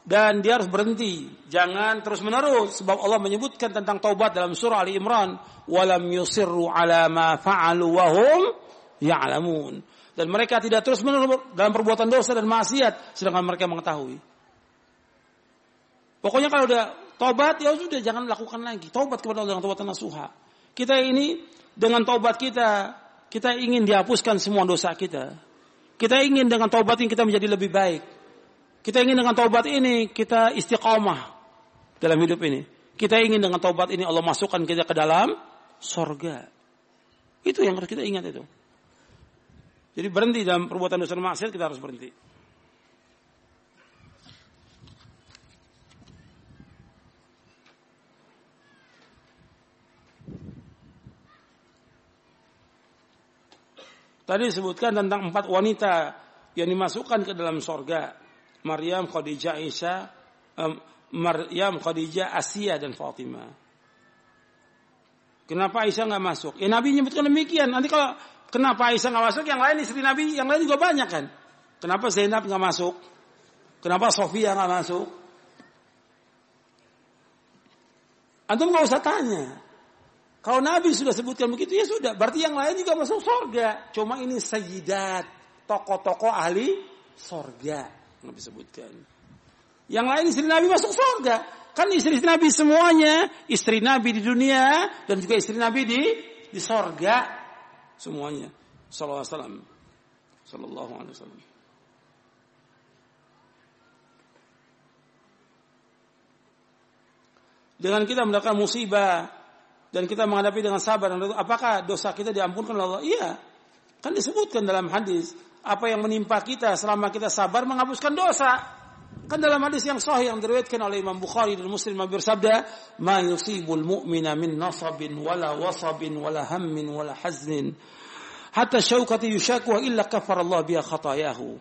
[0.07, 1.27] dan dia harus berhenti.
[1.51, 5.35] Jangan terus menerus sebab Allah menyebutkan tentang taubat dalam surah Ali Imran,
[5.67, 8.43] "Walam yusirru ala ma fa'alu wa hum
[9.03, 9.83] ya'lamun."
[10.15, 14.17] Dan mereka tidak terus menerus dalam perbuatan dosa dan maksiat sedangkan mereka mengetahui.
[16.23, 16.85] Pokoknya kalau udah
[17.19, 18.89] taubat ya sudah jangan lakukan lagi.
[18.89, 20.31] Taubat kepada Allah dengan taubat nasuha.
[20.73, 21.43] Kita ini
[21.75, 22.95] dengan taubat kita
[23.29, 25.35] kita ingin dihapuskan semua dosa kita.
[26.01, 28.16] Kita ingin dengan taubat ini kita menjadi lebih baik.
[28.87, 31.35] Kita ingin dengan taubat ini kita istiqomah
[31.99, 32.63] dalam hidup ini.
[32.95, 35.35] Kita ingin dengan taubat ini Allah masukkan kita ke dalam
[35.83, 36.47] sorga.
[37.43, 38.47] Itu yang harus kita ingat itu.
[39.91, 42.15] Jadi berhenti dalam perbuatan dosa maksiat kita harus berhenti.
[54.31, 55.95] Tadi disebutkan tentang empat wanita
[56.55, 58.26] yang dimasukkan ke dalam sorga.
[58.67, 60.11] Maryam, Khadijah, Isa,
[60.59, 60.75] um,
[61.15, 63.47] Maryam, Khadijah, Asia dan Fatimah.
[65.47, 66.55] Kenapa Aisyah nggak masuk?
[66.59, 67.71] Ya Nabi nyebutkan demikian.
[67.71, 68.19] Nanti kalau
[68.51, 71.31] kenapa Aisyah nggak masuk, yang lain istri Nabi, yang lain juga banyak kan.
[71.79, 72.95] Kenapa Zainab nggak masuk?
[73.79, 75.07] Kenapa Sofia nggak masuk?
[78.51, 79.63] Antum nggak usah tanya.
[80.43, 82.15] Kalau Nabi sudah sebutkan begitu ya sudah.
[82.15, 83.91] Berarti yang lain juga masuk surga.
[83.95, 85.27] Cuma ini sayyidat,
[85.67, 86.75] tokoh-tokoh ahli
[87.19, 88.06] surga.
[88.27, 88.91] Nabi sebutkan.
[89.87, 91.37] Yang lain istri Nabi masuk surga.
[91.77, 96.03] Kan istri Nabi semuanya, istri Nabi di dunia dan juga istri Nabi di
[96.51, 97.17] di surga
[98.01, 98.49] semuanya.
[98.89, 99.55] Sallallahu alaihi wasallam.
[100.47, 101.41] Sallallahu alaihi wasallam.
[107.77, 109.29] Dengan kita mendapatkan musibah
[109.93, 113.03] dan kita menghadapi dengan sabar apakah dosa kita diampunkan oleh Allah?
[113.05, 113.29] Iya.
[114.01, 115.37] Kan disebutkan dalam hadis
[115.67, 118.53] apa yang menimpa kita selama kita sabar menghapuskan dosa.
[119.27, 122.63] Kan dalam hadis yang sahih yang diriwayatkan oleh Imam Bukhari dan Muslim bersabda,
[123.03, 127.75] "Ma yusibul mu'mina min nasabin wala wasabin wala hammin wala haznin
[128.55, 131.59] hatta syaukati yushaku illa kafar Allah biha khatayahu."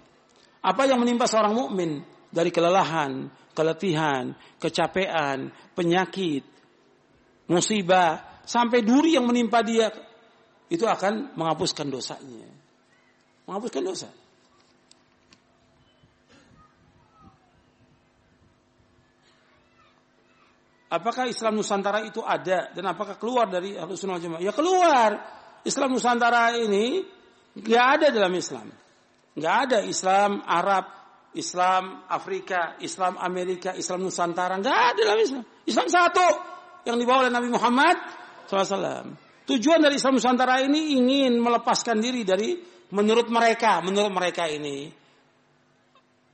[0.62, 6.46] Apa yang menimpa seorang mukmin dari kelelahan, keletihan, kecapean, penyakit,
[7.50, 9.90] musibah, sampai duri yang menimpa dia
[10.70, 12.55] itu akan menghapuskan dosanya
[13.46, 14.10] menghapuskan dosa.
[20.86, 24.42] Apakah Islam Nusantara itu ada dan apakah keluar dari Ahlus Sunnah Jamaah?
[24.42, 25.12] Ya keluar.
[25.66, 27.02] Islam Nusantara ini
[27.58, 28.70] nggak ada dalam Islam.
[29.36, 30.86] Nggak ada Islam Arab,
[31.36, 34.56] Islam Afrika, Islam Amerika, Islam Nusantara.
[34.62, 35.44] Nggak ada dalam Islam.
[35.68, 36.28] Islam satu
[36.86, 37.98] yang dibawa oleh Nabi Muhammad
[38.48, 39.18] SAW.
[39.46, 42.56] Tujuan dari Islam Nusantara ini ingin melepaskan diri dari
[42.96, 44.88] menurut mereka, menurut mereka ini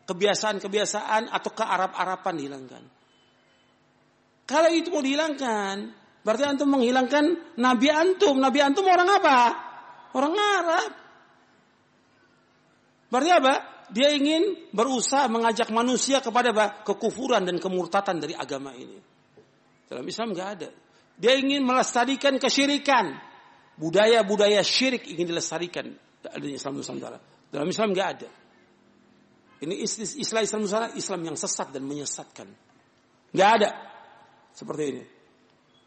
[0.06, 2.84] kebiasaan-kebiasaan atau kearab-arapan dihilangkan.
[4.46, 5.76] Kalau itu mau dihilangkan,
[6.22, 8.38] berarti antum menghilangkan nabi antum.
[8.38, 9.38] Nabi antum orang apa?
[10.14, 10.92] Orang Arab.
[13.10, 13.54] Berarti apa?
[13.92, 16.84] Dia ingin berusaha mengajak manusia kepada apa?
[16.84, 19.00] kekufuran dan kemurtatan dari agama ini.
[19.88, 20.70] Dalam Islam nggak ada.
[21.16, 23.16] Dia ingin melestarikan kesyirikan.
[23.80, 25.96] Budaya-budaya syirik ingin dilestarikan.
[26.30, 27.18] Adanya Islam Nusantara.
[27.50, 28.30] Dalam Islam nggak ada.
[29.62, 29.74] Ini
[30.22, 32.48] istilah Islam Nusantara Islam yang sesat dan menyesatkan.
[33.34, 33.70] Nggak ada.
[34.54, 35.04] Seperti ini.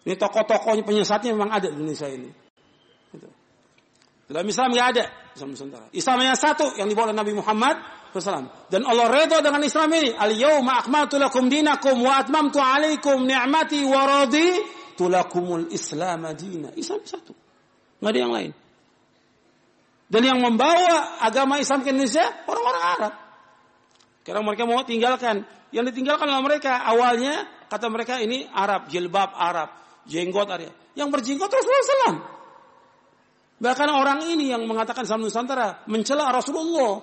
[0.05, 2.31] Ini tokoh-tokohnya penyesatnya memang ada di Indonesia ini.
[3.15, 3.29] Gitu.
[4.27, 5.05] Dalam Islam nggak ada
[5.35, 5.87] Islam Nusantara.
[5.95, 7.77] Islam hanya satu yang dibawa oleh Nabi Muhammad
[8.15, 8.71] SAW.
[8.71, 10.11] Dan Allah redha dengan Islam ini.
[10.15, 16.71] Al yawma akmaltu lakum dinakum wa atmamtu alaikum ni'mati wa raditu lakumul Islam dina.
[16.79, 17.35] Islam satu.
[17.99, 18.53] Nggak ada yang lain.
[20.09, 23.13] Dan yang membawa agama Islam ke Indonesia orang-orang Arab.
[24.25, 25.45] Karena mereka mau tinggalkan.
[25.75, 29.75] Yang ditinggalkan oleh mereka awalnya Kata mereka ini Arab, jilbab Arab,
[30.07, 30.71] jenggot Arab.
[30.95, 32.17] Yang berjenggot Rasulullah SAW.
[33.59, 37.03] Bahkan orang ini yang mengatakan Islam Nusantara mencela Rasulullah.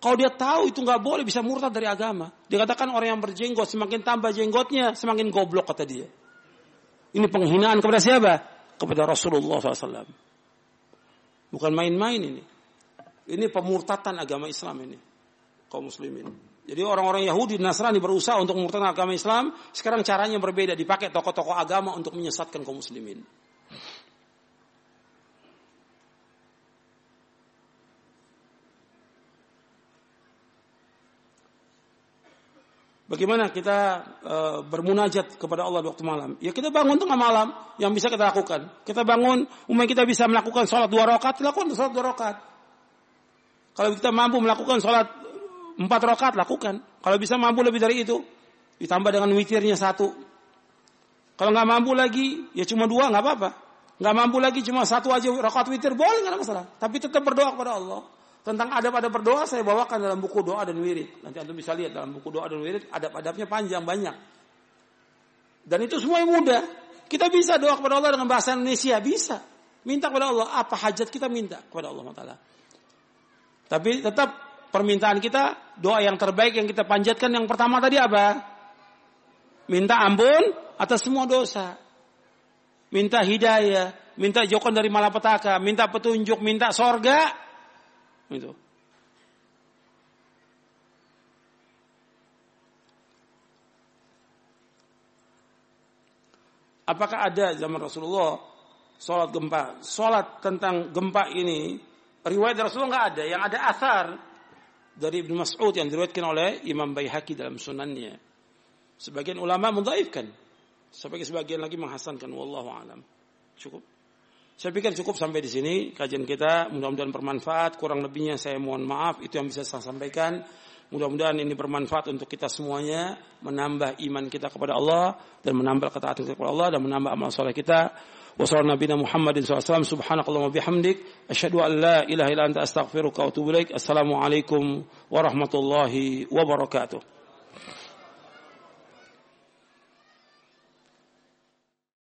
[0.00, 2.32] Kalau dia tahu itu nggak boleh bisa murtad dari agama.
[2.48, 6.08] Dikatakan orang yang berjenggot semakin tambah jenggotnya semakin goblok kata dia.
[7.12, 8.32] Ini penghinaan kepada siapa?
[8.80, 10.29] Kepada Rasulullah SAW.
[11.50, 12.42] Bukan main-main ini.
[13.30, 14.98] Ini pemurtatan agama Islam ini.
[15.70, 16.26] Kaum muslimin.
[16.66, 21.94] Jadi orang-orang Yahudi Nasrani berusaha untuk mengurutkan agama Islam, sekarang caranya berbeda, dipakai tokoh-tokoh agama
[21.98, 23.18] untuk menyesatkan kaum muslimin.
[33.10, 34.36] Bagaimana kita e,
[34.70, 36.38] bermunajat kepada Allah waktu malam?
[36.38, 37.50] Ya kita bangun tengah malam
[37.82, 38.70] yang bisa kita lakukan.
[38.86, 42.36] Kita bangun, umumnya kita bisa melakukan sholat dua rakaat, lakukan sholat dua rakaat.
[43.74, 45.20] Kalau kita mampu melakukan sholat
[45.80, 46.84] Empat rakaat lakukan.
[47.00, 48.20] Kalau bisa mampu lebih dari itu,
[48.76, 50.12] ditambah dengan witirnya satu.
[51.40, 53.50] Kalau nggak mampu lagi, ya cuma dua nggak apa-apa.
[53.96, 56.68] Nggak mampu lagi cuma satu aja rakaat witir boleh nggak masalah.
[56.76, 58.04] Tapi tetap berdoa kepada Allah.
[58.40, 61.20] Tentang adab-adab berdoa saya bawakan dalam buku doa dan wirid.
[61.20, 64.16] Nanti anda bisa lihat dalam buku doa dan wirid adab-adabnya panjang banyak.
[65.60, 66.64] Dan itu semua yang mudah.
[67.04, 69.44] Kita bisa doa kepada Allah dengan bahasa Indonesia bisa.
[69.84, 72.36] Minta kepada Allah apa hajat kita minta kepada Allah Taala.
[73.70, 74.28] Tapi tetap
[74.72, 78.40] permintaan kita, doa yang terbaik yang kita panjatkan yang pertama tadi apa?
[79.70, 81.76] Minta ampun atas semua dosa.
[82.90, 87.49] Minta hidayah, minta jauhkan dari malapetaka, minta petunjuk, minta sorga.
[88.30, 88.54] Itu.
[96.90, 98.34] Apakah ada zaman Rasulullah
[98.98, 99.78] sholat gempa?
[99.78, 101.78] Sholat tentang gempa ini
[102.26, 103.22] riwayat Rasulullah nggak ada.
[103.30, 104.04] Yang ada asar
[104.90, 108.18] dari Ibnu Mas'ud yang diriwayatkan oleh Imam Baihaqi dalam sunannya.
[109.00, 110.28] Sebagian ulama mendhaifkan,
[110.90, 113.00] sebagai sebagian lagi menghasankan wallahu alam.
[113.54, 113.99] Cukup.
[114.60, 116.68] Saya pikir cukup sampai di sini kajian kita.
[116.68, 117.80] Mudah-mudahan bermanfaat.
[117.80, 119.24] Kurang lebihnya saya mohon maaf.
[119.24, 120.44] Itu yang bisa saya sampaikan.
[120.92, 123.16] Mudah-mudahan ini bermanfaat untuk kita semuanya.
[123.40, 125.16] Menambah iman kita kepada Allah.
[125.40, 126.68] Dan menambah ketaatan kita kepada Allah.
[126.76, 127.88] Dan menambah amal soleh kita.
[133.72, 137.19] wassalamualaikum warahmatullahi wabarakatuh.